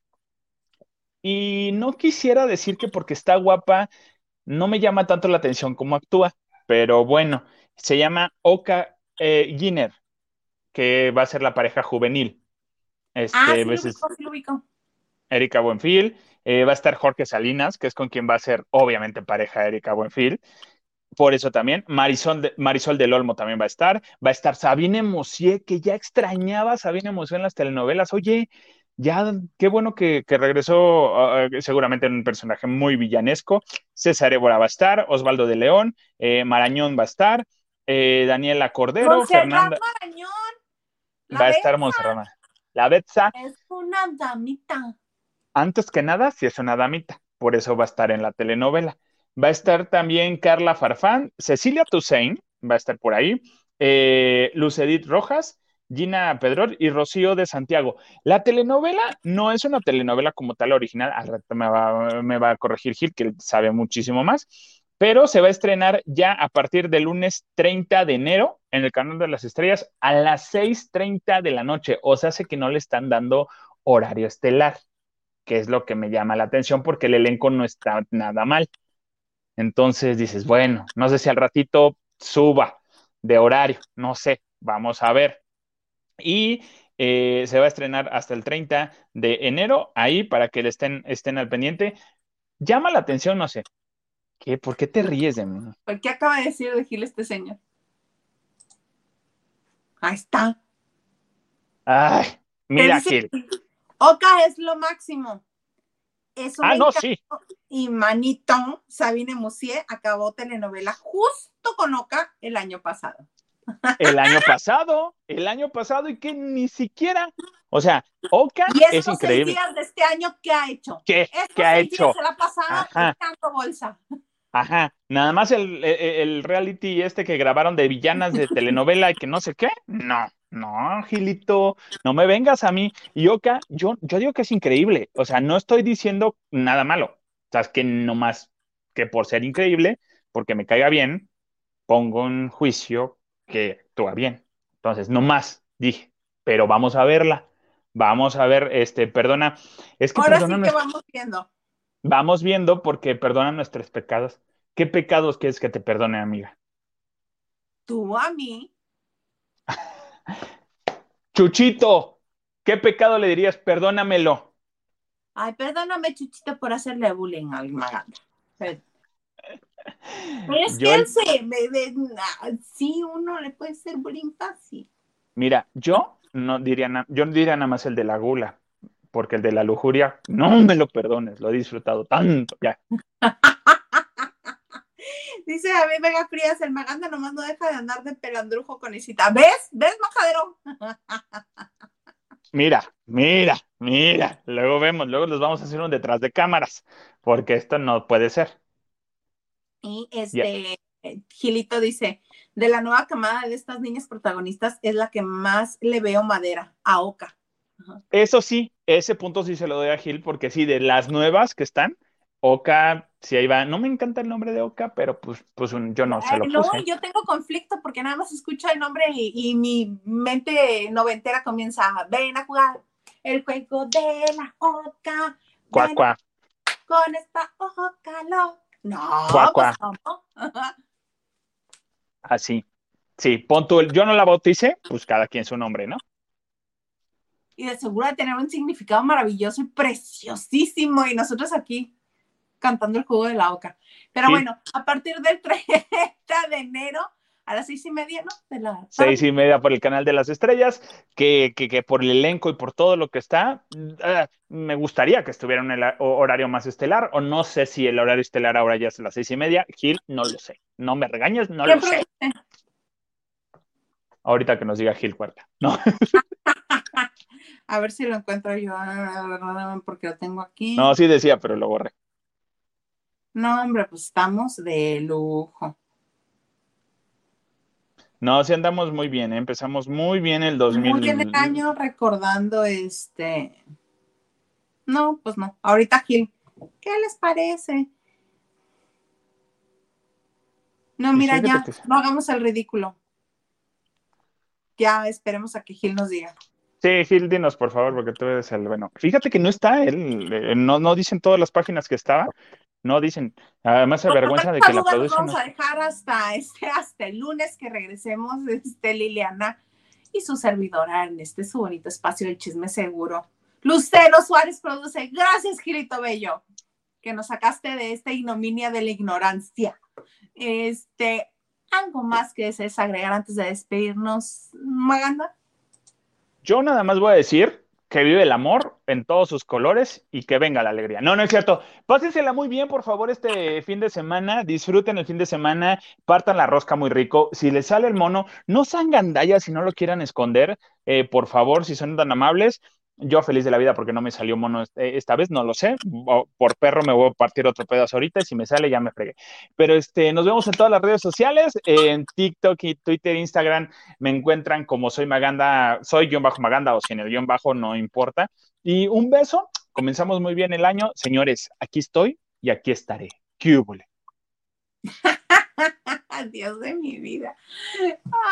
y 1.22 1.72
no 1.74 1.94
quisiera 1.94 2.48
decir 2.48 2.78
que 2.78 2.88
porque 2.88 3.14
está 3.14 3.36
guapa 3.36 3.90
no 4.46 4.68
me 4.68 4.80
llama 4.80 5.08
tanto 5.08 5.28
la 5.28 5.38
atención 5.38 5.76
como 5.76 5.96
actúa, 5.96 6.34
pero 6.68 7.06
bueno, 7.06 7.46
se 7.76 7.98
llama 7.98 8.34
Oka 8.44 8.98
eh, 9.20 9.56
Giner, 9.60 9.94
que 10.74 11.12
va 11.12 11.24
a 11.24 11.28
ser 11.28 11.42
la 11.44 11.54
pareja 11.56 11.84
juvenil. 11.84 12.44
Este, 13.16 13.38
Ah, 13.38 13.56
sí 13.58 13.66
lo 13.66 13.72
ves, 13.72 13.86
es 13.86 13.98
ubico, 13.98 14.10
sí 14.16 14.24
lo 14.24 14.30
ubico. 14.30 14.64
Erika 15.30 15.62
Buenfil, 15.62 16.18
eh, 16.46 16.64
va 16.66 16.72
a 16.72 16.74
estar 16.74 16.96
Jorge 16.96 17.26
Salinas, 17.26 17.78
que 17.78 17.88
es 17.88 17.94
con 17.94 18.10
quien 18.10 18.28
va 18.30 18.36
a 18.36 18.40
ser 18.40 18.66
obviamente 18.72 19.22
pareja 19.22 19.68
Erika 19.68 19.94
Buenfil. 19.94 20.40
Por 21.18 21.34
eso 21.34 21.52
también, 21.52 21.84
Marisol, 21.88 22.42
de- 22.42 22.54
Marisol 22.58 22.98
del 22.98 23.14
Olmo 23.14 23.36
también 23.36 23.60
va 23.60 23.66
a 23.66 23.68
estar. 23.68 24.02
Va 24.26 24.30
a 24.30 24.32
estar 24.32 24.56
Sabine 24.56 25.04
Moussier, 25.04 25.64
que 25.64 25.82
ya 25.82 25.94
extrañaba 25.96 26.74
a 26.74 26.78
Sabine 26.78 27.12
Moussier 27.12 27.38
en 27.40 27.44
las 27.44 27.54
telenovelas. 27.54 28.14
Oye, 28.14 28.50
ya 28.96 29.34
qué 29.58 29.68
bueno 29.68 29.94
que, 29.94 30.24
que 30.26 30.38
regresó, 30.38 31.16
ah, 31.20 31.48
seguramente 31.60 32.06
en 32.06 32.14
un 32.14 32.24
personaje 32.24 32.66
muy 32.68 32.96
villanesco. 32.96 33.62
César 33.94 34.32
Évora 34.34 34.58
va 34.58 34.66
a 34.66 34.68
estar, 34.68 35.06
Osvaldo 35.10 35.48
de 35.48 35.56
León, 35.58 35.96
eh, 36.20 36.46
Marañón 36.46 36.98
va 36.98 37.04
a 37.04 37.06
estar, 37.06 37.44
eh, 37.88 38.26
Daniela 38.28 38.72
Cordero, 38.72 39.10
Montserrat 39.18 39.44
Fernanda, 39.44 39.78
Marañón. 39.80 40.30
La 41.28 41.40
va 41.40 41.46
a 41.46 41.50
estar 41.50 41.78
Montserrat. 41.78 42.28
La 42.74 42.88
Betsa, 42.88 43.32
Es 43.34 43.56
una 43.68 44.08
damita. 44.18 44.96
antes 45.54 45.92
que 45.92 46.02
nada, 46.04 46.32
sí 46.32 46.46
es 46.46 46.58
una 46.60 46.76
damita, 46.78 47.20
por 47.38 47.56
eso 47.56 47.76
va 47.76 47.84
a 47.84 47.86
estar 47.86 48.12
en 48.12 48.22
la 48.22 48.32
telenovela. 48.32 48.98
Va 49.42 49.48
a 49.48 49.52
estar 49.52 49.90
también 49.90 50.38
Carla 50.38 50.76
Farfán, 50.76 51.32
Cecilia 51.38 51.84
Toussaint, 51.90 52.40
va 52.70 52.76
a 52.76 52.78
estar 52.78 52.98
por 53.00 53.14
ahí, 53.14 53.42
eh, 53.80 54.52
Lucedit 54.56 55.06
Rojas, 55.08 55.60
Gina 55.94 56.38
Pedrol 56.40 56.76
y 56.80 56.90
Rocío 56.90 57.36
de 57.36 57.46
Santiago. 57.46 57.96
La 58.24 58.44
telenovela 58.44 59.02
no 59.24 59.52
es 59.52 59.66
una 59.66 59.80
telenovela 59.80 60.32
como 60.32 60.56
tal 60.56 60.72
original, 60.74 61.14
me 61.50 61.68
va, 61.70 62.22
me 62.22 62.38
va 62.38 62.52
a 62.52 62.58
corregir 62.58 62.94
Gil, 62.94 63.14
que 63.14 63.32
sabe 63.40 63.72
muchísimo 63.72 64.24
más, 64.24 64.48
pero 64.98 65.28
se 65.28 65.42
va 65.42 65.48
a 65.48 65.52
estrenar 65.52 66.02
ya 66.06 66.34
a 66.34 66.50
partir 66.50 66.90
del 66.90 67.04
lunes 67.04 67.46
30 67.56 68.06
de 68.06 68.14
enero 68.14 68.60
en 68.70 68.84
el 68.86 68.92
Canal 68.92 69.18
de 69.20 69.28
las 69.28 69.44
Estrellas 69.44 69.90
a 70.00 70.14
las 70.14 70.50
6.30 70.54 71.42
de 71.42 71.52
la 71.52 71.64
noche, 71.64 71.98
o 72.04 72.16
sea, 72.18 72.30
hace 72.30 72.46
que 72.46 72.58
no 72.58 72.70
le 72.70 72.78
están 72.78 73.10
dando 73.10 73.48
horario 73.84 74.28
estelar 74.28 74.78
que 75.46 75.58
es 75.60 75.70
lo 75.70 75.86
que 75.86 75.96
me 75.96 76.10
llama 76.10 76.36
la 76.36 76.46
atención 76.46 76.84
porque 76.84 77.08
el 77.08 77.16
elenco 77.16 77.50
no 77.50 77.66
está 77.66 78.04
nada 78.12 78.46
mal. 78.46 78.68
Entonces 79.56 80.18
dices, 80.18 80.46
bueno, 80.46 80.86
no 80.96 81.10
sé 81.10 81.20
si 81.20 81.30
al 81.30 81.36
ratito 81.36 81.98
suba 82.18 82.80
de 83.22 83.38
horario, 83.38 83.80
no 83.96 84.16
sé, 84.16 84.42
vamos 84.60 85.04
a 85.04 85.14
ver. 85.14 85.42
Y 86.18 86.64
eh, 86.98 87.46
se 87.48 87.60
va 87.60 87.66
a 87.66 87.68
estrenar 87.68 88.10
hasta 88.14 88.34
el 88.34 88.44
30 88.44 88.92
de 89.14 89.40
enero, 89.42 89.92
ahí 89.96 90.24
para 90.24 90.50
que 90.50 90.64
le 90.64 90.70
estén, 90.70 91.04
estén 91.06 91.38
al 91.38 91.50
pendiente. 91.50 91.96
Llama 92.60 92.92
la 92.92 93.00
atención, 93.00 93.38
no 93.38 93.48
sé. 93.48 93.64
¿Qué? 94.40 94.58
¿Por 94.58 94.76
qué 94.76 94.88
te 94.88 95.04
ríes 95.04 95.36
de 95.36 95.46
mí? 95.46 95.72
¿Por 95.84 96.00
qué 96.02 96.10
acaba 96.10 96.38
de 96.38 96.46
decir 96.46 96.74
de 96.74 96.84
Gil 96.86 97.04
este 97.04 97.24
señor? 97.24 97.58
Ahí 100.00 100.16
está. 100.16 100.60
Ay, 101.86 102.40
mira, 102.68 103.00
Gil. 103.02 103.30
Oka 103.98 104.46
es 104.48 104.58
lo 104.58 104.76
máximo. 104.78 105.44
Ah, 106.62 106.76
no, 106.76 106.92
sí. 106.92 107.20
Y 107.70 107.90
Manito, 107.90 108.84
Sabine 108.88 109.36
Moussier, 109.36 109.86
acabó 109.88 110.34
telenovela 110.34 110.94
justo 110.94 111.76
con 111.76 111.94
Oka 111.96 112.34
el 112.42 112.58
año 112.58 112.82
pasado. 112.82 113.28
El 114.00 114.20
año 114.20 114.40
pasado, 114.46 115.16
el 115.28 115.48
año 115.48 115.70
pasado 115.70 116.10
y 116.10 116.20
que 116.20 116.34
ni 116.34 116.68
siquiera, 116.68 117.30
o 117.70 117.80
sea, 117.80 118.04
Oka 118.32 118.66
Y 118.74 118.96
es 118.96 119.08
increíble. 119.08 119.54
días 119.54 119.76
de 119.76 119.82
este 119.82 120.04
año, 120.04 120.36
¿qué 120.42 120.52
ha 120.52 120.70
hecho? 120.70 121.02
¿Qué? 121.06 121.30
¿Qué 121.56 121.64
ha 121.64 121.80
hecho? 121.80 122.12
Se 122.14 122.22
la 122.22 122.36
pasada 122.36 122.90
bolsa. 123.54 124.00
Ajá, 124.54 124.94
nada 125.08 125.32
más 125.32 125.52
el, 125.52 125.84
el, 125.84 126.00
el 126.02 126.44
reality 126.44 127.02
este 127.02 127.24
que 127.24 127.38
grabaron 127.38 127.76
de 127.76 127.88
villanas 127.88 128.34
de 128.34 128.48
telenovela 128.54 129.12
y 129.12 129.16
que 129.16 129.28
no 129.28 129.40
sé 129.40 129.56
qué. 129.56 129.70
No, 129.88 130.28
no, 130.52 131.04
Gilito, 131.04 131.78
no 132.04 132.14
me 132.14 132.26
vengas 132.28 132.64
a 132.64 132.72
mí. 132.72 132.94
Y 133.14 133.28
Oka, 133.28 133.60
yo, 133.70 133.96
yo 134.02 134.20
digo 134.20 134.34
que 134.34 134.44
es 134.44 134.52
increíble. 134.52 135.10
O 135.16 135.26
sea, 135.26 135.42
no 135.42 135.58
estoy 135.58 135.84
diciendo 135.84 136.36
nada 136.52 136.84
malo. 136.84 137.06
O 137.08 137.20
sea, 137.52 137.62
es 137.62 137.70
que 137.70 137.84
no 137.84 138.16
más 138.16 138.52
que 138.94 139.08
por 139.08 139.26
ser 139.26 139.44
increíble, 139.44 140.00
porque 140.32 140.56
me 140.56 140.66
caiga 140.66 140.90
bien, 140.90 141.30
pongo 141.86 142.28
en 142.28 142.50
juicio 142.50 143.20
que 143.48 143.80
actúa 143.90 144.14
bien. 144.16 144.46
Entonces, 144.76 145.10
no 145.10 145.22
más, 145.22 145.64
dije, 145.80 146.14
pero 146.44 146.68
vamos 146.68 146.96
a 146.96 147.06
verla. 147.06 147.48
Vamos 147.94 148.36
a 148.38 148.48
ver, 148.48 148.70
este, 148.74 149.08
perdona, 149.08 149.58
es 150.00 150.14
que 150.14 150.22
Ahora 150.22 150.38
sí 150.40 150.44
perdona 150.44 150.58
que 150.58 150.60
nuestra- 150.60 150.84
vamos 150.86 151.04
viendo. 151.12 151.52
Vamos 152.04 152.44
viendo 152.44 152.84
porque 152.84 153.16
perdona 153.16 153.52
nuestros 153.52 153.90
pecados. 153.90 154.40
¿Qué 154.76 154.86
pecados 154.86 155.40
quieres 155.40 155.60
que 155.60 155.70
te 155.70 155.80
perdone, 155.82 156.20
amiga? 156.20 156.60
Tú 157.86 158.18
a 158.18 158.32
mí. 158.34 158.74
Chuchito, 161.34 162.20
¿qué 162.64 162.78
pecado 162.78 163.18
le 163.18 163.28
dirías? 163.28 163.58
Perdónamelo. 163.58 164.54
Ay, 165.34 165.54
perdóname, 165.54 166.14
Chuchito, 166.14 166.58
por 166.60 166.74
hacerle 166.74 167.12
bullying 167.14 167.54
al 167.54 167.70
Maganda. 167.70 168.18
Pero 168.60 168.82
es 170.68 170.78
Yo 170.78 170.90
que 170.92 171.06
se. 171.06 171.44
me- 171.44 171.58
sí, 172.62 173.02
uno 173.04 173.40
le 173.40 173.52
puede 173.52 173.72
hacer 173.72 173.98
bullying 173.98 174.32
fácil. 174.38 174.90
Mira, 175.36 175.68
yo 175.74 176.18
no 176.34 176.60
diría, 176.60 176.90
na- 176.90 177.06
yo 177.08 177.26
no 177.26 177.32
diría 177.32 177.56
nada 177.56 177.68
más 177.68 177.86
el 177.86 177.96
de 177.96 178.04
la 178.04 178.18
gula, 178.18 178.60
porque 179.12 179.38
el 179.38 179.42
de 179.42 179.52
la 179.52 179.64
lujuria, 179.64 180.20
no 180.28 180.62
me 180.62 180.76
lo 180.76 180.88
perdones, 180.88 181.40
lo 181.40 181.50
he 181.50 181.54
disfrutado 181.54 182.06
tanto. 182.06 182.58
Ya, 182.62 182.80
Dice 185.52 185.70
a 185.74 185.86
mí, 185.86 185.96
Vega 186.02 186.30
Frías, 186.30 186.62
el 186.62 186.72
Maganda 186.72 187.10
nomás 187.10 187.34
no 187.34 187.42
deja 187.42 187.70
de 187.70 187.76
andar 187.76 188.04
de 188.04 188.16
pelandrujo 188.16 188.80
con 188.80 188.96
Isita. 188.96 189.32
¿Ves? 189.32 189.68
¿Ves, 189.72 189.98
majadero? 190.02 190.58
mira, 192.54 192.96
mira, 193.06 193.58
mira. 193.78 194.42
Luego 194.46 194.80
vemos, 194.80 195.10
luego 195.10 195.26
les 195.26 195.40
vamos 195.42 195.60
a 195.60 195.66
hacer 195.66 195.82
un 195.82 195.92
detrás 195.92 196.22
de 196.22 196.32
cámaras, 196.32 196.86
porque 197.20 197.56
esto 197.56 197.80
no 197.80 198.08
puede 198.08 198.30
ser. 198.30 198.62
Y 199.82 200.08
este, 200.12 200.80
Gilito 201.28 201.82
dice, 201.82 202.22
de 202.56 202.70
la 202.70 202.80
nueva 202.80 203.06
camada 203.08 203.42
de 203.42 203.56
estas 203.56 203.82
niñas 203.82 204.08
protagonistas 204.08 204.80
es 204.82 204.96
la 204.96 205.12
que 205.12 205.22
más 205.22 205.78
le 205.82 206.00
veo 206.00 206.24
madera, 206.24 206.78
a 206.86 207.02
Oka. 207.02 207.38
Eso 208.10 208.42
sí, 208.42 208.72
ese 208.86 209.16
punto 209.16 209.44
sí 209.44 209.58
se 209.58 209.68
lo 209.68 209.76
doy 209.76 209.90
a 209.90 209.98
Gil, 209.98 210.22
porque 210.22 210.50
sí, 210.50 210.64
de 210.64 210.80
las 210.80 211.10
nuevas 211.10 211.56
que 211.56 211.64
están, 211.64 211.98
Oka, 212.40 213.11
sí 213.22 213.36
ahí 213.38 213.48
va. 213.48 213.66
No 213.66 213.80
me 213.80 213.88
encanta 213.88 214.22
el 214.22 214.28
nombre 214.30 214.52
de 214.52 214.62
Oka, 214.62 214.94
pero 214.94 215.20
pues, 215.20 215.44
pues 215.56 215.74
un- 215.74 215.94
yo 215.96 216.06
no 216.06 216.22
se 216.22 216.38
lo 216.38 216.44
Ay, 216.46 216.50
no, 216.52 216.62
puse. 216.62 216.84
yo 216.86 217.00
tengo 217.00 217.24
conflicto 217.24 217.80
porque 217.82 218.04
nada 218.04 218.16
más 218.16 218.32
escucho 218.32 218.68
el 218.70 218.80
nombre 218.80 219.06
y, 219.14 219.32
y 219.36 219.56
mi 219.56 220.00
mente 220.06 220.90
noventera 220.92 221.44
comienza 221.44 221.88
a 221.88 222.06
ven 222.06 222.38
a 222.38 222.46
jugar 222.46 222.82
el 223.24 223.44
juego 223.44 223.86
de 223.86 224.34
la 224.36 224.56
Oka. 224.58 225.38
Cuá, 225.70 225.90
cuá. 225.96 226.18
Con 226.86 227.16
esta 227.16 227.54
Oka 227.58 228.24
lo. 228.30 228.58
No, 228.84 229.28
Cuá, 229.32 229.52
pues. 229.54 229.76
Así. 232.24 232.66
Sí, 233.18 233.38
pon 233.38 233.68
tú 233.68 233.80
el, 233.80 233.92
yo 233.94 234.04
no 234.04 234.14
la 234.16 234.26
bauticé, 234.26 234.78
pues 234.90 235.06
cada 235.06 235.28
quien 235.28 235.46
su 235.46 235.56
nombre, 235.56 235.86
¿no? 235.86 235.98
y 237.56 237.68
de 237.68 237.78
seguro 237.78 238.08
de 238.08 238.16
tener 238.16 238.34
un 238.36 238.50
significado 238.50 239.04
maravilloso 239.04 239.62
y 239.62 239.66
preciosísimo. 239.66 241.06
Y 241.06 241.14
nosotros 241.14 241.54
aquí 241.54 241.96
cantando 242.62 243.00
el 243.00 243.06
juego 243.06 243.26
de 243.26 243.34
la 243.34 243.52
oca. 243.52 243.78
Pero 244.14 244.28
Sí. 244.28 244.34
bueno, 244.34 244.58
a 244.74 244.86
partir 244.86 245.18
del 245.18 245.42
30 245.42 245.86
de 246.50 246.58
enero 246.58 247.02
a 247.46 247.56
las 247.56 247.66
seis 247.66 247.86
y 247.86 247.92
media, 247.92 248.22
¿no? 248.22 248.30
De 248.50 248.62
la. 248.62 248.88
Seis 248.90 249.22
y 249.24 249.32
media 249.32 249.60
por 249.60 249.74
el 249.74 249.82
canal 249.82 250.06
de 250.06 250.14
las 250.14 250.30
estrellas, 250.30 250.82
que, 251.16 251.54
que, 251.56 251.68
que 251.68 251.84
por 251.84 252.04
el 252.04 252.12
elenco 252.12 252.50
y 252.50 252.54
por 252.54 252.72
todo 252.72 252.96
lo 252.96 253.10
que 253.10 253.20
está, 253.20 253.66
ah, 254.04 254.28
me 254.48 254.76
gustaría 254.76 255.24
que 255.24 255.32
estuviera 255.32 255.62
en 255.62 255.72
el 255.72 255.84
horario 256.00 256.48
más 256.48 256.68
estelar, 256.68 257.10
o 257.14 257.20
no 257.20 257.44
sé 257.44 257.66
si 257.66 257.88
el 257.88 258.00
horario 258.00 258.22
estelar 258.22 258.56
ahora 258.58 258.78
ya 258.78 258.88
es 258.90 259.00
las 259.00 259.16
seis 259.16 259.32
y 259.32 259.38
media. 259.38 259.66
Gil, 259.76 260.00
no 260.08 260.24
lo 260.24 260.40
sé. 260.40 260.62
No 260.78 260.96
me 260.96 261.08
regañes, 261.08 261.50
no 261.50 261.66
¿Quién 261.66 261.80
lo 261.80 261.86
sé. 261.86 262.04
Ahorita 264.24 264.60
que 264.60 264.66
nos 264.66 264.78
diga 264.78 264.94
Gil 264.94 265.16
Cuerta. 265.16 265.50
No. 265.60 265.78
A 267.68 267.80
ver 267.80 267.92
si 267.92 268.06
lo 268.06 268.16
encuentro 268.18 268.56
yo, 268.58 268.74
ah, 268.76 269.80
porque 269.86 270.08
lo 270.08 270.18
tengo 270.18 270.42
aquí. 270.42 270.76
No, 270.76 270.94
sí 270.94 271.08
decía, 271.08 271.38
pero 271.38 271.56
lo 271.56 271.70
borré. 271.70 271.92
No, 273.34 273.62
hombre, 273.62 273.86
pues 273.86 274.04
estamos 274.04 274.58
de 274.58 275.00
lujo. 275.02 275.78
No, 278.20 278.44
sí 278.44 278.54
andamos 278.54 278.94
muy 278.94 279.08
bien, 279.08 279.34
¿eh? 279.34 279.38
empezamos 279.38 279.88
muy 279.88 280.20
bien 280.20 280.44
el 280.44 280.58
2000. 280.60 280.92
Muy 280.92 281.00
bien 281.02 281.22
el 281.22 281.34
año 281.34 281.74
recordando 281.74 282.64
este. 282.64 283.64
No, 284.86 285.20
pues 285.24 285.38
no. 285.38 285.58
Ahorita 285.64 286.00
Gil, 286.02 286.32
¿qué 286.80 286.92
les 287.02 287.16
parece? 287.16 287.90
No, 290.98 291.14
Y 291.14 291.16
mira, 291.16 291.42
ya, 291.42 291.64
que 291.64 291.72
no 291.88 291.98
hagamos 291.98 292.30
el 292.30 292.42
ridículo. 292.42 292.96
Ya 294.78 295.08
esperemos 295.08 295.56
a 295.56 295.64
que 295.64 295.74
Gil 295.74 295.96
nos 295.96 296.10
diga. 296.10 296.36
Sí, 296.80 297.06
Gil, 297.06 297.28
dinos, 297.28 297.58
por 297.58 297.72
favor, 297.72 297.96
porque 297.96 298.12
tú 298.12 298.26
eres 298.26 298.52
el 298.52 298.68
bueno. 298.68 298.92
Fíjate 298.96 299.32
que 299.32 299.40
no 299.40 299.50
está 299.50 299.84
él, 299.84 300.32
eh, 300.32 300.56
no, 300.56 300.80
no 300.80 300.94
dicen 300.94 301.22
todas 301.22 301.40
las 301.40 301.52
páginas 301.52 301.88
que 301.88 301.96
estaba, 301.96 302.28
no 302.84 303.00
dicen. 303.02 303.34
Además, 303.64 304.02
se 304.02 304.08
avergüenza 304.08 304.52
de 304.52 304.60
que 304.60 304.74
la 304.74 304.80
Esta 304.80 304.82
duda 304.82 304.92
produce. 304.92 305.16
Vamos 305.16 305.36
a 305.36 305.44
dejar 305.44 305.80
hasta 305.82 306.36
este, 306.36 306.68
hasta 306.68 307.06
el 307.06 307.20
lunes 307.20 307.58
que 307.58 307.70
regresemos, 307.70 308.48
este, 308.48 308.94
Liliana 308.94 309.60
y 310.14 310.22
su 310.22 310.36
servidora 310.36 311.06
en 311.06 311.20
este 311.20 311.44
su 311.44 311.60
bonito 311.60 311.90
espacio 311.90 312.28
del 312.28 312.38
chisme 312.38 312.68
seguro. 312.68 313.28
Lucero 313.62 314.22
Suárez 314.26 314.60
produce. 314.60 315.08
Gracias, 315.08 315.60
Gilito 315.60 316.02
Bello, 316.02 316.44
que 317.02 317.14
nos 317.14 317.28
sacaste 317.28 317.70
de 317.76 317.94
esta 317.94 318.12
ignominia 318.12 318.72
de 318.72 318.82
la 318.82 318.90
ignorancia. 318.90 319.80
Este, 320.34 321.28
algo 321.72 322.04
más 322.04 322.34
que 322.34 322.46
desees 322.46 322.80
agregar 322.80 323.14
antes 323.14 323.36
de 323.36 323.46
despedirnos, 323.46 324.50
Maganda. 324.54 325.36
Yo 326.44 326.64
nada 326.64 326.84
más 326.84 327.00
voy 327.00 327.14
a 327.14 327.16
decir 327.16 327.61
que 327.92 328.04
vive 328.06 328.24
el 328.24 328.32
amor 328.32 328.80
en 328.88 329.04
todos 329.04 329.28
sus 329.28 329.44
colores 329.44 330.08
y 330.12 330.24
que 330.24 330.40
venga 330.40 330.64
la 330.64 330.70
alegría. 330.70 331.02
No, 331.02 331.18
no 331.18 331.24
es 331.24 331.30
cierto. 331.30 331.62
Pásensela 331.86 332.32
muy 332.32 332.48
bien, 332.48 332.70
por 332.70 332.84
favor, 332.84 333.12
este 333.12 333.62
fin 333.64 333.82
de 333.82 333.90
semana. 333.90 334.46
Disfruten 334.46 334.98
el 334.98 335.06
fin 335.06 335.18
de 335.18 335.26
semana, 335.26 335.78
partan 336.06 336.38
la 336.38 336.48
rosca 336.48 336.78
muy 336.78 336.90
rico. 336.90 337.30
Si 337.34 337.52
les 337.52 337.68
sale 337.68 337.90
el 337.90 337.94
mono, 337.94 338.28
no 338.48 338.64
sean 338.64 338.92
gandallas 338.92 339.44
si 339.44 339.52
no 339.52 339.62
lo 339.62 339.74
quieran 339.74 340.02
esconder. 340.02 340.58
Eh, 340.86 341.04
por 341.04 341.28
favor, 341.28 341.66
si 341.66 341.76
son 341.76 341.98
tan 341.98 342.14
amables. 342.14 342.62
Yo 343.04 343.24
feliz 343.24 343.44
de 343.44 343.52
la 343.52 343.58
vida 343.58 343.74
porque 343.74 343.94
no 343.94 344.02
me 344.02 344.12
salió 344.12 344.38
mono 344.38 344.62
este- 344.62 344.96
esta 344.96 345.16
vez, 345.16 345.32
no 345.32 345.44
lo 345.44 345.54
sé. 345.54 345.76
Por 346.38 346.56
perro 346.58 346.84
me 346.84 346.94
voy 346.94 347.10
a 347.10 347.14
partir 347.14 347.48
otro 347.48 347.66
pedazo 347.66 347.98
ahorita 347.98 348.20
y 348.22 348.26
si 348.26 348.36
me 348.36 348.46
sale 348.46 348.70
ya 348.70 348.80
me 348.80 348.92
fregué. 348.92 349.16
Pero 349.56 349.74
este, 349.76 350.14
nos 350.14 350.26
vemos 350.26 350.46
en 350.48 350.54
todas 350.54 350.72
las 350.72 350.82
redes 350.82 351.02
sociales, 351.02 351.54
en 351.66 352.06
TikTok 352.16 352.64
y 352.64 352.76
Twitter, 352.76 353.16
Instagram. 353.16 353.70
Me 354.00 354.12
encuentran 354.12 354.66
como 354.66 354.90
soy 354.92 355.08
Maganda, 355.08 355.80
soy 355.82 356.08
guion 356.08 356.22
bajo 356.24 356.42
Maganda 356.42 356.76
o 356.76 356.80
sin 356.82 357.00
el 357.00 357.10
guion 357.10 357.26
bajo, 357.26 357.54
no 357.54 357.76
importa. 357.76 358.28
Y 358.64 358.88
un 358.88 359.10
beso, 359.10 359.50
comenzamos 359.72 360.22
muy 360.22 360.36
bien 360.36 360.54
el 360.54 360.66
año. 360.66 360.92
Señores, 360.96 361.50
aquí 361.60 361.80
estoy 361.80 362.20
y 362.42 362.52
aquí 362.52 362.72
estaré. 362.72 363.10
¿Qué? 363.40 363.60
Dios 366.32 366.60
de 366.60 366.76
mi 366.76 367.00
vida. 367.00 367.36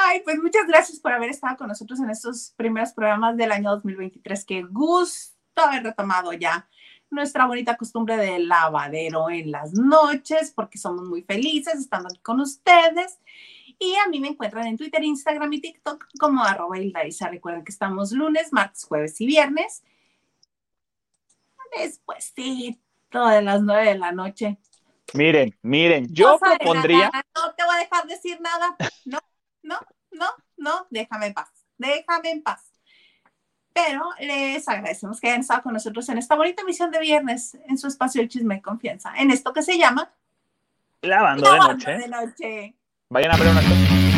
Ay, 0.05 0.21
pues 0.23 0.37
muchas 0.37 0.67
gracias 0.67 0.99
por 0.99 1.13
haber 1.13 1.29
estado 1.29 1.57
con 1.57 1.67
nosotros 1.67 1.99
en 1.99 2.09
estos 2.09 2.53
primeros 2.55 2.91
programas 2.91 3.37
del 3.37 3.51
año 3.51 3.71
2023. 3.71 4.45
Qué 4.45 4.63
gusto 4.63 5.35
haber 5.55 5.83
retomado 5.83 6.33
ya 6.33 6.67
nuestra 7.09 7.45
bonita 7.45 7.75
costumbre 7.75 8.17
de 8.17 8.39
lavadero 8.39 9.29
en 9.29 9.51
las 9.51 9.73
noches, 9.73 10.51
porque 10.55 10.77
somos 10.77 11.07
muy 11.07 11.23
felices 11.23 11.75
estando 11.75 12.09
aquí 12.09 12.19
con 12.19 12.39
ustedes. 12.39 13.19
Y 13.79 13.95
a 13.95 14.09
mí 14.09 14.19
me 14.19 14.29
encuentran 14.29 14.67
en 14.67 14.77
Twitter, 14.77 15.03
Instagram 15.03 15.51
y 15.53 15.61
TikTok 15.61 16.05
como 16.19 16.43
arroba. 16.43 16.75
Recuerden 17.31 17.63
que 17.63 17.71
estamos 17.71 18.11
lunes, 18.11 18.51
martes, 18.51 18.83
jueves 18.83 19.19
y 19.21 19.25
viernes. 19.25 19.83
Despuésito 21.77 23.27
de 23.27 23.41
las 23.41 23.61
nueve 23.61 23.85
de 23.85 23.97
la 23.97 24.11
noche. 24.11 24.59
Miren, 25.13 25.57
miren, 25.61 26.07
yo 26.13 26.33
de 26.33 26.39
propondría, 26.39 27.09
nada, 27.11 27.25
No 27.35 27.53
te 27.53 27.63
voy 27.63 27.75
a 27.75 27.79
dejar 27.79 28.07
decir 28.07 28.39
nada. 28.41 28.75
No, 29.05 29.19
no, 29.63 29.79
no, 30.11 30.27
no, 30.57 30.87
déjame 30.89 31.27
en 31.27 31.33
paz. 31.33 31.49
Déjame 31.77 32.31
en 32.31 32.43
paz. 32.43 32.71
Pero 33.73 34.09
les 34.19 34.67
agradecemos 34.67 35.19
que 35.19 35.27
hayan 35.27 35.41
estado 35.41 35.63
con 35.63 35.73
nosotros 35.73 36.07
en 36.09 36.17
esta 36.17 36.35
bonita 36.35 36.63
emisión 36.63 36.91
de 36.91 36.99
viernes 36.99 37.57
en 37.67 37.77
su 37.77 37.87
espacio 37.87 38.21
El 38.21 38.27
Chisme 38.27 38.55
y 38.55 38.61
Confianza, 38.61 39.13
en 39.15 39.31
esto 39.31 39.53
que 39.53 39.61
se 39.61 39.77
llama 39.77 40.11
lavando 41.01 41.49
de 41.49 41.57
Lavando 41.57 41.73
noche. 41.73 41.91
de 41.97 42.07
Noche. 42.07 42.75
Vayan 43.09 43.31
a 43.31 43.37
ver 43.37 43.47
una 43.47 43.61
cosa. 43.61 44.08